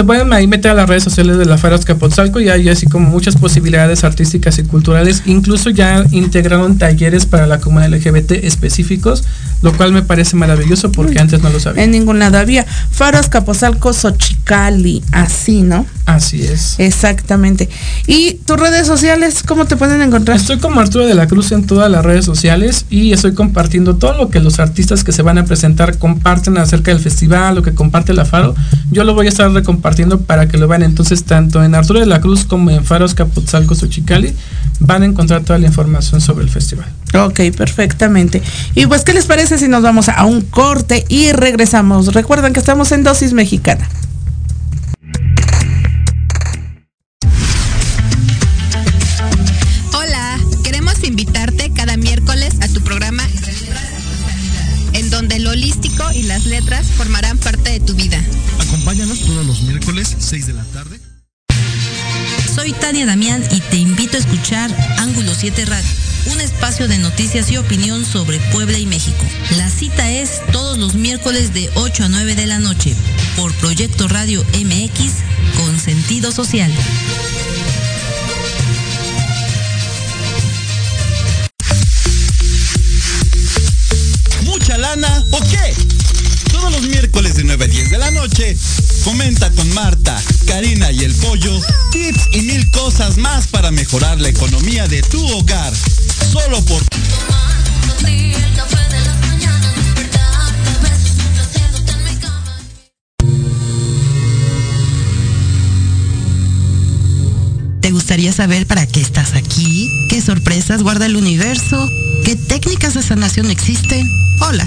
se 0.00 0.04
pueden 0.04 0.32
ahí 0.32 0.46
meter 0.46 0.70
a 0.70 0.74
las 0.74 0.88
redes 0.88 1.04
sociales 1.04 1.36
de 1.36 1.44
la 1.44 1.58
Faro 1.58 1.74
Azcapotzalco 1.74 2.40
y 2.40 2.48
hay 2.48 2.70
así 2.70 2.86
como 2.86 3.10
muchas 3.10 3.36
posibilidades 3.36 4.02
artísticas 4.02 4.58
y 4.58 4.62
culturales. 4.62 5.24
Incluso 5.26 5.68
ya 5.68 6.06
integraron 6.10 6.78
talleres 6.78 7.26
para 7.26 7.46
la 7.46 7.60
comunidad 7.60 7.92
LGBT 7.92 8.32
específicos, 8.44 9.24
lo 9.60 9.74
cual 9.74 9.92
me 9.92 10.02
parece 10.02 10.36
maravilloso 10.36 10.90
porque 10.90 11.18
antes 11.18 11.42
no 11.42 11.50
lo 11.50 11.60
sabía. 11.60 11.84
En 11.84 11.90
ningún 11.90 12.18
lado 12.18 12.38
había. 12.38 12.64
Faro 12.64 13.18
Azcapotzalco 13.18 13.92
Xochicali, 13.92 15.02
así, 15.12 15.60
¿no? 15.60 15.84
Así 16.06 16.42
es. 16.42 16.76
Exactamente. 16.78 17.68
¿Y 18.06 18.34
tus 18.46 18.58
redes 18.58 18.86
sociales, 18.86 19.42
cómo 19.46 19.66
te 19.66 19.76
pueden 19.76 20.00
encontrar? 20.00 20.38
Estoy 20.38 20.58
como 20.58 20.80
Arturo 20.80 21.06
de 21.06 21.14
la 21.14 21.28
Cruz 21.28 21.52
en 21.52 21.66
todas 21.66 21.90
las 21.90 22.04
redes 22.04 22.24
sociales 22.24 22.86
y 22.88 23.12
estoy 23.12 23.34
compartiendo 23.34 23.96
todo 23.96 24.14
lo 24.14 24.30
que 24.30 24.40
los 24.40 24.60
artistas 24.60 25.04
que 25.04 25.12
se 25.12 25.20
van 25.20 25.36
a 25.36 25.44
presentar 25.44 25.98
comparten 25.98 26.56
acerca 26.56 26.90
del 26.90 27.00
festival, 27.00 27.54
lo 27.54 27.62
que 27.62 27.74
comparte 27.74 28.14
la 28.14 28.24
Faro. 28.24 28.54
Yo 28.90 29.04
lo 29.04 29.14
voy 29.14 29.26
a 29.26 29.28
estar 29.28 29.52
compartiendo 29.90 30.20
para 30.20 30.46
que 30.46 30.56
lo 30.56 30.68
vean. 30.68 30.84
Entonces, 30.84 31.24
tanto 31.24 31.64
en 31.64 31.74
Arturo 31.74 31.98
de 31.98 32.06
la 32.06 32.20
Cruz 32.20 32.44
como 32.44 32.70
en 32.70 32.84
Faros 32.84 33.14
Capotzalco 33.14 33.74
Xochicali 33.74 34.32
van 34.78 35.02
a 35.02 35.06
encontrar 35.06 35.42
toda 35.42 35.58
la 35.58 35.66
información 35.66 36.20
sobre 36.20 36.44
el 36.44 36.50
festival. 36.50 36.86
Ok, 37.12 37.40
perfectamente. 37.56 38.40
Y 38.76 38.86
pues, 38.86 39.02
¿qué 39.02 39.12
les 39.12 39.26
parece 39.26 39.58
si 39.58 39.66
nos 39.66 39.82
vamos 39.82 40.08
a 40.08 40.24
un 40.24 40.42
corte 40.42 41.04
y 41.08 41.32
regresamos? 41.32 42.14
Recuerden 42.14 42.52
que 42.52 42.60
estamos 42.60 42.92
en 42.92 43.02
Dosis 43.02 43.32
Mexicana. 43.32 43.88
y 56.14 56.22
las 56.22 56.44
letras 56.44 56.86
formarán 56.96 57.38
parte 57.38 57.70
de 57.70 57.80
tu 57.80 57.94
vida. 57.94 58.18
Los 59.50 59.62
miércoles 59.62 60.16
6 60.16 60.46
de 60.46 60.52
la 60.52 60.62
tarde. 60.66 61.00
Soy 62.54 62.72
Tania 62.72 63.04
Damián 63.04 63.42
y 63.50 63.58
te 63.58 63.78
invito 63.78 64.16
a 64.16 64.20
escuchar 64.20 64.70
Ángulo 64.98 65.34
7 65.34 65.64
Radio, 65.64 65.88
un 66.26 66.40
espacio 66.40 66.86
de 66.86 66.98
noticias 66.98 67.50
y 67.50 67.56
opinión 67.56 68.04
sobre 68.04 68.38
Puebla 68.52 68.78
y 68.78 68.86
México. 68.86 69.24
La 69.56 69.68
cita 69.68 70.08
es 70.08 70.40
todos 70.52 70.78
los 70.78 70.94
miércoles 70.94 71.52
de 71.52 71.68
8 71.74 72.04
a 72.04 72.08
9 72.08 72.36
de 72.36 72.46
la 72.46 72.60
noche 72.60 72.94
por 73.34 73.52
Proyecto 73.54 74.06
Radio 74.06 74.44
MX 74.54 75.14
con 75.56 75.80
sentido 75.80 76.30
social. 76.30 76.72
¿o 85.30 85.40
qué? 85.40 85.74
Todos 86.52 86.72
los 86.72 86.82
miércoles 86.82 87.34
de 87.34 87.44
9 87.44 87.64
a 87.64 87.68
10 87.68 87.90
de 87.90 87.98
la 87.98 88.10
noche, 88.10 88.56
comenta 89.04 89.50
con 89.52 89.72
Marta, 89.72 90.20
Karina 90.46 90.90
y 90.92 91.04
el 91.04 91.14
Pollo 91.14 91.60
tips 91.92 92.28
y 92.32 92.42
mil 92.42 92.70
cosas 92.70 93.18
más 93.18 93.46
para 93.46 93.70
mejorar 93.70 94.20
la 94.20 94.28
economía 94.28 94.86
de 94.86 95.02
tu 95.02 95.24
hogar. 95.32 95.72
Solo 96.32 96.60
por... 96.64 96.82
¿Te 107.80 107.90
gustaría 107.92 108.32
saber 108.32 108.66
para 108.66 108.86
qué 108.86 109.00
estás 109.00 109.34
aquí? 109.34 109.88
¿Qué 110.08 110.20
sorpresas 110.20 110.82
guarda 110.82 111.06
el 111.06 111.16
universo? 111.16 111.88
¿Qué 112.24 112.36
técnicas 112.36 112.94
de 112.94 113.02
sanación 113.02 113.50
existen? 113.50 114.06
Hola, 114.40 114.66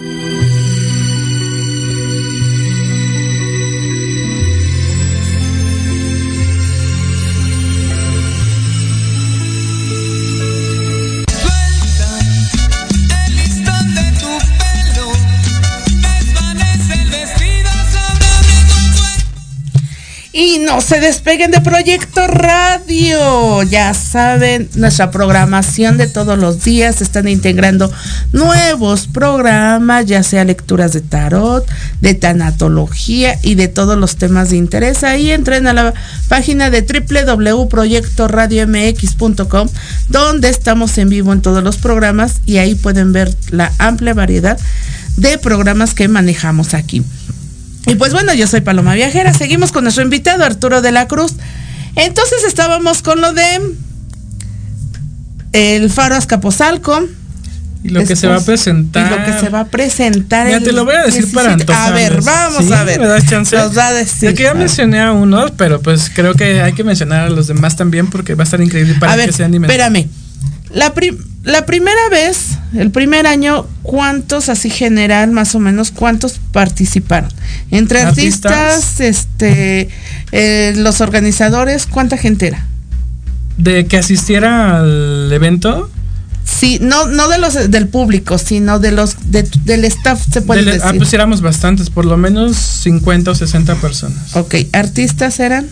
No 20.73 20.79
se 20.79 21.01
despeguen 21.01 21.51
de 21.51 21.59
Proyecto 21.59 22.25
Radio. 22.27 23.61
Ya 23.63 23.93
saben, 23.93 24.69
nuestra 24.75 25.11
programación 25.11 25.97
de 25.97 26.07
todos 26.07 26.39
los 26.39 26.63
días 26.63 27.01
están 27.01 27.27
integrando 27.27 27.91
nuevos 28.31 29.07
programas, 29.07 30.05
ya 30.05 30.23
sea 30.23 30.45
lecturas 30.45 30.93
de 30.93 31.01
tarot, 31.01 31.69
de 31.99 32.13
tanatología 32.13 33.37
y 33.43 33.55
de 33.55 33.67
todos 33.67 33.97
los 33.97 34.15
temas 34.15 34.51
de 34.51 34.57
interés. 34.57 35.03
Ahí 35.03 35.31
entren 35.31 35.67
a 35.67 35.73
la 35.73 35.93
página 36.29 36.69
de 36.69 36.83
www.proyectoradiomx.com, 36.83 39.67
donde 40.07 40.49
estamos 40.49 40.97
en 40.97 41.09
vivo 41.09 41.33
en 41.33 41.41
todos 41.41 41.61
los 41.63 41.75
programas 41.75 42.39
y 42.45 42.59
ahí 42.59 42.75
pueden 42.75 43.11
ver 43.11 43.35
la 43.49 43.73
amplia 43.77 44.13
variedad 44.13 44.57
de 45.17 45.37
programas 45.37 45.93
que 45.93 46.07
manejamos 46.07 46.73
aquí. 46.73 47.03
Y 47.87 47.95
pues 47.95 48.13
bueno, 48.13 48.33
yo 48.33 48.47
soy 48.47 48.61
Paloma 48.61 48.93
Viajera. 48.93 49.33
Seguimos 49.33 49.71
con 49.71 49.83
nuestro 49.83 50.03
invitado 50.03 50.43
Arturo 50.43 50.81
de 50.81 50.91
la 50.91 51.07
Cruz. 51.07 51.33
Entonces 51.95 52.43
estábamos 52.45 53.01
con 53.01 53.21
lo 53.21 53.33
de 53.33 53.59
el 55.53 55.89
Faro 55.89 56.15
Azcapotzalco. 56.15 57.07
Y 57.83 57.89
lo 57.89 58.05
que 58.05 58.15
se 58.15 58.27
va 58.27 58.37
a 58.37 58.41
presentar. 58.41 59.07
Y 59.07 59.09
lo 59.09 59.25
que 59.25 59.39
se 59.39 59.49
va 59.49 59.61
a 59.61 59.65
presentar. 59.65 60.47
Ya 60.49 60.59
te 60.59 60.71
lo 60.71 60.85
voy 60.85 60.95
a 60.95 61.03
decir 61.03 61.31
para 61.33 61.53
A 61.53 61.91
ver, 61.91 62.21
vamos 62.21 62.71
a 62.71 62.83
ver. 62.83 62.99
¿Me 62.99 63.07
das 63.07 63.25
chance? 63.25 63.55
Nos 63.55 63.75
va 63.75 63.87
a 63.87 63.93
decir. 63.93 64.29
Ya 64.29 64.35
que 64.35 64.43
ya 64.43 64.53
mencioné 64.53 65.01
a 65.01 65.11
unos, 65.11 65.51
pero 65.51 65.81
pues 65.81 66.11
creo 66.13 66.35
que 66.35 66.61
hay 66.61 66.73
que 66.73 66.83
mencionar 66.83 67.25
a 67.25 67.29
los 67.29 67.47
demás 67.47 67.75
también 67.75 68.07
porque 68.07 68.35
va 68.35 68.43
a 68.43 68.45
estar 68.45 68.61
increíble 68.61 68.95
para 68.99 69.13
a 69.13 69.15
ver, 69.15 69.27
que 69.27 69.33
sean 69.33 69.53
Espérame. 69.55 70.07
La, 70.69 70.93
la 71.43 71.65
primera 71.65 72.09
vez, 72.11 72.57
el 72.75 72.91
primer 72.91 73.25
año, 73.25 73.65
¿cuántos 73.81 74.47
así 74.49 74.69
general, 74.69 75.31
más 75.31 75.55
o 75.55 75.59
menos, 75.59 75.91
cuántos 75.91 76.39
participaron? 76.51 77.31
Entre 77.71 78.01
artistas, 78.01 78.99
este, 78.99 79.89
eh, 80.31 80.73
los 80.77 81.01
organizadores, 81.01 81.87
¿cuánta 81.87 82.17
gente 82.17 82.47
era? 82.47 82.67
De 83.57 83.85
que 83.87 83.97
asistiera 83.97 84.77
al 84.77 85.31
evento. 85.31 85.89
Sí, 86.43 86.79
no, 86.81 87.07
no 87.07 87.27
de 87.27 87.37
los 87.37 87.71
del 87.71 87.87
público, 87.87 88.37
sino 88.37 88.79
de 88.79 88.91
los 88.91 89.15
del 89.31 89.85
staff 89.85 90.21
se 90.31 90.41
puede 90.41 90.63
Del- 90.63 90.73
decir. 90.75 90.89
Ah, 90.89 90.93
pues 90.97 91.13
éramos 91.13 91.41
bastantes, 91.41 91.89
por 91.89 92.05
lo 92.05 92.17
menos 92.17 92.55
50 92.55 93.31
o 93.31 93.35
60 93.35 93.75
personas. 93.75 94.35
Ok, 94.35 94.55
artistas 94.73 95.39
eran. 95.39 95.67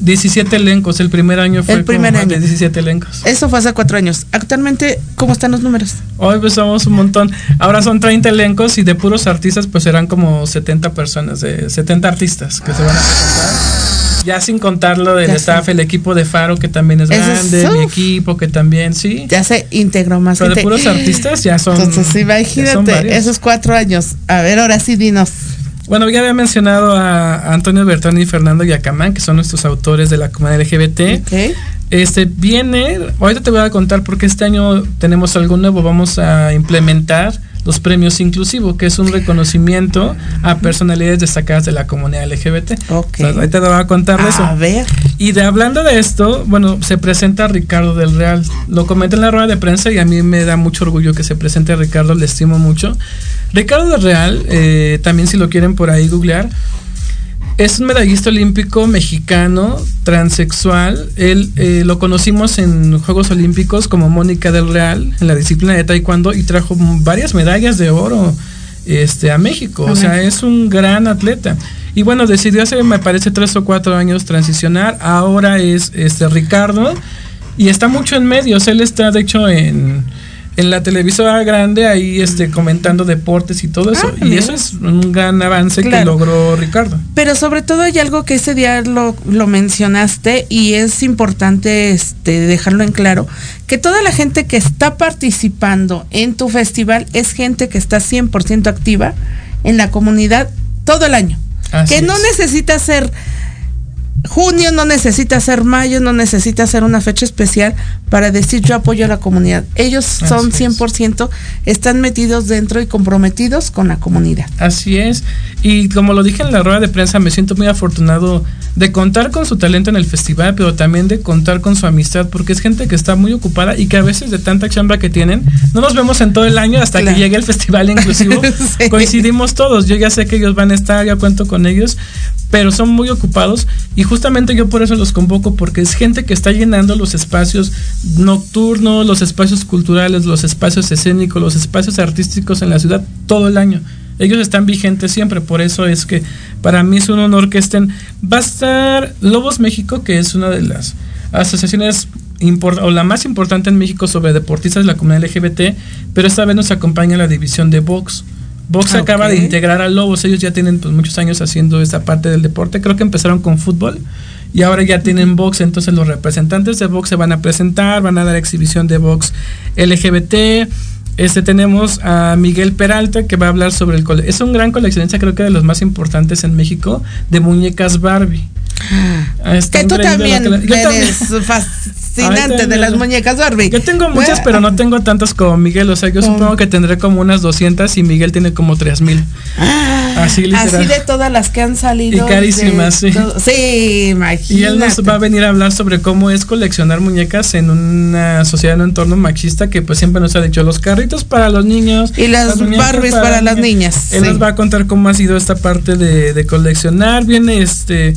17 0.00 0.56
elencos, 0.56 1.00
el 1.00 1.10
primer 1.10 1.40
año 1.40 1.62
fue 1.62 1.74
El 1.74 1.84
primer 1.84 2.16
año. 2.16 2.28
de 2.28 2.38
17 2.40 2.80
elencos. 2.80 3.22
Eso 3.26 3.48
fue 3.48 3.58
hace 3.58 3.72
cuatro 3.72 3.96
años. 3.98 4.26
Actualmente, 4.32 5.00
¿cómo 5.16 5.32
están 5.32 5.50
los 5.50 5.62
números? 5.62 5.94
Hoy 6.16 6.38
pues 6.38 6.54
somos 6.54 6.86
un 6.86 6.94
montón. 6.94 7.30
Ahora 7.58 7.82
son 7.82 8.00
30 8.00 8.28
elencos 8.28 8.78
y 8.78 8.82
de 8.82 8.94
puros 8.94 9.26
artistas 9.26 9.66
pues 9.66 9.84
serán 9.84 10.06
como 10.06 10.46
70 10.46 10.92
personas, 10.92 11.40
de 11.40 11.68
70 11.70 12.08
artistas 12.08 12.60
que 12.60 12.72
se 12.72 12.82
van 12.82 12.96
a 12.96 13.00
presentar. 13.00 13.68
Ya 14.24 14.40
sin 14.40 14.58
contar 14.58 14.98
lo 14.98 15.14
del 15.14 15.28
Ya 15.28 15.34
staff, 15.36 15.68
el 15.68 15.80
equipo 15.80 16.14
de 16.14 16.24
Faro 16.24 16.56
que 16.58 16.68
también 16.68 17.00
es 17.00 17.08
Eso 17.10 17.20
es- 17.20 17.50
grande, 17.52 17.78
mi 17.78 17.84
equipo 17.84 18.36
que 18.36 18.48
también, 18.48 18.92
sí. 18.94 19.26
Ya 19.28 19.42
se 19.44 19.66
integró 19.70 20.20
más 20.20 20.38
Pero 20.38 20.54
de 20.54 20.62
puros 20.62 20.86
artistas 20.86 21.42
ya 21.44 21.58
son. 21.58 21.76
Entonces, 21.80 22.06
ya 22.06 22.12
son 22.12 22.20
imagínate, 22.22 22.90
varios. 22.92 23.14
esos 23.14 23.38
cuatro 23.38 23.74
años. 23.74 24.16
A 24.26 24.42
ver, 24.42 24.58
ahora 24.58 24.80
sí, 24.80 24.96
dinos. 24.96 25.30
Bueno, 25.88 26.08
ya 26.10 26.20
había 26.20 26.34
mencionado 26.34 26.94
a 26.94 27.54
Antonio 27.54 27.84
Bertoni 27.84 28.22
y 28.22 28.26
Fernando 28.26 28.62
Yacamán, 28.62 29.14
que 29.14 29.20
son 29.20 29.36
nuestros 29.36 29.64
autores 29.64 30.10
de 30.10 30.18
la 30.18 30.30
comunidad 30.30 30.60
LGBT. 30.60 31.00
Este 31.90 32.26
viene, 32.26 32.98
ahorita 33.18 33.40
te 33.40 33.50
voy 33.50 33.60
a 33.60 33.70
contar 33.70 34.04
porque 34.04 34.26
este 34.26 34.44
año 34.44 34.82
tenemos 34.98 35.34
algo 35.36 35.56
nuevo, 35.56 35.82
vamos 35.82 36.18
a 36.18 36.52
implementar 36.52 37.40
los 37.68 37.80
premios 37.80 38.18
inclusivos, 38.20 38.76
que 38.78 38.86
es 38.86 38.98
un 38.98 39.12
reconocimiento 39.12 40.16
a 40.42 40.56
personalidades 40.56 41.18
destacadas 41.18 41.66
de 41.66 41.72
la 41.72 41.86
comunidad 41.86 42.26
LGBT. 42.26 42.72
Ok. 42.88 43.20
ahorita 43.20 43.60
te 43.60 43.68
voy 43.68 43.78
a 43.78 43.86
contar 43.86 44.22
de 44.22 44.30
eso. 44.30 44.42
A 44.42 44.54
ver. 44.54 44.86
Y 45.18 45.32
de 45.32 45.42
hablando 45.42 45.84
de 45.84 45.98
esto, 45.98 46.46
bueno, 46.46 46.82
se 46.82 46.96
presenta 46.96 47.46
Ricardo 47.46 47.94
del 47.94 48.16
Real. 48.16 48.42
Lo 48.68 48.86
comenté 48.86 49.16
en 49.16 49.20
la 49.20 49.30
rueda 49.30 49.46
de 49.46 49.58
prensa 49.58 49.92
y 49.92 49.98
a 49.98 50.06
mí 50.06 50.22
me 50.22 50.46
da 50.46 50.56
mucho 50.56 50.84
orgullo 50.84 51.12
que 51.12 51.22
se 51.22 51.36
presente 51.36 51.74
a 51.74 51.76
Ricardo, 51.76 52.14
le 52.14 52.24
estimo 52.24 52.58
mucho. 52.58 52.96
Ricardo 53.52 53.90
del 53.90 54.00
Real, 54.00 54.46
eh, 54.48 54.98
también 55.02 55.28
si 55.28 55.36
lo 55.36 55.50
quieren 55.50 55.74
por 55.74 55.90
ahí 55.90 56.08
googlear, 56.08 56.48
es 57.58 57.80
un 57.80 57.86
medallista 57.86 58.30
olímpico 58.30 58.86
mexicano, 58.86 59.76
transexual. 60.04 61.10
Él 61.16 61.50
eh, 61.56 61.82
lo 61.84 61.98
conocimos 61.98 62.58
en 62.58 63.00
Juegos 63.00 63.32
Olímpicos 63.32 63.88
como 63.88 64.08
Mónica 64.08 64.52
del 64.52 64.72
Real, 64.72 65.12
en 65.20 65.26
la 65.26 65.34
disciplina 65.34 65.74
de 65.74 65.82
Taekwondo, 65.82 66.32
y 66.32 66.44
trajo 66.44 66.76
varias 66.78 67.34
medallas 67.34 67.76
de 67.76 67.90
oro 67.90 68.32
este, 68.86 69.32
a 69.32 69.38
México. 69.38 69.84
O 69.84 69.96
sea, 69.96 70.22
es 70.22 70.44
un 70.44 70.70
gran 70.70 71.08
atleta. 71.08 71.56
Y 71.96 72.02
bueno, 72.02 72.28
decidió 72.28 72.62
hace, 72.62 72.80
me 72.84 73.00
parece, 73.00 73.32
tres 73.32 73.56
o 73.56 73.64
cuatro 73.64 73.96
años 73.96 74.24
transicionar. 74.24 74.96
Ahora 75.00 75.58
es 75.58 75.90
este 75.96 76.28
Ricardo. 76.28 76.94
Y 77.56 77.70
está 77.70 77.88
mucho 77.88 78.14
en 78.14 78.24
medios. 78.24 78.68
Él 78.68 78.80
está, 78.80 79.10
de 79.10 79.18
hecho, 79.18 79.48
en, 79.48 80.04
en 80.58 80.70
la 80.70 80.82
televisora 80.82 81.44
grande, 81.44 81.86
ahí 81.86 82.20
este, 82.20 82.50
comentando 82.50 83.04
deportes 83.04 83.62
y 83.62 83.68
todo 83.68 83.92
eso. 83.92 84.12
Ah, 84.20 84.24
y 84.26 84.36
eso 84.36 84.52
es 84.52 84.72
un 84.72 85.12
gran 85.12 85.40
avance 85.40 85.84
que 85.84 86.04
logró 86.04 86.56
Ricardo. 86.56 86.98
Pero 87.14 87.36
sobre 87.36 87.62
todo 87.62 87.82
hay 87.82 87.96
algo 88.00 88.24
que 88.24 88.34
ese 88.34 88.56
día 88.56 88.82
lo, 88.82 89.14
lo 89.24 89.46
mencionaste 89.46 90.46
y 90.48 90.74
es 90.74 91.04
importante 91.04 91.92
este, 91.92 92.40
dejarlo 92.40 92.82
en 92.82 92.90
claro, 92.90 93.28
que 93.68 93.78
toda 93.78 94.02
la 94.02 94.10
gente 94.10 94.48
que 94.48 94.56
está 94.56 94.96
participando 94.96 96.08
en 96.10 96.34
tu 96.34 96.48
festival 96.48 97.06
es 97.12 97.34
gente 97.34 97.68
que 97.68 97.78
está 97.78 97.98
100% 97.98 98.66
activa 98.66 99.14
en 99.62 99.76
la 99.76 99.92
comunidad 99.92 100.50
todo 100.82 101.06
el 101.06 101.14
año. 101.14 101.38
Así 101.70 101.94
que 101.94 102.02
no 102.02 102.16
es. 102.16 102.22
necesita 102.36 102.80
ser 102.80 103.12
junio, 104.28 104.70
no 104.72 104.84
necesita 104.84 105.40
ser 105.40 105.64
mayo, 105.64 106.00
no 106.00 106.12
necesita 106.12 106.66
ser 106.66 106.84
una 106.84 107.00
fecha 107.00 107.24
especial 107.24 107.74
para 108.10 108.30
decir 108.30 108.60
yo 108.62 108.74
apoyo 108.76 109.04
a 109.04 109.08
la 109.08 109.18
comunidad. 109.18 109.64
Ellos 109.74 110.04
son 110.04 110.48
Así 110.52 110.64
es. 110.64 110.78
100%, 110.78 111.28
están 111.66 112.00
metidos 112.00 112.46
dentro 112.48 112.80
y 112.80 112.86
comprometidos 112.86 113.70
con 113.70 113.88
la 113.88 113.96
comunidad. 113.96 114.46
Así 114.58 114.98
es. 114.98 115.24
Y 115.62 115.88
como 115.88 116.12
lo 116.12 116.22
dije 116.22 116.42
en 116.42 116.52
la 116.52 116.62
rueda 116.62 116.80
de 116.80 116.88
prensa, 116.88 117.18
me 117.18 117.30
siento 117.30 117.56
muy 117.56 117.66
afortunado 117.66 118.44
de 118.76 118.92
contar 118.92 119.30
con 119.30 119.44
su 119.44 119.56
talento 119.56 119.90
en 119.90 119.96
el 119.96 120.04
festival, 120.04 120.54
pero 120.54 120.74
también 120.74 121.08
de 121.08 121.20
contar 121.20 121.60
con 121.60 121.74
su 121.74 121.86
amistad, 121.86 122.28
porque 122.28 122.52
es 122.52 122.60
gente 122.60 122.86
que 122.86 122.94
está 122.94 123.16
muy 123.16 123.32
ocupada 123.32 123.76
y 123.76 123.86
que 123.86 123.96
a 123.96 124.02
veces 124.02 124.30
de 124.30 124.38
tanta 124.38 124.68
chamba 124.68 124.98
que 124.98 125.10
tienen, 125.10 125.44
no 125.74 125.80
nos 125.80 125.94
vemos 125.94 126.20
en 126.20 126.32
todo 126.32 126.44
el 126.44 126.58
año 126.58 126.80
hasta 126.80 127.00
Claro. 127.00 127.16
que 127.16 127.22
llegue 127.22 127.36
el 127.36 127.42
festival 127.44 127.90
inclusivo. 127.90 128.40
Sí. 128.78 128.88
Coincidimos 128.90 129.54
todos. 129.54 129.86
Yo 129.86 129.96
ya 129.96 130.10
sé 130.10 130.26
que 130.26 130.36
ellos 130.36 130.54
van 130.54 130.70
a 130.70 130.74
estar, 130.74 131.04
ya 131.06 131.16
cuento 131.16 131.46
con 131.46 131.66
ellos, 131.66 131.96
pero 132.50 132.70
son 132.70 132.88
muy 132.90 133.08
ocupados 133.08 133.66
y 133.96 134.02
justamente 134.02 134.17
yo 134.54 134.68
por 134.68 134.82
eso 134.82 134.94
los 134.94 135.12
convoco, 135.12 135.54
porque 135.54 135.80
es 135.80 135.94
gente 135.94 136.24
que 136.24 136.34
está 136.34 136.52
llenando 136.52 136.96
los 136.96 137.14
espacios 137.14 137.72
nocturnos, 138.16 139.06
los 139.06 139.22
espacios 139.22 139.64
culturales, 139.64 140.24
los 140.24 140.44
espacios 140.44 140.90
escénicos, 140.90 141.40
los 141.40 141.56
espacios 141.56 141.98
artísticos 141.98 142.62
en 142.62 142.70
la 142.70 142.78
ciudad 142.78 143.04
todo 143.26 143.48
el 143.48 143.56
año. 143.56 143.80
Ellos 144.18 144.38
están 144.38 144.66
vigentes 144.66 145.12
siempre, 145.12 145.40
por 145.40 145.60
eso 145.60 145.86
es 145.86 146.04
que 146.04 146.22
para 146.60 146.82
mí 146.82 146.96
es 146.96 147.08
un 147.08 147.20
honor 147.20 147.50
que 147.50 147.58
estén. 147.58 147.90
Va 148.20 148.38
a 148.38 148.40
estar 148.40 149.14
Lobos 149.20 149.60
México, 149.60 150.02
que 150.02 150.18
es 150.18 150.34
una 150.34 150.48
de 150.50 150.62
las 150.62 150.94
asociaciones 151.32 152.08
o 152.82 152.90
la 152.90 153.04
más 153.04 153.24
importante 153.24 153.68
en 153.70 153.78
México 153.78 154.06
sobre 154.06 154.32
deportistas 154.32 154.84
de 154.84 154.86
la 154.86 154.96
comunidad 154.96 155.24
LGBT, 155.24 155.76
pero 156.14 156.28
esta 156.28 156.44
vez 156.44 156.56
nos 156.56 156.70
acompaña 156.70 157.16
la 157.16 157.26
división 157.26 157.70
de 157.70 157.80
box. 157.80 158.24
Box 158.68 158.94
Ah, 158.94 158.98
acaba 158.98 159.28
de 159.28 159.36
integrar 159.36 159.80
a 159.80 159.88
Lobos, 159.88 160.24
ellos 160.24 160.40
ya 160.40 160.52
tienen 160.52 160.78
pues, 160.78 160.92
muchos 160.92 161.16
años 161.18 161.40
haciendo 161.40 161.80
esta 161.80 162.04
parte 162.04 162.28
del 162.28 162.42
deporte, 162.42 162.80
creo 162.80 162.96
que 162.96 163.02
empezaron 163.02 163.40
con 163.40 163.58
fútbol 163.58 163.98
y 164.52 164.62
ahora 164.62 164.82
ya 164.82 165.00
tienen 165.00 165.36
box, 165.36 165.60
entonces 165.60 165.92
los 165.94 166.06
representantes 166.06 166.78
de 166.78 166.86
box 166.86 167.10
se 167.10 167.16
van 167.16 167.32
a 167.32 167.40
presentar, 167.40 168.02
van 168.02 168.18
a 168.18 168.24
dar 168.24 168.36
exhibición 168.36 168.86
de 168.86 168.98
box 168.98 169.32
LGBT. 169.76 170.68
Este 171.16 171.42
tenemos 171.42 171.98
a 172.02 172.36
Miguel 172.38 172.72
Peralta 172.72 173.26
que 173.26 173.36
va 173.36 173.46
a 173.46 173.48
hablar 173.48 173.72
sobre 173.72 173.96
el 173.96 174.04
cole 174.04 174.28
es 174.28 174.40
un 174.40 174.52
gran 174.52 174.70
coleccionista, 174.70 175.18
creo 175.18 175.34
que 175.34 175.42
de 175.42 175.50
los 175.50 175.64
más 175.64 175.82
importantes 175.82 176.44
en 176.44 176.54
México 176.54 177.02
de 177.30 177.40
muñecas 177.40 178.00
Barbie. 178.00 178.48
Ah, 179.44 179.58
Que 179.70 179.84
tú 179.84 179.96
también 179.98 180.44
que 180.66 180.74
eres 180.82 181.18
fascinante 181.44 182.66
de 182.66 182.76
las 182.76 182.94
muñecas 182.94 183.36
Barbie. 183.36 183.70
Yo 183.70 183.80
tengo 183.82 184.08
muchas, 184.10 184.40
pero 184.40 184.60
no 184.60 184.74
tengo 184.74 185.00
tantas 185.00 185.34
como 185.34 185.56
Miguel. 185.56 185.88
O 185.90 185.96
sea, 185.96 186.08
yo 186.08 186.20
Como- 186.20 186.34
supongo 186.34 186.56
que 186.56 186.66
tendré 186.66 186.98
como 186.98 187.20
unas 187.20 187.42
200 187.42 187.96
y 187.96 188.02
Miguel 188.02 188.32
tiene 188.32 188.52
como 188.52 188.76
3000. 188.76 189.24
Así 190.16 190.42
literal. 190.42 190.68
Así 190.68 190.86
de 190.86 191.00
todas 191.06 191.30
las 191.30 191.48
que 191.48 191.62
han 191.62 191.76
salido. 191.76 192.26
Y 192.26 192.28
carísimas, 192.28 193.00
de 193.00 193.12
sí. 193.12 193.18
todo- 193.18 193.38
Sí, 193.38 194.08
imagínate. 194.10 194.54
Y 194.54 194.64
él 194.64 194.78
nos 194.78 194.98
va 195.06 195.14
a 195.14 195.18
venir 195.18 195.44
a 195.44 195.50
hablar 195.50 195.70
sobre 195.72 196.00
cómo 196.00 196.30
es 196.30 196.44
coleccionar 196.44 197.00
muñecas 197.00 197.54
en 197.54 197.70
una 197.70 198.44
sociedad, 198.44 198.74
en 198.74 198.82
un 198.82 198.88
entorno 198.90 199.16
machista 199.16 199.70
que 199.70 199.80
pues 199.82 199.98
siempre 199.98 200.20
nos 200.20 200.34
ha 200.34 200.40
dicho 200.40 200.62
los 200.64 200.80
carritos 200.80 201.22
para 201.24 201.50
los 201.50 201.64
niños. 201.66 202.12
Y 202.16 202.26
las 202.28 202.56
muñecas 202.56 202.92
Barbies 202.92 203.14
para 203.14 203.42
las 203.42 203.58
niñas, 203.58 204.12
Él 204.12 204.22
sí. 204.24 204.28
nos 204.28 204.42
va 204.42 204.48
a 204.48 204.54
contar 204.56 204.86
cómo 204.86 205.08
ha 205.08 205.14
sido 205.14 205.36
esta 205.36 205.54
parte 205.54 205.96
de, 205.96 206.32
de 206.32 206.46
coleccionar. 206.46 207.24
Viene 207.24 207.62
este... 207.62 208.14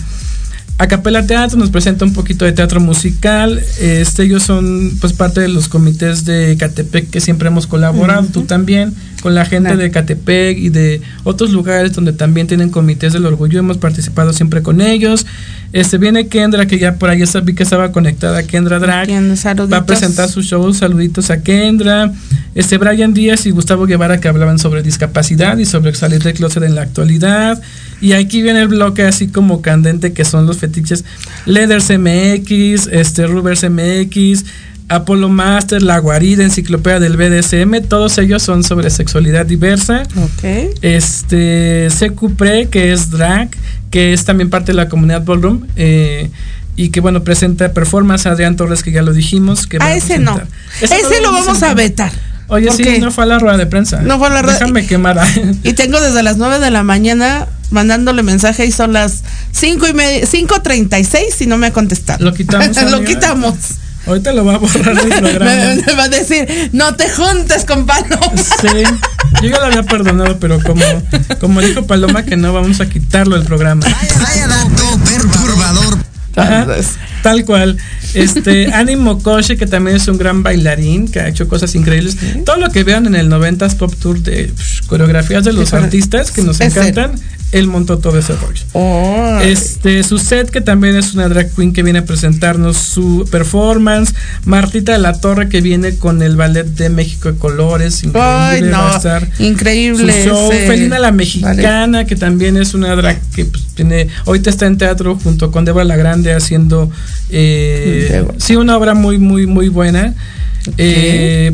Acapela 0.82 1.28
Teatro 1.28 1.60
nos 1.60 1.70
presenta 1.70 2.06
un 2.06 2.14
poquito 2.14 2.44
de 2.44 2.54
teatro 2.54 2.80
musical. 2.80 3.64
Este, 3.80 4.24
ellos 4.24 4.42
son 4.42 4.98
pues 5.00 5.14
parte 5.14 5.40
de 5.40 5.48
los 5.48 5.68
comités 5.68 6.26
de 6.26 6.58
Catepec 6.58 7.08
que 7.12 7.22
siempre 7.22 7.50
hemos 7.50 7.68
colaborado, 7.68 8.26
tú 8.34 8.46
también. 8.46 8.96
Con 9.22 9.36
la 9.36 9.46
gente 9.46 9.78
de 9.78 9.92
Catepec 9.92 10.58
y 10.58 10.70
de 10.70 11.02
otros 11.24 11.52
lugares 11.52 11.94
donde 11.94 12.12
también 12.14 12.48
tienen 12.48 12.70
comités 12.70 13.14
del 13.14 13.26
orgullo. 13.26 13.60
Hemos 13.60 13.78
participado 13.78 14.34
siempre 14.34 14.62
con 14.62 14.82
ellos. 14.82 15.26
Este 15.74 15.98
viene 15.98 16.28
Kendra, 16.28 16.66
que 16.66 16.78
ya 16.78 16.96
por 16.96 17.10
ahí 17.10 17.24
vi 17.44 17.56
que 17.56 17.64
estaba 17.64 17.92
conectada, 17.94 18.44
Kendra 18.44 18.80
Drag. 18.80 19.10
Va 19.10 19.78
a 19.78 19.86
presentar 19.86 20.28
su 20.28 20.42
show. 20.42 20.74
Saluditos 20.74 21.30
a 21.30 21.42
Kendra. 21.42 22.12
Este 22.56 22.78
Brian 22.78 23.14
Díaz 23.14 23.46
y 23.46 23.52
Gustavo 23.52 23.86
Guevara 23.86 24.20
que 24.20 24.28
hablaban 24.28 24.60
sobre 24.60 24.84
discapacidad 24.84 25.58
y 25.58 25.66
sobre 25.66 25.96
salir 25.96 26.22
del 26.22 26.34
closet 26.34 26.64
en 26.64 26.76
la 26.76 26.82
actualidad. 26.82 27.62
Y 28.02 28.14
aquí 28.14 28.42
viene 28.42 28.62
el 28.62 28.68
bloque 28.68 29.04
así 29.04 29.28
como 29.28 29.62
candente 29.62 30.12
que 30.12 30.26
son 30.26 30.46
los 30.46 30.58
fetiches 30.58 31.06
Leathers 31.46 31.90
MX, 31.92 32.88
este 32.92 33.28
Rubers 33.28 33.64
MX, 33.64 34.44
Apollo 34.92 35.30
Master, 35.30 35.82
La 35.82 35.98
Guarida, 36.00 36.44
Enciclopedia 36.44 37.00
del 37.00 37.16
BDSM, 37.18 37.88
todos 37.88 38.18
ellos 38.18 38.44
son 38.44 38.64
sobre 38.64 38.90
sexualidad 38.90 39.46
diversa. 39.46 40.04
Ok. 40.18 40.74
Este, 40.82 41.90
Secupre, 41.90 42.68
que 42.70 42.92
es 42.92 43.10
drag, 43.10 43.50
que 43.90 44.14
es 44.14 44.26
también 44.26 44.50
parte 44.50 44.72
de 44.72 44.76
la 44.76 44.90
comunidad 44.90 45.24
Ballroom. 45.24 45.66
eh, 45.76 46.30
y 46.78 46.90
que 46.90 47.00
bueno, 47.02 47.24
presenta 47.24 47.74
performance 47.74 48.26
Adrián 48.26 48.56
Torres, 48.56 48.82
que 48.82 48.92
ya 48.92 49.02
lo 49.02 49.14
dijimos. 49.14 49.68
Que 49.68 49.78
va 49.78 49.86
Ah, 49.88 49.94
ese 49.96 50.20
no. 50.20 50.36
presentar. 50.80 51.00
Ese, 51.00 51.22
lo 51.22 51.32
vamos 51.32 51.62
a 51.64 51.74
vetar. 51.74 52.12
Oye, 52.48 52.68
¿Por 52.68 52.76
sí, 52.78 52.98
no 53.00 53.12
fue 53.12 53.26
a 53.26 53.28
la 53.28 53.40
rueda 53.40 53.58
de 53.58 53.66
prensa. 53.68 54.02
No 54.02 54.18
fue 54.18 54.28
a 54.28 54.30
la 54.32 54.42
rueda- 54.42 54.58
Déjame 54.60 54.86
quemar. 54.88 55.20
a- 55.20 55.28
Y 55.64 55.74
tengo 55.74 56.00
desde 56.02 56.24
las 56.24 56.38
9 56.38 56.60
de 56.60 56.72
la 56.72 56.84
mañana 56.84 57.48
mandándole 57.72 58.24
mensaje 58.24 58.66
y 58.66 58.72
son 58.72 58.94
las 58.94 59.24
5 59.52 59.88
y 59.88 59.94
media, 59.94 60.26
5.36 60.26 61.42
y 61.42 61.46
no 61.46 61.58
me 61.58 61.68
ha 61.68 61.74
contestado. 61.74 62.24
Lo 62.24 62.34
quitamos. 62.34 62.76
lo 62.92 63.04
quitamos. 63.04 63.56
Ahorita 64.12 64.34
lo 64.34 64.44
va 64.44 64.56
a 64.56 64.58
borrar 64.58 65.02
del 65.02 65.10
programa. 65.22 65.46
Me, 65.46 65.76
me 65.88 65.94
va 65.94 66.04
a 66.04 66.10
decir, 66.10 66.70
no 66.74 66.96
te 66.96 67.10
juntes 67.10 67.64
con 67.64 67.86
Paloma. 67.86 68.34
Sí, 68.36 68.84
yo 69.42 69.50
ya 69.50 69.60
lo 69.60 69.66
había 69.68 69.84
perdonado, 69.84 70.38
pero 70.38 70.62
como, 70.62 70.84
como 71.40 71.62
dijo 71.62 71.88
Paloma 71.88 72.24
que 72.24 72.36
no 72.36 72.52
vamos 72.52 72.82
a 72.82 72.90
quitarlo 72.90 73.38
del 73.38 73.46
programa. 73.46 73.86
Vaya 74.20 74.48
dato 74.48 75.00
perturbador. 75.06 75.98
Ajá, 76.36 76.68
tal 77.24 77.46
cual. 77.46 77.78
Este, 78.14 78.74
Ánimo 78.74 79.22
Koshi, 79.24 79.56
que 79.56 79.66
también 79.66 79.96
es 79.96 80.08
un 80.10 80.18
gran 80.18 80.44
bailarín, 80.44 81.08
que 81.08 81.22
ha 81.22 81.28
hecho 81.30 81.48
cosas 81.48 81.74
increíbles. 81.76 82.18
Todo 82.46 82.58
lo 82.58 82.70
que 82.70 82.84
vean 82.84 83.06
en 83.06 83.16
el 83.16 83.30
90s 83.30 83.76
Pop 83.78 83.94
Tour 83.96 84.22
de 84.22 84.52
coreografías 84.88 85.46
de 85.46 85.54
los 85.54 85.74
artistas 85.74 86.32
que 86.32 86.42
nos 86.42 86.60
es 86.60 86.76
él. 86.76 86.94
Él 87.52 87.68
montó 87.68 87.98
todo 87.98 88.18
ese 88.18 88.34
rollo. 88.36 88.64
Oh, 88.74 89.40
Este, 89.44 90.04
su 90.04 90.18
set, 90.18 90.50
que 90.50 90.62
también 90.62 90.96
es 90.96 91.14
una 91.14 91.28
drag 91.28 91.54
queen 91.54 91.74
que 91.74 91.84
viene 91.84 92.00
a 92.00 92.06
presentarnos 92.06 92.78
su 92.78 93.28
performance. 93.30 94.14
Martita 94.46 94.94
de 94.94 95.00
la 95.00 95.14
Torre, 95.20 95.50
que 95.50 95.62
viene 95.62 95.96
con 95.96 96.22
el 96.22 96.36
ballet 96.36 96.66
de 96.66 96.90
México 96.90 97.32
de 97.32 97.38
Colores. 97.38 98.04
Increíble, 98.04 98.22
Ay, 98.24 98.62
no, 98.62 98.78
va 98.78 98.94
a 98.94 98.98
estar 98.98 99.28
increíble 99.40 100.24
su 100.24 100.30
show. 100.30 100.52
ese 100.52 100.68
Felina 100.68 101.00
la 101.00 101.12
Mexicana, 101.12 102.06
que 102.06 102.16
también 102.16 102.58
es 102.58 102.74
una 102.74 102.96
drag 102.96 103.20
que 103.36 103.46
pues, 103.46 103.64
tiene, 103.76 104.08
ahorita 104.26 104.50
está 104.50 104.66
en 104.68 104.78
teatro 104.78 105.18
junto 105.22 105.52
con 105.52 105.66
Débora 105.66 105.86
la 105.86 105.98
Grande 105.98 106.34
haciendo 106.34 106.90
eh, 107.30 108.26
sí 108.38 108.56
una 108.56 108.78
obra 108.78 108.94
muy 108.94 109.18
muy 109.18 109.46
muy 109.48 109.70
buena. 109.70 110.14
Eh, 110.78 111.52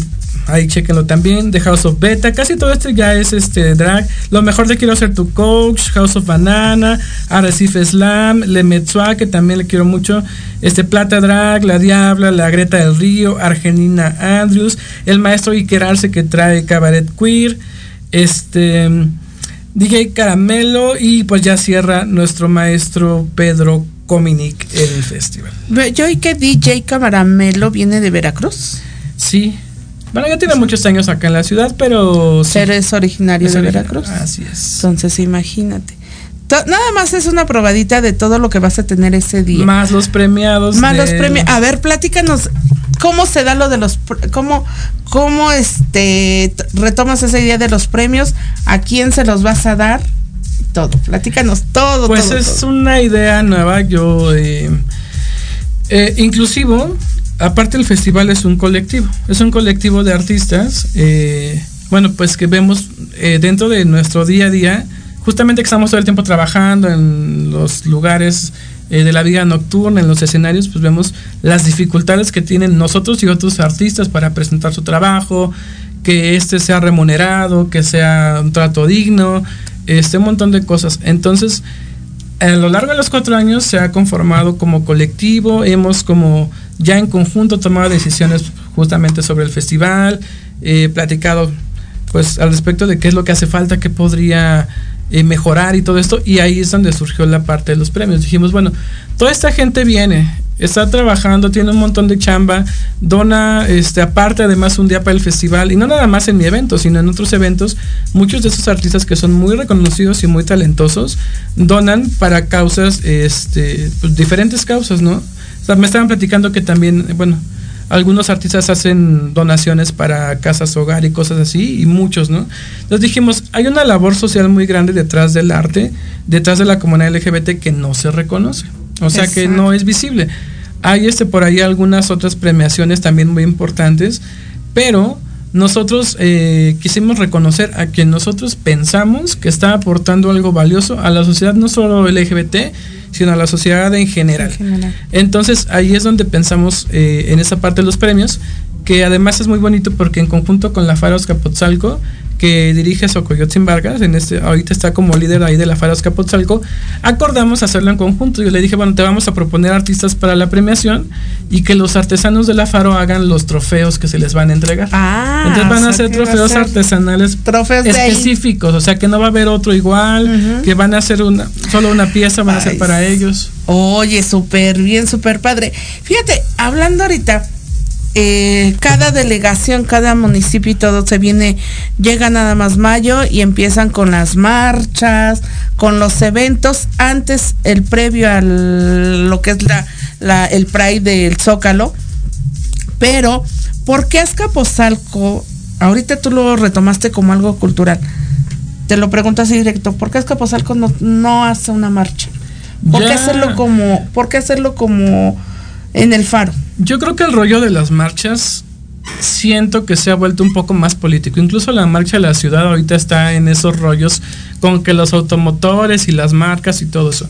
ahí 0.47 0.67
chequenlo 0.67 1.05
también, 1.05 1.51
de 1.51 1.59
House 1.59 1.85
of 1.85 1.99
Beta, 1.99 2.31
casi 2.33 2.55
todo 2.55 2.71
esto 2.71 2.89
ya 2.89 3.13
es 3.13 3.33
este 3.33 3.75
drag. 3.75 4.07
Lo 4.31 4.41
mejor 4.41 4.67
de 4.67 4.77
Quiero 4.77 4.95
ser 4.95 5.13
tu 5.13 5.33
coach, 5.33 5.89
House 5.91 6.15
of 6.15 6.25
Banana, 6.25 6.99
Arrecife 7.29 7.83
Slam, 7.83 8.41
Le 8.41 8.63
Metzua, 8.63 9.15
que 9.15 9.27
también 9.27 9.59
le 9.59 9.67
quiero 9.67 9.85
mucho, 9.85 10.23
este 10.61 10.83
Plata 10.83 11.19
Drag, 11.19 11.63
La 11.63 11.79
Diabla, 11.79 12.31
La 12.31 12.49
Greta 12.49 12.77
del 12.77 12.95
Río, 12.95 13.37
Argenina 13.39 14.41
Andrews, 14.41 14.77
el 15.05 15.19
maestro 15.19 15.53
Iker 15.53 15.83
Arce 15.83 16.11
que 16.11 16.23
trae 16.23 16.65
Cabaret 16.65 17.09
Queer, 17.17 17.57
este 18.11 18.89
DJ 19.73 20.13
Caramelo 20.13 20.97
y 20.99 21.23
pues 21.23 21.41
ya 21.41 21.57
cierra 21.57 22.05
nuestro 22.05 22.49
maestro 22.49 23.27
Pedro 23.35 23.85
Cominic 24.07 24.65
el 24.73 25.03
festival. 25.03 25.51
Yo 25.93 26.05
oí 26.05 26.15
que 26.15 26.33
DJ 26.33 26.83
Camaramelo 26.83 27.69
viene 27.69 27.99
de 27.99 28.09
Veracruz. 28.09 28.79
Sí. 29.17 29.57
Bueno, 30.13 30.27
ya 30.27 30.37
tiene 30.37 30.55
muchos 30.55 30.85
años 30.85 31.09
acá 31.09 31.27
en 31.27 31.33
la 31.33 31.43
ciudad, 31.43 31.75
pero 31.77 32.43
sí. 32.43 32.51
Pero 32.53 32.73
es 32.73 32.93
originario 32.93 33.47
Es 33.47 33.53
de 33.53 33.61
Veracruz. 33.61 34.07
Así 34.09 34.43
es. 34.49 34.75
Entonces, 34.75 35.19
imagínate. 35.19 35.95
Nada 36.49 36.91
más 36.93 37.13
es 37.13 37.25
una 37.25 37.45
probadita 37.45 37.99
de 37.99 38.13
todo 38.13 38.39
lo 38.39 38.49
que 38.49 38.59
vas 38.59 38.79
a 38.79 38.83
tener 38.83 39.13
ese 39.13 39.43
día. 39.43 39.65
Más 39.65 39.91
los 39.91 40.07
premiados. 40.07 40.77
Más 40.77 40.95
los 40.95 41.09
premios. 41.11 41.45
A 41.49 41.59
ver, 41.59 41.81
platícanos 41.81 42.49
cómo 42.99 43.25
se 43.25 43.43
da 43.43 43.53
lo 43.53 43.69
de 43.69 43.77
los 43.77 43.99
cómo 44.31 44.65
cómo 45.09 45.51
este 45.51 46.53
retomas 46.73 47.21
esa 47.23 47.39
idea 47.39 47.57
de 47.57 47.69
los 47.69 47.87
premios, 47.87 48.33
a 48.65 48.79
quién 48.79 49.11
se 49.11 49.25
los 49.25 49.43
vas 49.43 49.65
a 49.65 49.75
dar, 49.75 50.01
todo. 50.73 50.97
Platícanos 50.99 51.63
todo. 51.71 52.07
Pues 52.07 52.29
todo, 52.29 52.37
es 52.37 52.59
todo. 52.61 52.69
una 52.69 53.01
idea 53.01 53.43
nueva. 53.43 53.81
Yo, 53.81 54.33
eh, 54.33 54.69
eh, 55.89 56.13
inclusivo, 56.17 56.95
aparte 57.39 57.77
el 57.77 57.85
festival 57.85 58.29
es 58.29 58.45
un 58.45 58.57
colectivo. 58.57 59.07
Es 59.27 59.41
un 59.41 59.51
colectivo 59.51 60.03
de 60.03 60.13
artistas. 60.13 60.89
eh, 60.95 61.61
bueno, 61.89 62.11
pues 62.11 62.35
que 62.35 62.47
vemos 62.47 62.89
eh, 63.15 63.39
dentro 63.39 63.69
de 63.69 63.85
nuestro 63.85 64.25
día 64.25 64.47
a 64.47 64.49
día, 64.49 64.85
justamente 65.19 65.61
que 65.61 65.67
estamos 65.67 65.91
todo 65.91 65.99
el 65.99 66.03
tiempo 66.03 66.23
trabajando 66.23 66.89
en 66.89 67.49
los 67.49 67.85
lugares 67.85 68.51
eh, 68.89 69.03
de 69.03 69.13
la 69.13 69.23
vida 69.23 69.45
nocturna, 69.45 70.01
en 70.01 70.07
los 70.07 70.21
escenarios, 70.21 70.67
pues 70.67 70.81
vemos 70.81 71.13
las 71.41 71.65
dificultades 71.65 72.31
que 72.31 72.41
tienen 72.41 72.77
nosotros 72.77 73.23
y 73.23 73.27
otros 73.27 73.59
artistas 73.59 74.09
para 74.09 74.33
presentar 74.33 74.73
su 74.73 74.81
trabajo, 74.81 75.53
que 76.03 76.35
este 76.35 76.59
sea 76.59 76.79
remunerado, 76.79 77.69
que 77.69 77.83
sea 77.83 78.39
un 78.41 78.51
trato 78.51 78.85
digno, 78.85 79.43
este 79.87 80.19
montón 80.19 80.51
de 80.51 80.65
cosas. 80.65 80.99
Entonces, 81.03 81.63
a 82.39 82.47
lo 82.49 82.69
largo 82.69 82.91
de 82.91 82.97
los 82.97 83.09
cuatro 83.09 83.35
años 83.35 83.63
se 83.63 83.79
ha 83.79 83.91
conformado 83.91 84.57
como 84.57 84.85
colectivo, 84.85 85.63
hemos 85.63 86.03
como 86.03 86.51
ya 86.77 86.97
en 86.97 87.07
conjunto 87.07 87.59
tomado 87.59 87.89
decisiones 87.89 88.51
justamente 88.75 89.23
sobre 89.23 89.45
el 89.45 89.51
festival, 89.51 90.19
eh, 90.61 90.89
platicado 90.93 91.51
pues 92.11 92.39
al 92.39 92.49
respecto 92.49 92.87
de 92.87 92.99
qué 92.99 93.07
es 93.07 93.13
lo 93.13 93.23
que 93.23 93.31
hace 93.31 93.47
falta, 93.47 93.79
qué 93.79 93.89
podría 93.89 94.67
eh, 95.09 95.23
mejorar 95.23 95.75
y 95.75 95.81
todo 95.81 95.97
esto, 95.97 96.21
y 96.25 96.39
ahí 96.39 96.59
es 96.59 96.71
donde 96.71 96.93
surgió 96.93 97.25
la 97.25 97.43
parte 97.43 97.71
de 97.71 97.77
los 97.77 97.91
premios. 97.91 98.21
Dijimos, 98.21 98.51
bueno, 98.51 98.71
toda 99.17 99.31
esta 99.31 99.51
gente 99.51 99.83
viene, 99.83 100.31
está 100.59 100.89
trabajando, 100.89 101.51
tiene 101.51 101.71
un 101.71 101.77
montón 101.77 102.07
de 102.07 102.17
chamba, 102.17 102.65
dona, 103.01 103.67
este, 103.67 104.01
aparte 104.01 104.43
además 104.43 104.79
un 104.79 104.87
día 104.87 105.03
para 105.03 105.15
el 105.15 105.21
festival, 105.21 105.71
y 105.71 105.75
no 105.75 105.87
nada 105.87 106.07
más 106.07 106.27
en 106.27 106.37
mi 106.37 106.45
evento, 106.45 106.77
sino 106.77 106.99
en 106.99 107.09
otros 107.09 107.31
eventos, 107.33 107.77
muchos 108.13 108.41
de 108.43 108.49
esos 108.49 108.67
artistas 108.67 109.05
que 109.05 109.15
son 109.15 109.33
muy 109.33 109.55
reconocidos 109.55 110.23
y 110.23 110.27
muy 110.27 110.43
talentosos, 110.43 111.17
donan 111.55 112.09
para 112.19 112.45
causas, 112.45 113.03
este, 113.03 113.91
pues, 114.01 114.15
diferentes 114.15 114.65
causas, 114.65 115.01
¿no? 115.01 115.13
O 115.13 115.65
sea, 115.65 115.75
me 115.75 115.85
estaban 115.85 116.07
platicando 116.07 116.51
que 116.51 116.61
también, 116.61 117.05
bueno, 117.17 117.37
algunos 117.89 118.29
artistas 118.29 118.69
hacen 118.69 119.33
donaciones 119.33 119.91
para 119.91 120.39
casas 120.39 120.75
hogar 120.75 121.05
y 121.05 121.11
cosas 121.11 121.39
así, 121.39 121.81
y 121.81 121.85
muchos, 121.85 122.29
¿no? 122.29 122.45
Entonces 122.81 123.01
dijimos, 123.01 123.43
hay 123.53 123.67
una 123.67 123.85
labor 123.85 124.15
social 124.15 124.49
muy 124.49 124.65
grande 124.65 124.91
detrás 124.91 125.33
del 125.33 125.51
arte, 125.51 125.91
detrás 126.25 126.59
de 126.59 126.65
la 126.65 126.79
comunidad 126.79 127.15
LGBT 127.15 127.59
que 127.59 127.71
no 127.71 127.93
se 127.93 128.11
reconoce, 128.11 128.65
o 129.01 129.09
sea, 129.09 129.27
que 129.27 129.47
no 129.47 129.73
es 129.73 129.83
visible. 129.83 130.27
Hay 130.81 131.07
este 131.07 131.25
por 131.25 131.43
ahí 131.43 131.59
algunas 131.59 132.11
otras 132.11 132.35
premiaciones 132.35 133.01
también 133.01 133.29
muy 133.29 133.43
importantes, 133.43 134.21
pero 134.73 135.19
nosotros 135.53 136.17
eh, 136.19 136.77
quisimos 136.81 137.17
reconocer 137.17 137.71
a 137.75 137.87
quien 137.87 138.11
nosotros 138.11 138.55
pensamos 138.55 139.35
que 139.35 139.49
está 139.49 139.73
aportando 139.73 140.29
algo 140.29 140.51
valioso 140.51 140.99
a 140.99 141.09
la 141.09 141.23
sociedad, 141.23 141.53
no 141.53 141.67
solo 141.67 142.07
LGBT, 142.07 142.57
sino 143.11 143.31
a 143.31 143.35
la 143.35 143.47
sociedad 143.47 143.93
en 143.95 144.07
general. 144.07 144.51
Entonces 145.11 145.67
ahí 145.69 145.95
es 145.95 146.03
donde 146.03 146.25
pensamos 146.25 146.87
eh, 146.91 147.27
en 147.29 147.39
esa 147.39 147.57
parte 147.57 147.81
de 147.81 147.85
los 147.85 147.97
premios, 147.97 148.39
que 148.85 149.03
además 149.03 149.41
es 149.41 149.47
muy 149.47 149.59
bonito 149.59 149.91
porque 149.91 150.19
en 150.19 150.27
conjunto 150.27 150.73
con 150.73 150.85
la 150.85 150.95
Faros 150.95 151.25
Capotzalco, 151.25 151.99
que 152.37 152.73
dirige 152.73 153.07
Socoyotzin 153.07 153.65
Vargas, 153.65 154.01
en 154.01 154.15
este, 154.15 154.39
ahorita 154.39 154.73
está 154.73 154.93
como 154.93 155.15
líder 155.15 155.43
ahí 155.43 155.57
de 155.57 155.65
la 155.65 155.75
Faros 155.75 156.01
Capotzalco, 156.01 156.61
acordamos 157.01 157.63
hacerlo 157.63 157.91
en 157.91 157.97
conjunto. 157.97 158.43
Yo 158.43 158.51
le 158.51 158.61
dije, 158.61 158.75
bueno, 158.75 158.93
te 158.95 159.01
vamos 159.01 159.27
a 159.27 159.33
proponer 159.33 159.73
artistas 159.73 160.15
para 160.15 160.35
la 160.35 160.49
premiación 160.49 161.09
y 161.49 161.63
que 161.63 161.75
los 161.75 161.95
artesanos 161.95 162.47
de 162.47 162.53
la 162.53 162.65
Faro 162.67 162.93
hagan 162.93 163.27
los 163.27 163.45
trofeos 163.45 163.99
que 163.99 164.07
se 164.07 164.19
les 164.19 164.33
van 164.33 164.49
a 164.49 164.53
entregar. 164.53 164.89
Ah, 164.91 165.45
Entonces 165.47 165.69
van 165.69 165.83
o 165.83 165.89
a 165.89 165.93
sea 165.93 166.05
a 166.05 166.09
trofeos 166.09 166.51
ser 166.51 166.59
artesanales 166.59 167.37
trofeos 167.43 167.85
específicos, 167.85 168.73
o 168.73 168.81
sea 168.81 168.97
que 168.97 169.07
no 169.07 169.19
va 169.19 169.25
a 169.25 169.29
haber 169.29 169.47
otro 169.47 169.73
igual, 169.73 170.61
que 170.63 170.73
van 170.73 170.93
a 170.93 171.01
ser 171.01 171.23
una, 171.23 171.47
solo 171.71 171.89
una 171.89 172.07
pieza, 172.07 172.43
van 172.43 172.57
a 172.57 172.61
ser 172.61 172.77
para 172.77 173.03
ellos. 173.03 173.51
Oye, 173.65 174.23
súper 174.23 174.81
bien, 174.81 175.07
súper 175.07 175.39
padre. 175.39 175.73
Fíjate, 176.03 176.41
hablando 176.57 177.03
ahorita, 177.03 177.43
eh, 178.19 178.75
cada 178.79 179.11
delegación, 179.11 179.83
cada 179.83 180.15
municipio 180.15 180.71
y 180.71 180.75
todo 180.75 181.05
se 181.05 181.17
viene, 181.19 181.57
llega 182.01 182.29
nada 182.29 182.55
más 182.55 182.77
mayo 182.77 183.21
y 183.29 183.41
empiezan 183.41 183.89
con 183.89 184.09
las 184.11 184.35
marchas, 184.35 185.41
con 185.75 185.99
los 185.99 186.21
eventos, 186.23 186.87
antes 186.97 187.55
el 187.63 187.83
previo 187.83 188.31
a 188.31 188.41
lo 188.41 189.41
que 189.41 189.51
es 189.51 189.61
la, 189.63 189.85
la- 190.19 190.45
el 190.47 190.65
Pride 190.65 191.01
del 191.01 191.37
Zócalo. 191.37 191.93
Pero, 192.97 193.43
¿por 193.85 194.07
qué 194.07 194.19
Azcapotzalco 194.19 195.45
ahorita 195.79 196.19
tú 196.21 196.31
lo 196.31 196.55
retomaste 196.55 197.11
como 197.11 197.33
algo 197.33 197.57
cultural. 197.57 197.99
Te 198.87 198.97
lo 198.97 199.09
pregunto 199.09 199.41
así 199.41 199.55
directo, 199.57 199.93
¿por 199.93 200.09
qué 200.11 200.17
Escaposalco 200.17 200.73
no, 200.75 200.91
no 200.99 201.45
hace 201.45 201.71
una 201.71 201.89
marcha? 201.89 202.29
¿Por 202.91 203.01
qué 203.05 203.13
hacerlo 203.13 203.55
como, 203.55 204.05
por 204.13 204.29
qué 204.29 204.37
hacerlo 204.37 204.75
como 204.75 205.37
en 205.97 206.13
el 206.13 206.23
faro? 206.23 206.53
Yo 206.77 206.99
creo 206.99 207.15
que 207.15 207.23
el 207.23 207.33
rollo 207.33 207.59
de 207.59 207.69
las 207.69 207.91
marchas 207.91 208.63
siento 209.19 209.85
que 209.85 209.95
se 209.95 210.11
ha 210.11 210.15
vuelto 210.15 210.43
un 210.43 210.53
poco 210.53 210.73
más 210.73 210.95
político. 210.95 211.39
Incluso 211.39 211.71
la 211.71 211.85
marcha 211.85 212.17
de 212.17 212.21
la 212.21 212.33
ciudad 212.33 212.67
ahorita 212.67 212.95
está 212.95 213.33
en 213.33 213.47
esos 213.47 213.79
rollos 213.79 214.21
con 214.59 214.83
que 214.83 214.93
los 214.93 215.13
automotores 215.13 216.07
y 216.07 216.11
las 216.11 216.33
marcas 216.33 216.81
y 216.81 216.85
todo 216.85 217.09
eso. 217.09 217.27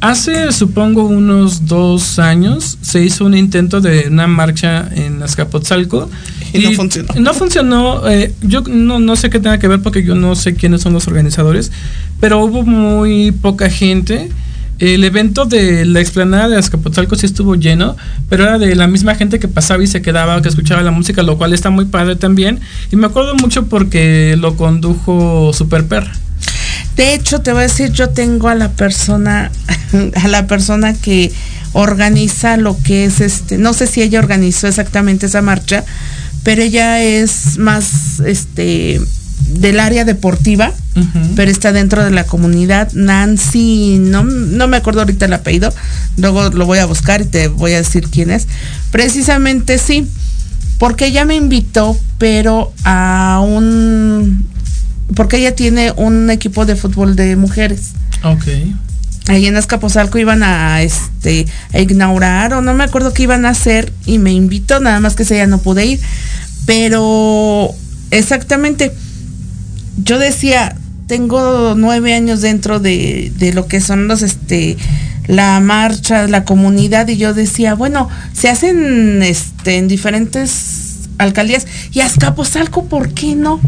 Hace, 0.00 0.50
supongo, 0.52 1.04
unos 1.04 1.66
dos 1.66 2.18
años 2.18 2.78
se 2.80 3.04
hizo 3.04 3.26
un 3.26 3.36
intento 3.36 3.82
de 3.82 4.08
una 4.08 4.26
marcha 4.26 4.88
en 4.94 5.22
Azcapotzalco. 5.22 6.10
Y 6.52 6.58
no 6.58 6.72
funcionó. 6.72 7.08
No 7.20 7.32
funcionó. 7.32 8.08
eh, 8.08 8.34
yo 8.42 8.62
no, 8.62 8.98
no 8.98 9.14
sé 9.14 9.30
qué 9.30 9.38
tenga 9.38 9.60
que 9.60 9.68
ver 9.68 9.82
porque 9.82 10.02
yo 10.02 10.16
no 10.16 10.34
sé 10.34 10.54
quiénes 10.54 10.80
son 10.80 10.92
los 10.92 11.06
organizadores, 11.06 11.70
pero 12.18 12.44
hubo 12.44 12.64
muy 12.64 13.30
poca 13.30 13.70
gente. 13.70 14.30
El 14.80 15.04
evento 15.04 15.44
de 15.44 15.84
la 15.84 16.00
explanada 16.00 16.48
de 16.48 16.56
Azcapotzalco 16.56 17.14
sí 17.14 17.26
estuvo 17.26 17.54
lleno, 17.54 17.98
pero 18.30 18.44
era 18.44 18.58
de 18.58 18.74
la 18.74 18.86
misma 18.86 19.14
gente 19.14 19.38
que 19.38 19.46
pasaba 19.46 19.84
y 19.84 19.86
se 19.86 20.00
quedaba, 20.00 20.40
que 20.40 20.48
escuchaba 20.48 20.80
la 20.80 20.90
música, 20.90 21.22
lo 21.22 21.36
cual 21.36 21.52
está 21.52 21.68
muy 21.68 21.84
padre 21.84 22.16
también. 22.16 22.60
Y 22.90 22.96
me 22.96 23.06
acuerdo 23.06 23.34
mucho 23.34 23.66
porque 23.66 24.36
lo 24.38 24.56
condujo 24.56 25.52
Super 25.52 25.86
Perra. 25.86 26.12
De 26.96 27.12
hecho, 27.12 27.42
te 27.42 27.52
voy 27.52 27.60
a 27.60 27.62
decir, 27.64 27.92
yo 27.92 28.08
tengo 28.08 28.48
a 28.48 28.54
la 28.54 28.70
persona, 28.70 29.52
a 30.14 30.28
la 30.28 30.46
persona 30.46 30.94
que 30.94 31.30
organiza 31.74 32.56
lo 32.56 32.76
que 32.82 33.04
es 33.04 33.20
este, 33.20 33.58
no 33.58 33.74
sé 33.74 33.86
si 33.86 34.00
ella 34.00 34.18
organizó 34.18 34.66
exactamente 34.66 35.26
esa 35.26 35.42
marcha, 35.42 35.84
pero 36.42 36.62
ella 36.62 37.02
es 37.02 37.58
más 37.58 38.20
este 38.20 38.98
del 39.52 39.80
área 39.80 40.04
deportiva, 40.04 40.72
pero 41.36 41.50
está 41.50 41.72
dentro 41.72 42.04
de 42.04 42.10
la 42.10 42.24
comunidad. 42.24 42.92
Nancy, 42.92 43.98
no, 44.00 44.24
no 44.24 44.68
me 44.68 44.76
acuerdo 44.76 45.00
ahorita 45.00 45.26
el 45.26 45.32
apellido, 45.32 45.72
luego 46.16 46.50
lo 46.50 46.66
voy 46.66 46.78
a 46.78 46.86
buscar 46.86 47.20
y 47.20 47.24
te 47.24 47.48
voy 47.48 47.72
a 47.72 47.78
decir 47.78 48.08
quién 48.08 48.30
es. 48.30 48.46
Precisamente 48.90 49.78
sí, 49.78 50.06
porque 50.78 51.06
ella 51.06 51.24
me 51.24 51.34
invitó, 51.34 51.98
pero 52.18 52.72
a 52.84 53.42
un, 53.46 54.46
porque 55.14 55.38
ella 55.38 55.54
tiene 55.54 55.92
un 55.96 56.30
equipo 56.30 56.66
de 56.66 56.76
fútbol 56.76 57.16
de 57.16 57.36
mujeres. 57.36 57.92
Ok. 58.22 58.46
Ahí 59.28 59.46
en 59.46 59.56
Azcapotzalco 59.56 60.18
iban 60.18 60.42
a 60.42 60.82
este 60.82 61.46
a 61.72 61.78
inaugurar 61.78 62.54
o 62.54 62.62
no 62.62 62.74
me 62.74 62.84
acuerdo 62.84 63.12
qué 63.12 63.24
iban 63.24 63.44
a 63.44 63.50
hacer 63.50 63.92
y 64.06 64.18
me 64.18 64.32
invitó, 64.32 64.80
nada 64.80 64.98
más 65.00 65.14
que 65.14 65.24
día 65.24 65.46
no 65.46 65.58
pude 65.58 65.86
ir. 65.86 66.00
Pero 66.66 67.70
exactamente, 68.10 68.92
yo 69.96 70.18
decía, 70.18 70.76
tengo 71.06 71.74
nueve 71.76 72.14
años 72.14 72.40
dentro 72.40 72.80
de, 72.80 73.32
de 73.36 73.52
lo 73.52 73.66
que 73.66 73.80
son 73.80 74.08
los 74.08 74.22
este 74.22 74.76
la 75.26 75.60
marcha, 75.60 76.26
la 76.26 76.44
comunidad, 76.44 77.06
y 77.08 77.16
yo 77.16 77.34
decía, 77.34 77.74
bueno, 77.74 78.08
se 78.32 78.48
hacen 78.48 79.22
este 79.22 79.76
en 79.76 79.86
diferentes 79.86 81.08
alcaldías 81.18 81.66
y 81.92 82.00
Azcapotzalco, 82.00 82.86
¿por 82.86 83.14
qué 83.14 83.36
no? 83.36 83.60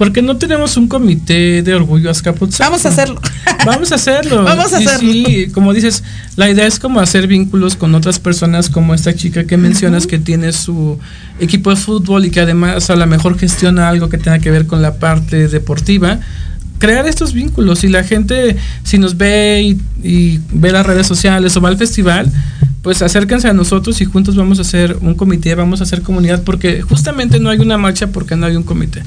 Porque 0.00 0.22
no 0.22 0.38
tenemos 0.38 0.78
un 0.78 0.88
comité 0.88 1.60
de 1.62 1.74
orgullo 1.74 2.08
Azcapotzalco. 2.10 2.70
Vamos 2.70 2.86
a 2.86 2.88
hacerlo. 2.88 3.20
Vamos 3.66 3.92
a 3.92 3.96
hacerlo. 3.96 4.42
Vamos 4.44 4.72
a 4.72 4.80
Y 4.80 4.86
hacerlo. 4.86 5.12
sí, 5.12 5.48
como 5.52 5.74
dices, 5.74 6.02
la 6.36 6.48
idea 6.48 6.66
es 6.66 6.78
como 6.78 7.00
hacer 7.00 7.26
vínculos 7.26 7.76
con 7.76 7.94
otras 7.94 8.18
personas 8.18 8.70
como 8.70 8.94
esta 8.94 9.12
chica 9.14 9.44
que 9.44 9.58
mencionas 9.58 10.06
que 10.06 10.18
tiene 10.18 10.52
su 10.52 10.98
equipo 11.38 11.68
de 11.68 11.76
fútbol 11.76 12.24
y 12.24 12.30
que 12.30 12.40
además 12.40 12.88
a 12.88 12.96
lo 12.96 13.06
mejor 13.06 13.38
gestiona 13.38 13.90
algo 13.90 14.08
que 14.08 14.16
tenga 14.16 14.38
que 14.38 14.50
ver 14.50 14.66
con 14.66 14.80
la 14.80 14.94
parte 14.94 15.48
deportiva. 15.48 16.18
Crear 16.78 17.06
estos 17.06 17.34
vínculos 17.34 17.84
y 17.84 17.88
la 17.90 18.02
gente 18.02 18.56
si 18.84 18.96
nos 18.96 19.18
ve 19.18 19.60
y, 20.02 20.08
y 20.08 20.40
ve 20.50 20.72
las 20.72 20.86
redes 20.86 21.06
sociales 21.06 21.54
o 21.58 21.60
va 21.60 21.68
al 21.68 21.76
festival, 21.76 22.32
pues 22.82 23.02
acérquense 23.02 23.48
a 23.48 23.52
nosotros 23.52 24.00
y 24.00 24.04
juntos 24.06 24.36
vamos 24.36 24.58
a 24.58 24.62
hacer 24.62 24.96
un 25.02 25.14
comité, 25.14 25.54
vamos 25.54 25.80
a 25.80 25.84
hacer 25.84 26.02
comunidad 26.02 26.42
porque 26.44 26.80
justamente 26.80 27.38
no 27.38 27.50
hay 27.50 27.58
una 27.58 27.76
marcha 27.76 28.06
porque 28.06 28.36
no 28.36 28.46
hay 28.46 28.56
un 28.56 28.62
comité. 28.62 29.02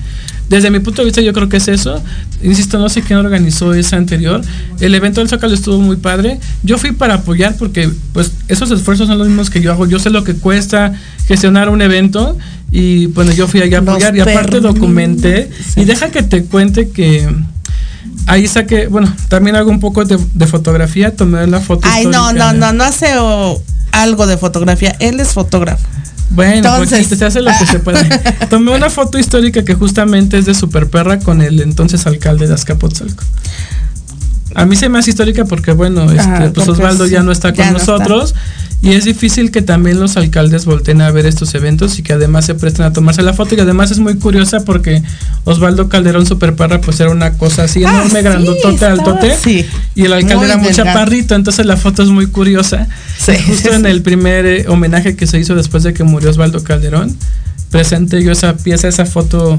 Desde 0.48 0.70
mi 0.70 0.80
punto 0.80 1.02
de 1.02 1.06
vista 1.06 1.22
yo 1.22 1.34
creo 1.34 1.50
que 1.50 1.58
es 1.58 1.68
eso. 1.68 2.04
Insisto, 2.44 2.78
no 2.78 2.90
sé 2.90 3.02
quién 3.02 3.18
organizó 3.18 3.74
esa 3.74 3.98
anterior. 3.98 4.42
El 4.80 4.94
evento 4.94 5.22
del 5.22 5.30
Zócalo 5.30 5.56
estuvo 5.56 5.80
muy 5.80 5.96
padre. 5.96 6.40
Yo 6.62 6.78
fui 6.78 6.92
para 6.92 7.16
apoyar 7.16 7.56
porque 7.58 7.90
pues 8.12 8.32
esos 8.48 8.70
esfuerzos 8.70 9.08
son 9.08 9.18
los 9.18 9.28
mismos 9.28 9.50
que 9.50 9.62
yo 9.62 9.72
hago. 9.72 9.88
Yo 9.88 9.98
sé 9.98 10.12
lo 10.12 10.24
que 10.24 10.36
cuesta 10.36 10.94
gestionar 11.28 11.70
un 11.70 11.82
evento 11.82 12.38
y 12.72 13.08
bueno, 13.08 13.32
yo 13.32 13.48
fui 13.48 13.62
allá 13.62 13.80
a 13.80 13.82
apoyar 13.82 14.16
y 14.16 14.20
aparte 14.20 14.60
documenté. 14.60 15.50
Y 15.76 15.86
deja 15.86 16.12
que 16.12 16.22
te 16.22 16.44
cuente 16.44 16.90
que 16.90 17.28
ahí 18.28 18.48
saqué, 18.48 18.88
bueno, 18.88 19.14
también 19.30 19.56
hago 19.56 19.70
un 19.70 19.80
poco 19.80 20.06
de, 20.06 20.18
de 20.34 20.48
fotografía, 20.48 21.16
tomé 21.16 21.46
la 21.48 21.60
foto. 21.60 21.88
Ay, 21.92 22.06
no, 22.06 22.34
no, 22.34 22.54
no, 22.54 22.74
no 22.74 22.84
hace 22.84 23.08
algo 23.92 24.28
de 24.28 24.38
fotografía, 24.38 24.96
él 25.00 25.20
es 25.20 25.30
fotógrafo. 25.30 25.88
Bueno, 26.30 26.54
Entonces- 26.56 26.94
entonces 27.00 27.20
se 27.20 27.26
hace 27.26 27.42
lo 27.42 27.52
que 27.60 27.66
se 27.68 27.80
puede. 27.80 28.04
Tomé 28.50 28.72
una 28.76 28.90
foto 28.90 29.20
histórica 29.20 29.64
que 29.64 29.76
justamente 29.76 30.38
es 30.40 30.46
de 30.46 30.56
Super 30.56 30.90
Perra 30.90 31.20
con 31.20 31.42
el 31.44 31.60
entonces 31.62 32.08
alcalde 32.08 32.48
de 32.48 32.56
Azcapotzalco. 32.56 33.24
A 34.56 34.66
mí 34.66 34.76
se 34.76 34.90
me 34.90 35.00
hace 35.00 35.12
histórica 35.12 35.46
porque, 35.46 35.72
bueno, 35.74 36.04
este, 36.12 36.22
Ah, 36.22 36.52
pues 36.54 36.68
Osvaldo 36.68 37.06
sí, 37.06 37.12
ya 37.12 37.24
no 37.24 37.32
está 37.32 37.50
con 37.54 37.58
ya 37.66 37.72
no 37.72 37.78
está. 37.78 37.98
Y 38.84 38.92
es 38.92 39.06
difícil 39.06 39.50
que 39.50 39.62
también 39.62 40.00
los 40.00 40.18
alcaldes 40.18 40.66
volteen 40.66 41.02
a 41.02 41.10
ver 41.10 41.26
estos 41.26 41.56
eventos 41.56 41.98
y 41.98 42.04
que 42.04 42.12
además 42.14 42.46
se 42.46 42.54
presten 42.54 42.86
a 42.86 42.92
tomarse 42.92 43.22
la 43.24 43.32
foto 43.34 43.56
y 43.56 43.60
además 43.62 43.92
es 43.92 44.00
muy 44.00 44.16
curiosa 44.18 44.66
porque 44.66 45.02
Osvaldo 45.46 45.88
Calderón 45.88 46.26
Super 46.26 46.54
Perra 46.56 46.82
pues 46.82 47.00
era 47.00 47.10
una 47.10 47.34
cosa 47.38 47.64
así 47.64 47.84
Ah, 47.86 47.92
enorme, 47.94 48.20
sí, 48.20 48.26
grandotote, 48.26 48.86
altote 48.86 49.32
así. 49.32 49.66
y 49.96 50.04
el 50.04 50.12
alcalde 50.12 50.36
Muy 50.36 50.46
era 50.48 50.58
muy 50.58 50.72
chaparrito, 50.74 51.34
entonces 51.34 51.66
la 51.66 51.78
foto 51.78 52.04
es 52.04 52.10
muy 52.10 52.28
curiosa. 52.28 52.88
Sí, 53.18 53.32
Justo 53.48 53.70
sí, 53.70 53.76
en 53.76 53.84
sí. 53.86 53.88
el 53.90 54.02
primer 54.02 54.46
eh, 54.46 54.66
homenaje 54.68 55.16
que 55.16 55.28
se 55.28 55.40
hizo 55.40 55.56
después 55.56 55.84
de 55.84 55.94
que 55.94 56.04
murió 56.04 56.30
Osvaldo 56.30 56.62
Calderón, 56.62 57.16
presenté 57.74 58.22
yo 58.24 58.32
esa 58.32 58.56
pieza, 58.56 58.88
esa 58.88 59.06
foto 59.08 59.58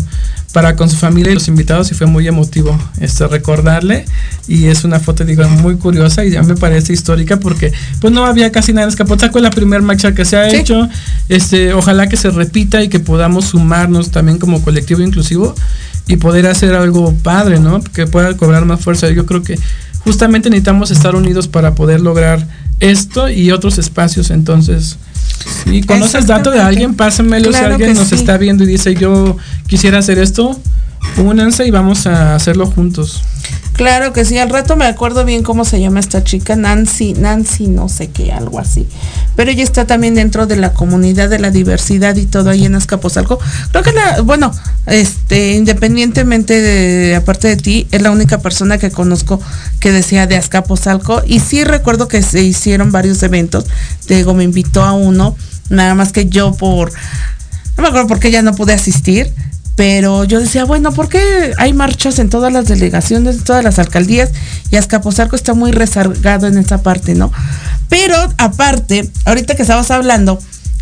para 0.52 0.76
con 0.76 0.88
su 0.88 0.94
familia 0.96 1.32
y 1.32 1.34
los 1.34 1.48
invitados 1.48 1.90
y 1.90 1.94
fue 1.96 2.06
muy 2.06 2.28
emotivo 2.28 2.78
este 3.00 3.26
recordarle 3.26 4.04
y 4.46 4.66
es 4.66 4.84
una 4.84 5.00
foto 5.00 5.24
digo 5.24 5.42
muy 5.48 5.74
curiosa 5.78 6.24
y 6.24 6.30
ya 6.30 6.44
me 6.44 6.54
parece 6.54 6.92
histórica 6.92 7.40
porque 7.40 7.72
pues 8.00 8.12
no 8.12 8.24
había 8.24 8.52
casi 8.52 8.72
nada 8.72 8.84
en 8.84 8.90
Escapotzalco, 8.90 9.38
es 9.38 9.42
la 9.42 9.50
primera 9.50 9.82
marcha 9.82 10.14
que 10.14 10.24
se 10.24 10.36
ha 10.36 10.48
Sí. 10.48 10.56
hecho, 10.58 10.88
este 11.28 11.74
ojalá 11.74 12.06
que 12.06 12.16
se 12.16 12.30
repita 12.30 12.84
y 12.84 12.88
que 12.88 13.00
podamos 13.00 13.46
sumarnos 13.46 14.12
también 14.12 14.38
como 14.38 14.62
colectivo 14.62 15.02
inclusivo 15.02 15.56
y 16.06 16.16
poder 16.18 16.46
hacer 16.46 16.72
algo 16.74 17.12
padre, 17.14 17.58
¿no? 17.58 17.82
Que 17.82 18.06
pueda 18.06 18.36
cobrar 18.36 18.64
más 18.64 18.80
fuerza. 18.80 19.10
Yo 19.10 19.26
creo 19.26 19.42
que 19.42 19.58
justamente 20.04 20.50
necesitamos 20.50 20.90
estar 20.90 21.16
unidos 21.16 21.48
para 21.48 21.74
poder 21.74 22.00
lograr 22.00 22.46
esto 22.80 23.28
y 23.28 23.50
otros 23.50 23.78
espacios. 23.78 24.30
Entonces, 24.30 24.98
si 25.64 25.82
conoces 25.82 26.26
dato 26.26 26.50
de 26.50 26.60
alguien, 26.60 26.94
pásenmelo. 26.94 27.50
Claro 27.50 27.66
si 27.66 27.72
alguien 27.72 27.94
nos 27.94 28.08
sí. 28.08 28.14
está 28.14 28.36
viendo 28.36 28.64
y 28.64 28.66
dice 28.66 28.94
yo 28.94 29.36
quisiera 29.66 29.98
hacer 29.98 30.18
esto, 30.18 30.58
únanse 31.16 31.66
y 31.66 31.70
vamos 31.70 32.06
a 32.06 32.34
hacerlo 32.34 32.66
juntos. 32.66 33.22
Claro 33.74 34.12
que 34.12 34.24
sí, 34.24 34.38
al 34.38 34.50
rato 34.50 34.76
me 34.76 34.86
acuerdo 34.86 35.24
bien 35.24 35.42
cómo 35.42 35.64
se 35.64 35.80
llama 35.80 35.98
esta 35.98 36.22
chica, 36.22 36.54
Nancy, 36.54 37.12
Nancy 37.14 37.66
no 37.66 37.88
sé 37.88 38.08
qué, 38.08 38.30
algo 38.30 38.60
así. 38.60 38.86
Pero 39.34 39.50
ella 39.50 39.64
está 39.64 39.84
también 39.84 40.14
dentro 40.14 40.46
de 40.46 40.54
la 40.54 40.72
comunidad 40.72 41.28
de 41.28 41.40
la 41.40 41.50
diversidad 41.50 42.14
y 42.14 42.26
todo 42.26 42.50
ahí 42.50 42.66
en 42.66 42.76
Azcapotzalco. 42.76 43.40
Creo 43.72 43.82
que 43.82 43.90
la, 43.90 44.20
bueno, 44.20 44.52
este, 44.86 45.54
independientemente 45.54 46.60
de, 46.60 47.16
aparte 47.16 47.48
de 47.48 47.56
ti, 47.56 47.88
es 47.90 48.00
la 48.00 48.12
única 48.12 48.38
persona 48.38 48.78
que 48.78 48.92
conozco 48.92 49.40
que 49.80 49.90
decía 49.90 50.28
de 50.28 50.36
Azcapotzalco. 50.36 51.22
Y 51.26 51.40
sí 51.40 51.64
recuerdo 51.64 52.06
que 52.06 52.22
se 52.22 52.42
hicieron 52.44 52.92
varios 52.92 53.24
eventos. 53.24 53.66
Diego 54.06 54.34
me 54.34 54.44
invitó 54.44 54.84
a 54.84 54.92
uno, 54.92 55.36
nada 55.68 55.96
más 55.96 56.12
que 56.12 56.26
yo 56.26 56.54
por, 56.54 56.92
no 57.76 57.82
me 57.82 57.88
acuerdo 57.88 58.06
por 58.06 58.20
qué 58.20 58.30
ya 58.30 58.42
no 58.42 58.54
pude 58.54 58.72
asistir, 58.72 59.32
pero 59.76 60.24
yo 60.24 60.40
decía, 60.40 60.64
bueno, 60.64 60.92
¿por 60.92 61.08
qué 61.08 61.52
hay 61.58 61.72
marchas 61.72 62.18
en 62.18 62.30
todas 62.30 62.52
las 62.52 62.66
delegaciones, 62.66 63.36
en 63.36 63.44
todas 63.44 63.64
las 63.64 63.78
alcaldías? 63.78 64.30
Y 64.70 64.76
Azcapotzalco 64.76 65.34
está 65.34 65.54
muy 65.54 65.72
rezagado 65.72 66.46
en 66.46 66.58
esa 66.58 66.82
parte, 66.82 67.14
¿no? 67.14 67.32
Pero 67.88 68.16
aparte, 68.38 69.10
ahorita 69.24 69.56
que 69.56 69.62
estabas 69.62 69.90
hablando, 69.90 70.38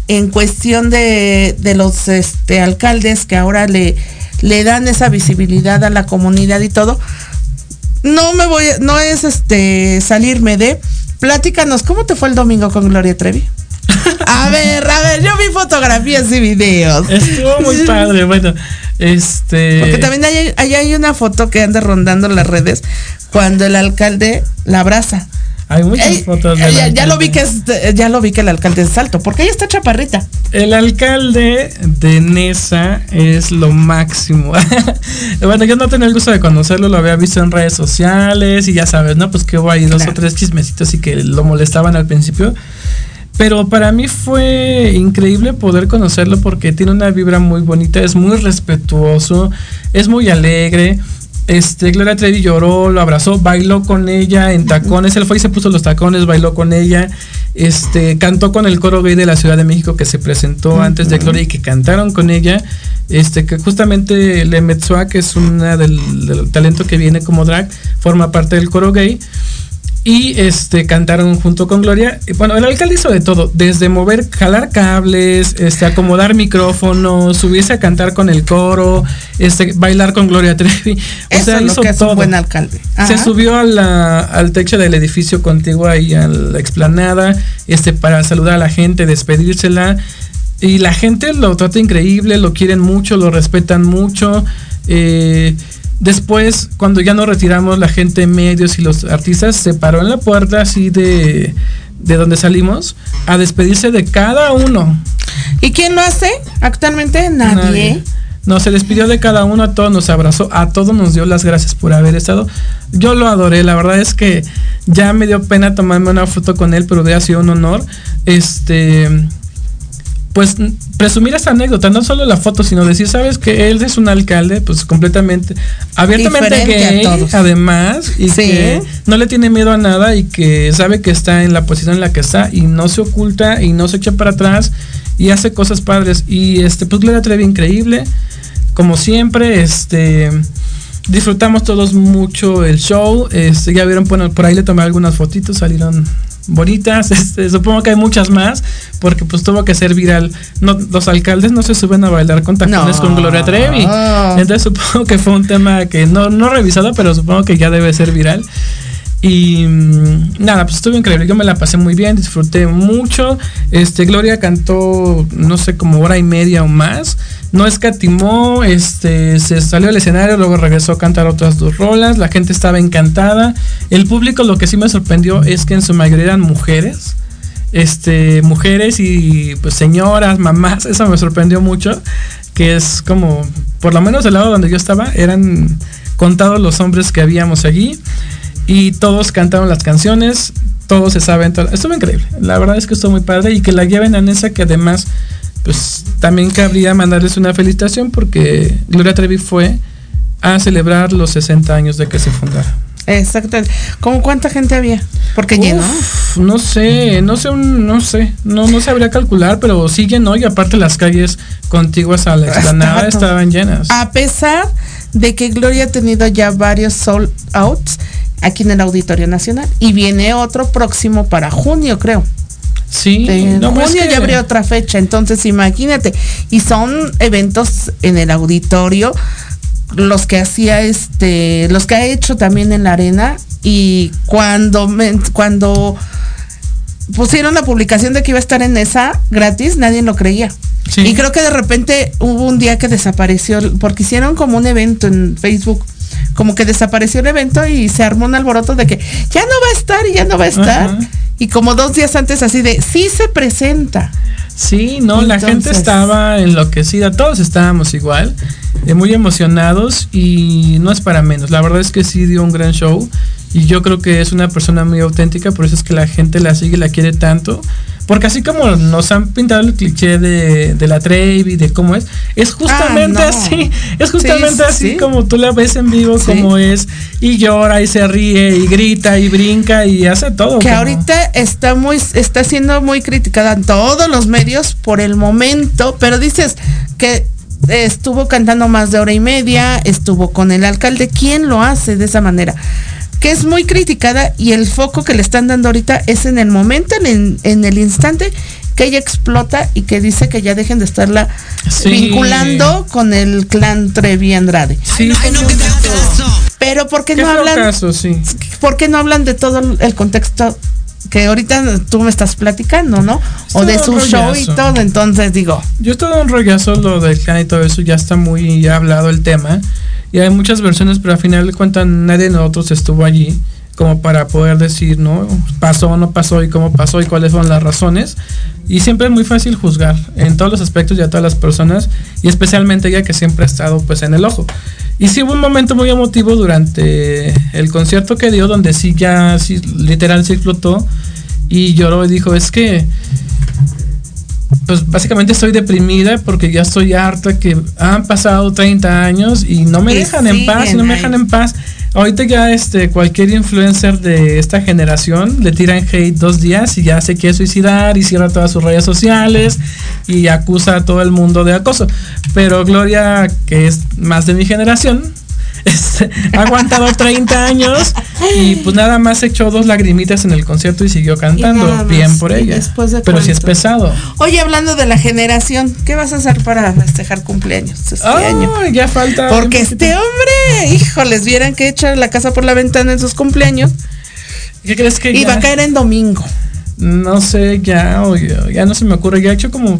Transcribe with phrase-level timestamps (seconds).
[0.08, 3.96] en cuestión de, de los este, alcaldes que ahora le,
[4.42, 7.00] le dan esa visibilidad a la comunidad y todo,
[8.02, 10.80] no me voy, no es este salirme de,
[11.20, 13.46] platícanos, ¿cómo te fue el domingo con Gloria Trevi?
[14.26, 17.08] A ver, a ver, yo vi fotografías y videos.
[17.10, 18.54] Estuvo muy padre, bueno,
[18.98, 19.80] este...
[19.80, 22.82] Porque también hay, ahí hay una foto que anda rondando las redes
[23.30, 25.26] cuando el alcalde la abraza.
[25.72, 27.62] Hay muchas Ey, fotos del ya, ya lo vi que es,
[27.94, 30.22] ya lo vi que el alcalde es salto, porque ella está chaparrita.
[30.50, 34.52] El alcalde de Nesa es lo máximo.
[35.40, 38.74] bueno, yo no tenía el gusto de conocerlo, lo había visto en redes sociales y
[38.74, 39.30] ya sabes, ¿no?
[39.30, 42.52] Pues que hubo ahí dos o tres chismecitos y que lo molestaban al principio.
[43.36, 48.36] Pero para mí fue increíble poder conocerlo porque tiene una vibra muy bonita, es muy
[48.36, 49.50] respetuoso,
[49.92, 50.98] es muy alegre.
[51.48, 55.48] Este, Gloria Trevi lloró, lo abrazó, bailó con ella en tacones, él fue y se
[55.48, 57.10] puso los tacones, bailó con ella,
[57.54, 61.08] este, cantó con el coro gay de la Ciudad de México que se presentó antes
[61.08, 62.62] de Gloria y que cantaron con ella,
[63.08, 67.68] este, que justamente Le Metzua, que es una del, del talento que viene como drag,
[67.98, 69.18] forma parte del coro gay
[70.04, 72.18] y este cantaron junto con Gloria.
[72.26, 77.72] Y, Bueno, el alcalde hizo de todo, desde mover, jalar cables, este, acomodar micrófonos, subirse
[77.74, 79.04] a cantar con el coro,
[79.38, 80.92] este, bailar con Gloria Trevi.
[80.92, 80.96] O
[81.30, 82.10] Eso sea, es lo que es todo.
[82.10, 82.80] un buen alcalde.
[83.06, 87.36] Se subió a la- al techo del edificio contigo ahí a la explanada,
[87.68, 89.96] este, para saludar a la gente, despedírsela.
[90.60, 94.44] Y la gente lo trata increíble, lo quieren mucho, lo respetan mucho.
[94.88, 95.54] Eh,
[96.02, 100.18] después, cuando ya nos retiramos, la gente, medios y los artistas se paró en la
[100.18, 101.54] puerta así de,
[102.00, 102.96] de donde salimos
[103.26, 105.00] a despedirse de cada uno.
[105.60, 106.28] ¿Y quién lo hace
[106.60, 107.30] actualmente?
[107.30, 108.02] Nadie.
[108.44, 111.44] No, se despidió de cada uno, a todos nos abrazó, a todos nos dio las
[111.44, 112.48] gracias por haber estado.
[112.90, 114.42] Yo lo adoré, la verdad es que
[114.86, 117.86] ya me dio pena tomarme una foto con él, pero hubiera sido un honor.
[118.26, 119.08] Este,
[120.32, 120.56] pues
[120.96, 124.62] presumir esta anécdota, no solo la foto, sino decir, sabes que él es un alcalde,
[124.62, 125.54] pues completamente,
[125.94, 127.34] abiertamente Diferente a gay, todos.
[127.34, 128.36] además, y Sí.
[128.42, 131.96] que no le tiene miedo a nada y que sabe que está en la posición
[131.96, 134.72] en la que está y no se oculta y no se echa para atrás
[135.18, 136.24] y hace cosas padres.
[136.26, 138.04] Y este, pues Gloria Trevi increíble,
[138.72, 140.30] como siempre, este
[141.08, 143.28] disfrutamos todos mucho el show.
[143.32, 146.06] Este, ya vieron, bueno, por ahí le tomé algunas fotitos, salieron
[146.46, 147.10] bonitas.
[147.10, 148.62] Este, supongo que hay muchas más,
[148.98, 150.32] porque pues tuvo que ser viral.
[150.60, 153.02] No, los alcaldes no se suben a bailar con tacones No.
[153.02, 153.82] con Gloria Trevi.
[153.82, 157.92] Entonces supongo que fue un tema que no, no revisado, pero supongo que ya debe
[157.92, 158.44] ser viral.
[159.24, 161.26] Y mm, nada, pues estuvo increíble.
[161.28, 163.38] Yo me la pasé muy bien, disfruté mucho.
[163.70, 167.18] Este, Gloria cantó, no sé, como hora y media o más.
[167.52, 172.16] No escatimó, este, se salió al escenario, luego regresó a cantar otras dos rolas.
[172.18, 173.54] La gente estaba encantada.
[173.90, 177.14] El público, lo que sí me sorprendió es que en su mayoría eran mujeres.
[177.72, 182.00] Este, mujeres y pues señoras, mamás, eso me sorprendió mucho.
[182.54, 183.46] Que es como,
[183.80, 185.68] por lo menos del lado donde yo estaba, eran
[186.16, 187.98] contados los hombres que habíamos allí
[188.66, 190.52] y todos cantaron las canciones,
[190.86, 193.72] todos se saben, todo- estuvo increíble, la verdad es que estuvo muy padre y que
[193.72, 195.06] la lleven a Nesa que además
[195.62, 199.78] pues también cabría mandarles una felicitación porque Gloria Trevi fue
[200.40, 202.74] a celebrar los 60 años de que se fundara.
[203.06, 203.58] Exacto.
[204.00, 205.02] ¿Cómo cuánta gente había?
[205.34, 205.82] Porque llenó.
[205.82, 210.44] Uf, no sé, no sé, no sé, no, no sabría calcular, pero sí llenó y
[210.44, 211.38] aparte las calles
[211.68, 213.90] contiguas a la explanada estaban llenas.
[213.90, 214.66] A pesar
[215.12, 217.98] de que Gloria ha tenido ya varios sold outs
[218.40, 222.24] aquí en el Auditorio Nacional y viene otro próximo para junio, creo.
[222.92, 226.12] Sí, En no, es junio que- ya abrió otra fecha, entonces imagínate.
[226.50, 229.12] Y son eventos en el auditorio,
[229.96, 233.36] los que hacía este, los que ha hecho también en la arena.
[233.62, 235.96] Y cuando me- cuando
[237.16, 240.50] pusieron la publicación de que iba a estar en esa gratis, nadie lo creía.
[240.90, 241.00] Sí.
[241.02, 245.06] Y creo que de repente hubo un día que desapareció, porque hicieron como un evento
[245.06, 245.84] en Facebook,
[246.34, 248.98] como que desapareció el evento y se armó un alboroto de que
[249.30, 250.90] ya no va a estar y ya no va a estar.
[250.90, 250.98] Ajá.
[251.42, 254.12] Y como dos días antes así de, sí se presenta.
[254.54, 258.36] Sí, no, la gente estaba enloquecida, todos estábamos igual,
[258.86, 261.50] eh, muy emocionados y no es para menos.
[261.50, 263.10] La verdad es que sí dio un gran show
[263.54, 266.40] y yo creo que es una persona muy auténtica, por eso es que la gente
[266.40, 267.60] la sigue y la quiere tanto.
[268.06, 272.06] Porque así como nos han pintado el cliché de, de la Trevi, de cómo es,
[272.34, 273.38] es justamente Ah, no.
[273.38, 274.96] así, es justamente Sí, así sí.
[274.96, 276.24] como tú la ves en vivo, Sí.
[276.26, 276.88] como es,
[277.20, 280.58] y llora y se ríe y grita y brinca y hace todo.
[280.58, 285.14] Que como- ahorita está muy, está siendo muy criticada en todos los medios por el
[285.14, 286.56] momento, pero dices
[286.98, 287.24] que
[287.68, 292.06] estuvo cantando más de hora y media, estuvo con el alcalde, ¿quién lo hace de
[292.06, 292.56] esa manera?
[293.22, 296.48] Que es muy criticada y el foco que le están dando ahorita es en el
[296.50, 298.32] momento, en, en el instante
[298.74, 301.28] que ella explota y que dice que ya dejen de estarla
[301.70, 301.90] Sí.
[301.90, 304.76] vinculando con el clan Trevi Andrade.
[304.82, 305.12] Sí,
[306.58, 307.54] Pero ¿por qué qué no hablan?
[307.56, 308.20] caso, sí.
[308.60, 310.56] ¿por qué no hablan de todo el contexto
[311.10, 313.20] que ahorita tú me estás platicando, ¿no?
[313.54, 317.40] O de su show y todo, entonces digo, Yo todo un rollazo lo del clan
[317.40, 319.60] y todo eso, ya está muy hablado el tema.
[320.12, 323.38] Y hay muchas versiones, pero al final de cuentas nadie de nosotros estuvo allí.
[323.74, 325.26] como para poder decir, ¿no?
[325.58, 328.18] Pasó o no pasó y cómo pasó y cuáles son las razones.
[328.68, 331.88] Y siempre es muy fácil juzgar en todos los aspectos y a todas las personas
[332.22, 334.46] y especialmente ella que siempre ha estado pues en el ojo.
[334.98, 339.38] Y sí hubo un momento muy emotivo durante el concierto que dio donde sí ya
[339.38, 340.86] sí, literal sí explotó
[341.48, 342.86] y lloró y dijo, es que
[344.66, 349.82] pues básicamente estoy deprimida porque ya estoy harta que han pasado 30 años y no
[349.82, 351.54] me dejan en paz, y no me dejan en paz.
[351.94, 357.02] Ahorita ya este cualquier influencer de esta generación le tiran hate dos días y ya
[357.02, 359.58] se quiere suicidar y cierra todas sus redes sociales
[360.06, 361.86] y acusa a todo el mundo de acoso.
[362.32, 365.02] Pero Gloria, que es más de mi generación,
[365.64, 367.94] este, ha aguantado 30 años
[368.36, 371.84] y pues nada más echó dos lagrimitas en el concierto y siguió cantando.
[371.86, 372.56] Bien por ¿Y ella.
[372.56, 373.46] después de Pero si es cuánto?
[373.46, 373.94] pesado.
[374.18, 378.50] Oye, hablando de la generación, ¿qué vas a hacer para festejar cumpleaños este Ay, año?
[378.72, 379.28] ya falta.
[379.28, 383.70] Porque este hombre, híjoles, vieran que echa la casa por la ventana en sus cumpleaños.
[384.64, 386.24] ¿Qué crees que Y va a caer en domingo.
[386.78, 388.02] No sé, ya,
[388.52, 389.20] ya no se me ocurre.
[389.22, 389.78] Ya he hecho como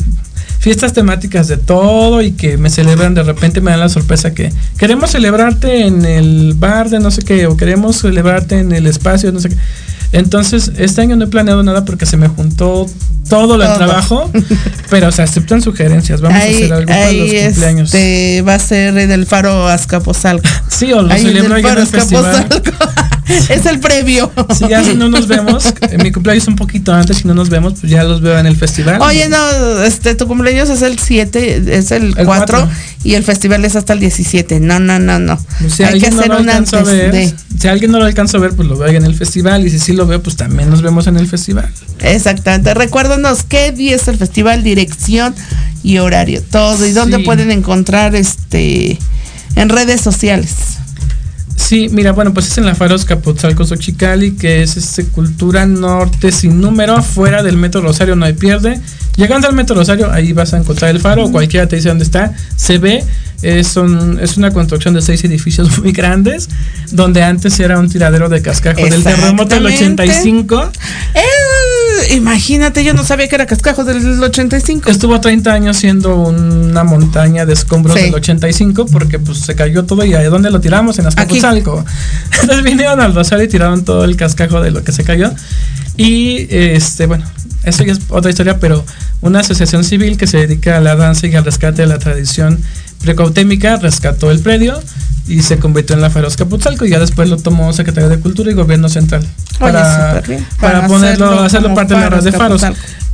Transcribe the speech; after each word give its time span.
fiestas 0.63 0.93
temáticas 0.93 1.49
de 1.49 1.57
todo 1.57 2.23
y 2.23 2.31
que 2.31 2.57
me 2.57 2.71
celebran 2.71 3.15
de 3.15 3.25
repente 3.25 3.61
me 3.61 3.73
dan 3.73 3.81
la 3.81 3.89
sorpresa 3.89 4.33
que 4.33 4.53
queremos 4.79 5.11
celebrarte 5.11 5.87
en 5.89 6.05
el 6.05 6.55
bar 6.55 6.89
de 6.89 7.01
no 7.01 7.11
sé 7.11 7.23
qué 7.23 7.49
o 7.49 7.57
queremos 7.57 7.97
celebrarte 7.97 8.61
en 8.61 8.71
el 8.71 8.87
espacio 8.87 9.31
de 9.31 9.35
no 9.35 9.41
sé 9.41 9.49
qué. 9.49 9.57
Entonces, 10.13 10.71
este 10.77 11.01
año 11.01 11.17
no 11.17 11.25
he 11.25 11.29
planeado 11.29 11.63
nada 11.65 11.85
porque 11.85 12.07
se 12.07 12.17
me 12.17 12.29
juntó 12.29 12.87
todo 13.29 13.55
el 13.57 13.63
Todo. 13.63 13.77
trabajo, 13.77 14.31
pero 14.91 15.11
se 15.11 15.23
aceptan 15.23 15.63
sugerencias. 15.63 16.21
Vamos 16.21 16.39
a 16.39 16.45
hacer 16.45 16.73
algo 16.73 16.87
para 16.87 17.13
los 17.13 17.29
cumpleaños. 17.29 17.95
este, 17.95 18.43
va 18.43 18.55
a 18.55 18.59
ser 18.61 18.99
en 18.99 19.11
el 19.11 19.27
faro 19.27 19.67
Azcapotzalco. 19.67 20.49
Sí, 20.69 20.93
o 20.93 21.03
lo 21.03 21.13
Ahí 21.13 21.23
en 21.23 21.27
celebro 21.29 21.57
el 21.57 21.65
ahí 21.65 21.65
en 21.65 21.69
faro 21.69 21.81
el 21.81 21.87
festival. 21.89 22.47
Es 23.49 23.67
el 23.67 23.79
previo. 23.81 24.33
Si 24.57 24.69
ya 24.69 24.83
si 24.83 24.95
no 24.95 25.09
nos 25.09 25.29
vemos, 25.29 25.73
en 25.83 26.03
mi 26.03 26.11
cumpleaños 26.11 26.49
un 26.49 26.57
poquito 26.57 26.93
antes, 26.93 27.19
si 27.19 27.29
no 27.29 27.35
nos 27.35 27.49
vemos, 27.51 27.75
pues 27.81 27.91
ya 27.91 28.03
los 28.05 28.21
veo 28.21 28.39
en 28.39 28.47
el 28.47 28.57
festival. 28.57 29.01
Oye, 29.01 29.29
no, 29.29 29.83
este, 29.85 30.15
tu 30.15 30.27
cumpleaños 30.27 30.69
es 30.71 30.83
el 30.83 30.99
7, 30.99 31.63
es 31.79 31.91
el, 31.93 32.05
El 32.19 32.27
4 32.27 32.27
cuatro. 32.27 32.69
y 33.05 33.15
el 33.15 33.23
festival 33.23 33.65
es 33.65 33.77
hasta 33.77 33.93
el 33.93 34.01
17. 34.01 34.59
No, 34.61 34.81
no, 34.81 34.99
no, 34.99 35.19
no. 35.19 35.39
Si 35.69 35.83
Hay 35.85 36.01
que 36.01 36.11
no 36.11 36.19
hacer 36.19 36.31
lo 36.33 36.41
un 36.41 36.49
alcanzó 36.51 36.79
antes 36.79 36.93
ver, 36.93 37.13
de. 37.13 37.35
si 37.61 37.69
alguien 37.69 37.93
no 37.93 37.99
lo 37.99 38.05
alcanzó 38.07 38.39
a 38.39 38.41
ver, 38.41 38.55
pues 38.57 38.67
lo 38.69 38.77
veo 38.77 38.89
ahí 38.89 38.97
en 38.97 39.05
el 39.05 39.15
festival. 39.15 39.65
Y 39.67 39.71
si 39.71 39.79
sí 39.79 39.93
lo 39.93 40.07
veo, 40.07 40.21
pues 40.23 40.37
también 40.37 40.69
nos 40.71 40.83
vemos 40.83 41.07
en 41.07 41.17
el 41.17 41.29
festival. 41.29 41.71
Exactamente. 42.01 42.75
Recuérdanos 42.75 43.45
qué 43.45 43.71
día 43.73 43.97
es 43.97 44.09
el 44.09 44.17
festival, 44.19 44.63
dirección 44.65 45.35
y 45.85 45.99
horario. 45.99 46.43
Todo. 46.43 46.85
¿Y 46.87 46.93
dónde 46.93 47.19
Sí. 47.19 47.23
pueden 47.23 47.51
encontrar 47.53 48.15
este 48.17 48.99
en 49.55 49.69
redes 49.69 50.01
sociales? 50.01 50.51
Sí, 51.67 51.89
mira, 51.91 52.13
bueno, 52.13 52.35
pues 52.35 52.49
es 52.49 52.59
en 52.59 52.67
la 52.67 52.75
Faros 52.75 53.05
Capotzalco 53.05 53.65
Xochicali, 53.65 54.33
que 54.33 54.63
es 54.63 54.77
este 54.77 55.05
cultura 55.07 55.65
norte 55.65 56.33
sin 56.33 56.61
número, 56.61 56.95
afuera 56.97 57.43
del 57.43 57.57
Metro 57.57 57.81
Rosario, 57.81 58.17
no 58.17 58.25
hay 58.27 58.33
pierde. 58.35 58.81
Llegando 59.17 59.47
al 59.47 59.55
Metro 59.55 59.77
Rosario, 59.77 60.11
ahí 60.11 60.33
vas 60.33 60.53
a 60.55 60.59
encontrar 60.59 60.91
el 60.91 61.01
faro, 61.01 61.25
o 61.27 61.33
cualquiera 61.33 61.67
te 61.69 61.77
dice 61.77 61.89
dónde 61.89 62.05
está. 62.05 62.35
Se 62.57 62.79
ve, 62.79 63.05
es, 63.43 63.77
un- 63.77 64.19
es 64.21 64.37
una 64.37 64.51
construcción 64.51 64.93
de 64.95 65.03
seis 65.03 65.23
edificios 65.25 65.79
muy 65.83 65.93
grandes, 65.93 66.49
donde 66.91 67.23
antes 67.23 67.59
era 67.61 67.79
un 67.79 67.89
tiradero 67.89 68.29
de 68.29 68.43
cascajo 68.43 68.81
del 68.85 69.03
terremoto 69.05 69.55
del 69.55 69.67
Exactamente. 69.67 70.03
85. 70.05 70.73
Eh, 71.15 71.21
imagínate, 72.11 72.85
yo 72.85 72.95
no 72.95 73.05
sabía 73.05 73.29
que 73.29 73.35
era 73.35 73.47
cascajo 73.47 73.85
del 73.85 74.23
85. 74.23 74.91
Estuvo 74.91 75.21
30 75.21 75.53
años 75.53 75.77
siendo 75.77 76.17
una 76.17 76.85
montaña 76.85 77.47
de 77.47 77.53
escombros 77.53 77.97
Sí. 77.97 78.05
del 78.05 78.15
85 78.15 78.87
porque 78.87 79.19
pues 79.19 79.39
se 79.39 79.55
cayó 79.55 79.85
todo 79.85 80.05
y 80.05 80.15
¿a 80.15 80.29
dónde 80.29 80.51
lo 80.51 80.61
tiramos? 80.61 80.99
En 80.99 81.07
Azcapotzalco. 81.07 81.85
Entonces 82.41 82.65
vinieron 82.65 83.01
al 83.01 83.15
Rosario 83.15 83.45
y 83.45 83.49
tiraron 83.49 83.85
todo 83.85 84.05
el 84.05 84.17
cascajo 84.17 84.61
de 84.61 84.71
lo 84.71 84.83
que 84.85 84.93
se 84.93 85.05
cayó. 85.05 85.33
Y 85.97 86.47
este, 86.51 87.07
bueno, 87.07 87.25
eso 87.65 87.85
ya 87.85 87.93
es 87.93 88.01
otra 88.09 88.31
historia, 88.31 88.59
pero 88.59 88.85
una 89.21 89.41
asociación 89.41 89.85
civil 89.85 90.17
que 90.17 90.27
se 90.27 90.39
dedica 90.39 90.79
a 90.79 90.81
la 90.81 90.97
danza 90.97 91.27
y 91.27 91.35
al 91.35 91.45
rescate 91.45 91.83
de 91.83 91.89
la 91.89 91.99
tradición 91.99 92.61
precautémica 93.03 93.77
rescató 93.77 94.31
el 94.31 94.41
predio 94.41 94.81
y 95.29 95.43
se 95.43 95.59
convirtió 95.59 95.95
en 95.95 96.03
la 96.03 96.11
Faros 96.11 96.37
Capotzalco 96.37 96.85
y 96.85 96.91
ya 96.91 96.99
después 96.99 97.29
lo 97.29 97.37
tomó 97.37 97.73
Secretaría 97.73 98.09
de 98.09 98.19
Cultura 98.19 98.51
y 98.51 98.55
Gobierno 98.55 98.89
Central 98.89 99.25
para, 99.59 100.21
bien. 100.27 100.45
para, 100.61 100.75
Para 100.81 100.89
ponerlo, 100.89 101.41
hacerlo 101.41 101.75
parte 101.75 101.95
de 101.95 102.01
la 102.01 102.11
red 102.11 102.23
de 102.23 102.33
faros. 102.33 102.63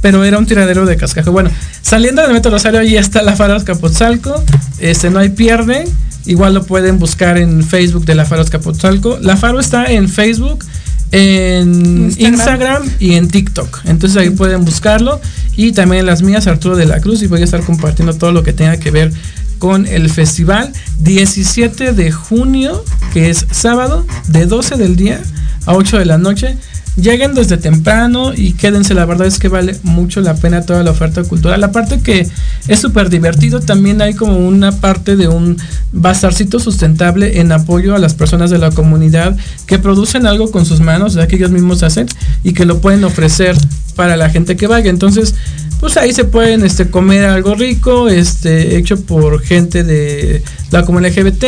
Pero 0.00 0.24
era 0.24 0.38
un 0.38 0.46
tiradero 0.46 0.86
de 0.86 0.96
cascajo. 0.96 1.32
Bueno, 1.32 1.50
saliendo 1.82 2.22
del 2.22 2.32
Metro 2.32 2.50
Rosario, 2.50 2.80
ahí 2.80 2.96
está 2.96 3.22
la 3.22 3.34
Faros 3.34 3.64
Capotzalco. 3.64 4.42
Este, 4.78 5.10
no 5.10 5.18
hay 5.18 5.30
pierde. 5.30 5.86
Igual 6.24 6.54
lo 6.54 6.64
pueden 6.64 6.98
buscar 6.98 7.36
en 7.36 7.64
Facebook 7.64 8.04
de 8.04 8.14
la 8.14 8.24
Faros 8.24 8.48
Capotzalco. 8.48 9.18
La 9.20 9.36
Faro 9.36 9.58
está 9.58 9.86
en 9.86 10.08
Facebook, 10.08 10.64
en 11.10 12.12
Instagram. 12.16 12.32
Instagram. 12.32 12.90
y 13.00 13.14
en 13.14 13.28
TikTok. 13.28 13.80
Entonces 13.86 14.16
ahí 14.16 14.30
pueden 14.30 14.64
buscarlo. 14.64 15.20
Y 15.56 15.72
también 15.72 16.00
en 16.00 16.06
las 16.06 16.22
mías, 16.22 16.46
Arturo 16.46 16.76
de 16.76 16.86
la 16.86 17.00
Cruz. 17.00 17.22
Y 17.22 17.26
voy 17.26 17.40
a 17.40 17.44
estar 17.44 17.62
compartiendo 17.62 18.14
todo 18.14 18.30
lo 18.30 18.42
que 18.44 18.52
tenga 18.52 18.76
que 18.76 18.90
ver 18.90 19.12
con 19.58 19.86
el 19.86 20.08
festival 20.10 20.72
17 21.00 21.92
de 21.92 22.10
junio, 22.12 22.84
que 23.12 23.30
es 23.30 23.46
sábado, 23.50 24.06
de 24.28 24.46
12 24.46 24.76
del 24.76 24.96
día 24.96 25.20
a 25.66 25.74
8 25.74 25.98
de 25.98 26.04
la 26.06 26.18
noche. 26.18 26.56
Lleguen 26.96 27.32
desde 27.32 27.58
temprano 27.58 28.32
y 28.34 28.54
quédense, 28.54 28.92
la 28.92 29.04
verdad 29.04 29.28
es 29.28 29.38
que 29.38 29.46
vale 29.46 29.76
mucho 29.84 30.20
la 30.20 30.34
pena 30.34 30.62
toda 30.62 30.82
la 30.82 30.90
oferta 30.90 31.22
cultural. 31.22 31.62
Aparte 31.62 32.00
que 32.00 32.26
es 32.66 32.80
súper 32.80 33.08
divertido, 33.08 33.60
también 33.60 34.02
hay 34.02 34.14
como 34.14 34.36
una 34.36 34.72
parte 34.72 35.14
de 35.14 35.28
un 35.28 35.58
bazarcito 35.92 36.58
sustentable 36.58 37.38
en 37.38 37.52
apoyo 37.52 37.94
a 37.94 38.00
las 38.00 38.14
personas 38.14 38.50
de 38.50 38.58
la 38.58 38.72
comunidad 38.72 39.36
que 39.66 39.78
producen 39.78 40.26
algo 40.26 40.50
con 40.50 40.66
sus 40.66 40.80
manos, 40.80 41.14
ya 41.14 41.28
que 41.28 41.36
ellos 41.36 41.52
mismos 41.52 41.84
hacen 41.84 42.08
y 42.42 42.52
que 42.52 42.66
lo 42.66 42.80
pueden 42.80 43.04
ofrecer 43.04 43.56
para 43.94 44.16
la 44.16 44.28
gente 44.28 44.56
que 44.56 44.66
vaya. 44.66 44.90
Entonces, 44.90 45.36
pues 45.80 45.96
ahí 45.96 46.12
se 46.12 46.24
pueden 46.24 46.64
este, 46.64 46.90
comer 46.90 47.24
algo 47.24 47.54
rico, 47.54 48.08
este, 48.08 48.76
hecho 48.76 49.00
por 49.00 49.40
gente 49.42 49.84
de 49.84 50.42
la 50.70 50.84
comunidad 50.84 51.12
LGBT, 51.16 51.44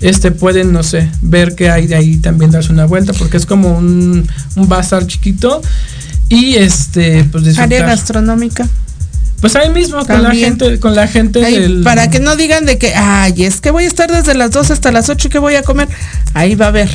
este, 0.00 0.32
pueden, 0.32 0.72
no 0.72 0.82
sé, 0.82 1.08
ver 1.22 1.54
que 1.54 1.70
hay 1.70 1.86
de 1.86 1.94
ahí 1.94 2.16
también 2.16 2.50
darse 2.50 2.72
una 2.72 2.86
vuelta, 2.86 3.12
porque 3.12 3.36
es 3.36 3.46
como 3.46 3.76
un, 3.76 4.28
un 4.56 4.68
bazar 4.68 5.06
chiquito 5.06 5.62
y 6.28 6.56
este, 6.56 7.24
pues 7.24 7.58
Área 7.58 7.84
gastronómica. 7.86 8.68
Pues 9.40 9.56
ahí 9.56 9.70
mismo, 9.70 10.04
con 10.06 10.22
la 10.22 10.32
gente, 10.32 10.78
con 10.80 10.94
la 10.94 11.08
gente 11.08 11.42
Ahí, 11.44 11.58
del- 11.58 11.82
Para 11.82 12.10
que 12.10 12.20
no 12.20 12.36
digan 12.36 12.66
de 12.66 12.76
que, 12.76 12.94
ay, 12.94 13.44
es 13.44 13.60
que 13.62 13.70
voy 13.70 13.84
a 13.84 13.86
estar 13.88 14.10
desde 14.10 14.34
las 14.34 14.50
12 14.50 14.72
hasta 14.74 14.92
las 14.92 15.08
8 15.08 15.28
y 15.28 15.30
que 15.30 15.38
voy 15.38 15.54
a 15.54 15.62
comer. 15.62 15.88
Ahí 16.34 16.54
va 16.56 16.66
a 16.66 16.68
haber 16.68 16.90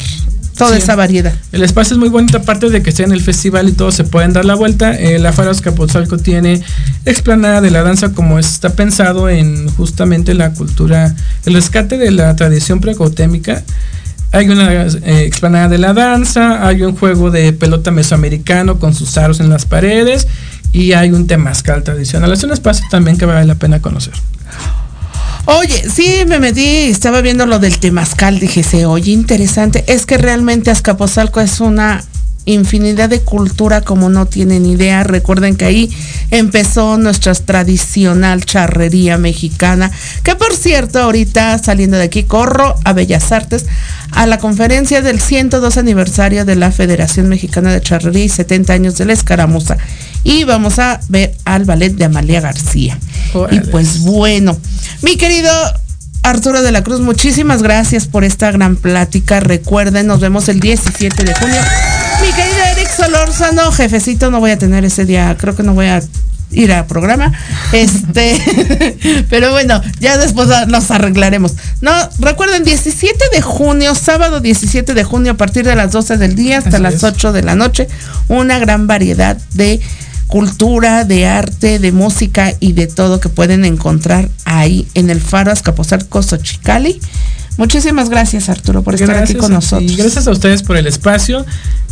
toda 0.57 0.71
Sí. 0.71 0.77
esa 0.81 0.95
variedad. 0.95 1.33
El 1.51 1.63
espacio 1.63 1.93
es 1.93 1.99
muy 1.99 2.09
bonito, 2.09 2.37
aparte 2.37 2.69
de 2.69 2.81
que 2.81 2.89
esté 2.89 3.03
en 3.03 3.11
el 3.11 3.21
festival 3.21 3.69
y 3.69 3.73
todos 3.73 3.95
se 3.95 4.03
pueden 4.03 4.33
dar 4.33 4.45
la 4.45 4.55
vuelta. 4.55 4.93
Eh, 4.95 5.19
la 5.19 5.31
Faros 5.33 5.61
Capotzalco 5.61 6.17
tiene 6.17 6.61
explanada 7.05 7.61
de 7.61 7.71
la 7.71 7.83
danza 7.83 8.13
como 8.13 8.39
está 8.39 8.69
pensado 8.69 9.29
en 9.29 9.69
justamente 9.69 10.33
la 10.33 10.51
cultura, 10.53 11.15
el 11.45 11.53
rescate 11.53 11.97
de 11.97 12.11
la 12.11 12.35
tradición 12.35 12.79
precautémica. 12.81 13.63
Hay 14.31 14.49
una 14.49 14.71
eh, 14.73 15.23
explanada 15.25 15.69
de 15.69 15.77
la 15.77 15.93
danza, 15.93 16.67
hay 16.67 16.81
un 16.81 16.95
juego 16.95 17.31
de 17.31 17.53
pelota 17.53 17.91
mesoamericano 17.91 18.79
con 18.79 18.93
sus 18.93 19.17
aros 19.17 19.39
en 19.39 19.49
las 19.49 19.65
paredes 19.65 20.27
y 20.73 20.91
hay 20.93 21.11
un 21.11 21.25
temazcal 21.27 21.83
tradicional. 21.83 22.31
Es 22.33 22.43
un 22.43 22.51
espacio 22.51 22.85
también 22.89 23.17
que 23.17 23.25
vale 23.25 23.45
la 23.45 23.55
pena 23.55 23.81
conocer. 23.81 24.13
Oye, 25.47 25.87
sí, 25.89 26.23
me 26.25 26.39
metí, 26.39 26.65
estaba 26.65 27.21
viendo 27.21 27.45
lo 27.45 27.59
del 27.59 27.77
temazcal, 27.77 28.39
dije, 28.39 28.63
se 28.63 28.87
oye 28.87 29.11
interesante. 29.11 29.83
Es 29.87 30.07
que 30.07 30.17
realmente 30.17 30.71
Azcapotzalco 30.71 31.39
es 31.39 31.59
una 31.59 32.03
infinidad 32.45 33.09
de 33.09 33.21
cultura 33.21 33.81
como 33.81 34.09
no 34.09 34.25
tienen 34.25 34.65
idea. 34.65 35.03
Recuerden 35.03 35.55
que 35.55 35.65
ahí 35.65 35.89
empezó 36.31 36.97
nuestra 36.97 37.33
tradicional 37.33 38.45
charrería 38.45 39.17
mexicana, 39.17 39.91
que 40.23 40.35
por 40.35 40.55
cierto, 40.55 40.99
ahorita 40.99 41.57
saliendo 41.57 41.97
de 41.97 42.03
aquí, 42.03 42.23
corro 42.23 42.75
a 42.83 42.93
Bellas 42.93 43.31
Artes 43.31 43.65
a 44.11 44.25
la 44.25 44.37
conferencia 44.37 45.01
del 45.01 45.19
102 45.19 45.77
aniversario 45.77 46.45
de 46.45 46.55
la 46.55 46.71
Federación 46.71 47.27
Mexicana 47.27 47.73
de 47.73 47.81
Charrería 47.81 48.25
y 48.25 48.29
70 48.29 48.73
años 48.73 48.97
de 48.97 49.05
la 49.05 49.13
escaramuza. 49.13 49.77
Y 50.23 50.43
vamos 50.43 50.79
a 50.79 50.99
ver 51.09 51.35
al 51.45 51.65
ballet 51.65 51.93
de 51.93 52.05
Amalia 52.05 52.41
García. 52.41 52.97
Y 53.51 53.59
pues 53.59 53.99
bueno, 53.99 54.57
mi 55.01 55.17
querido 55.17 55.51
Arturo 56.23 56.63
de 56.63 56.71
la 56.71 56.83
Cruz, 56.83 57.01
muchísimas 57.01 57.61
gracias 57.61 58.07
por 58.07 58.23
esta 58.23 58.51
gran 58.51 58.77
plática. 58.77 59.39
Recuerden, 59.39 60.07
nos 60.07 60.21
vemos 60.21 60.49
el 60.49 60.59
17 60.59 61.23
de 61.23 61.33
junio. 61.35 61.61
Mi 62.21 62.31
querido 62.33 62.63
Eric 62.71 62.89
Solórzano, 62.95 63.71
jefecito, 63.71 64.31
no 64.31 64.39
voy 64.39 64.51
a 64.51 64.57
tener 64.57 64.85
ese 64.85 65.05
día, 65.05 65.35
creo 65.39 65.55
que 65.55 65.63
no 65.63 65.73
voy 65.73 65.87
a 65.87 66.01
ir 66.51 66.71
a 66.71 66.87
programa. 66.87 67.31
Este, 67.71 69.25
pero 69.29 69.51
bueno, 69.51 69.81
ya 69.99 70.17
después 70.17 70.47
nos 70.67 70.91
arreglaremos. 70.91 71.53
No, 71.81 71.91
recuerden, 72.19 72.63
17 72.63 73.25
de 73.33 73.41
junio, 73.41 73.95
sábado 73.95 74.39
17 74.39 74.93
de 74.93 75.03
junio, 75.03 75.33
a 75.33 75.37
partir 75.37 75.65
de 75.65 75.75
las 75.75 75.91
12 75.91 76.17
del 76.17 76.35
día 76.35 76.59
hasta 76.59 76.77
Así 76.77 76.81
las 76.81 76.93
es. 76.95 77.03
8 77.03 77.33
de 77.33 77.43
la 77.43 77.55
noche, 77.55 77.87
una 78.27 78.59
gran 78.59 78.87
variedad 78.87 79.37
de 79.53 79.81
cultura, 80.27 81.03
de 81.03 81.27
arte, 81.27 81.79
de 81.79 81.91
música 81.91 82.53
y 82.59 82.73
de 82.73 82.87
todo 82.87 83.19
que 83.19 83.29
pueden 83.29 83.65
encontrar 83.65 84.29
ahí 84.45 84.87
en 84.93 85.09
el 85.09 85.21
Faro 85.21 85.51
Azcapotzalco 85.51 86.23
Xochicali. 86.23 86.99
Muchísimas 87.57 88.09
gracias 88.09 88.49
Arturo 88.49 88.81
por 88.81 88.95
estar 88.95 89.15
aquí 89.15 89.35
con 89.35 89.53
nosotros. 89.53 89.95
gracias 89.95 90.27
a 90.27 90.31
ustedes 90.31 90.61
por 90.63 90.75
el 90.77 90.87
espacio. 90.87 91.45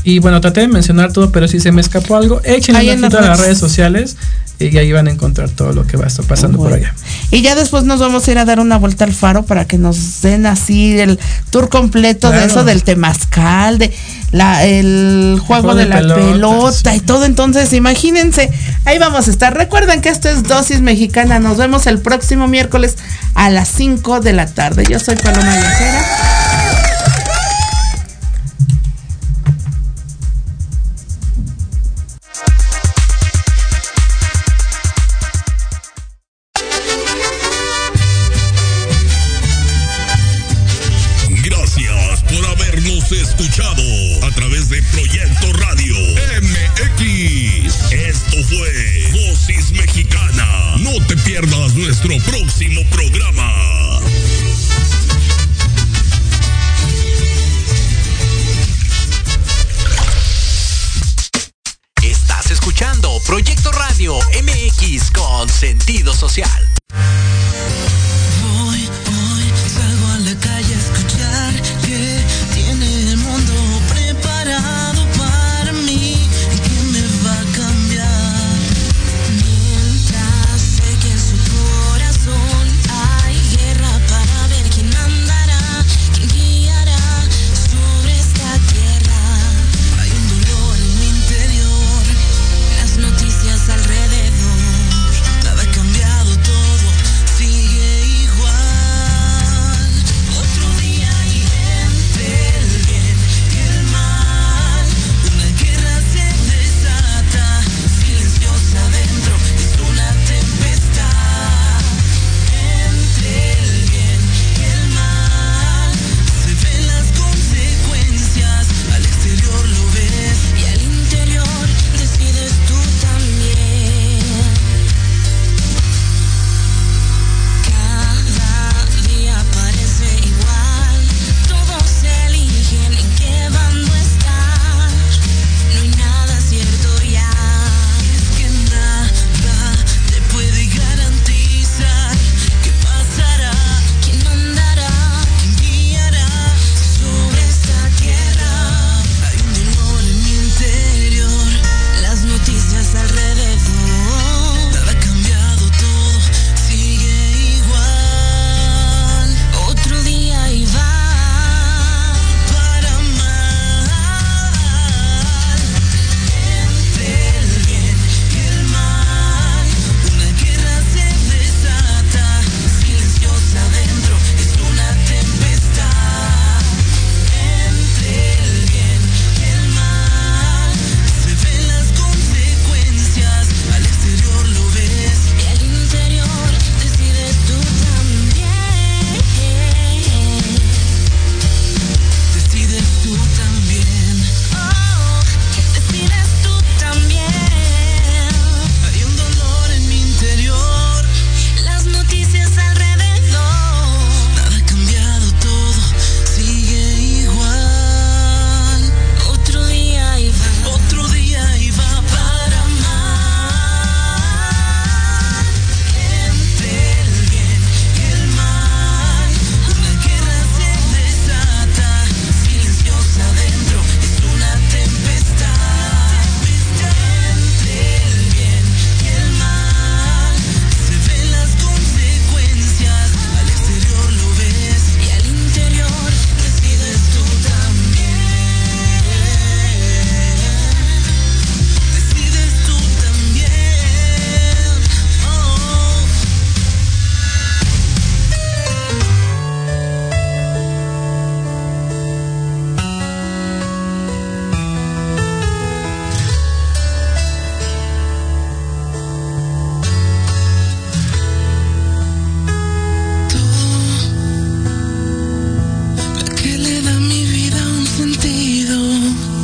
Y 0.03 0.19
bueno, 0.19 0.41
traté 0.41 0.61
de 0.61 0.67
mencionar 0.67 1.13
todo, 1.13 1.31
pero 1.31 1.47
si 1.47 1.59
se 1.59 1.71
me 1.71 1.81
escapó 1.81 2.17
algo, 2.17 2.41
échenle 2.43 2.81
Ahí 2.81 2.89
un 2.89 2.95
en 2.95 3.01
las 3.01 3.13
a 3.13 3.21
las 3.21 3.39
redes. 3.39 3.57
sociales 3.57 4.17
y 4.59 4.77
ahí 4.77 4.91
van 4.91 5.07
a 5.07 5.11
encontrar 5.11 5.49
todo 5.49 5.73
lo 5.73 5.85
que 5.85 5.97
va 5.97 6.05
a 6.05 6.07
estar 6.07 6.25
pasando 6.25 6.57
por 6.57 6.73
allá. 6.73 6.93
Y 7.31 7.41
ya 7.41 7.55
después 7.55 7.83
nos 7.83 7.99
vamos 7.99 8.27
a 8.27 8.31
ir 8.31 8.37
a 8.37 8.45
dar 8.45 8.59
una 8.59 8.77
vuelta 8.77 9.03
al 9.03 9.13
faro 9.13 9.43
para 9.43 9.65
que 9.65 9.77
nos 9.77 10.21
den 10.21 10.45
así 10.45 10.99
el 10.99 11.19
tour 11.49 11.69
completo 11.69 12.29
de 12.29 12.45
eso 12.45 12.63
del 12.63 12.83
temazcal, 12.83 13.77
de 13.77 13.91
la, 14.31 14.63
el 14.65 15.39
juego 15.45 15.63
juego 15.63 15.75
de, 15.75 15.85
de 15.85 15.89
la 15.89 16.15
pelota, 16.15 16.95
y 16.95 16.99
todo. 16.99 17.25
Entonces, 17.25 17.73
imagínense, 17.73 18.49
ahí 18.85 18.99
vamos 18.99 19.27
a 19.27 19.31
estar. 19.31 19.55
Recuerden 19.55 20.01
que 20.01 20.09
esto 20.09 20.29
es 20.29 20.43
Dosis 20.43 20.81
Mexicana. 20.81 21.39
Nos 21.39 21.57
vemos 21.57 21.87
el 21.87 21.99
próximo 21.99 22.47
miércoles 22.47 22.97
a 23.35 23.49
las 23.49 23.67
5 23.69 24.21
de 24.21 24.33
la 24.33 24.45
tarde. 24.47 24.85
Yo 24.89 24.99
soy 24.99 25.15
Paloma 25.15 25.51
Viajera. 25.55 26.42
Pierdas 52.03 52.27
nuestro 52.27 52.62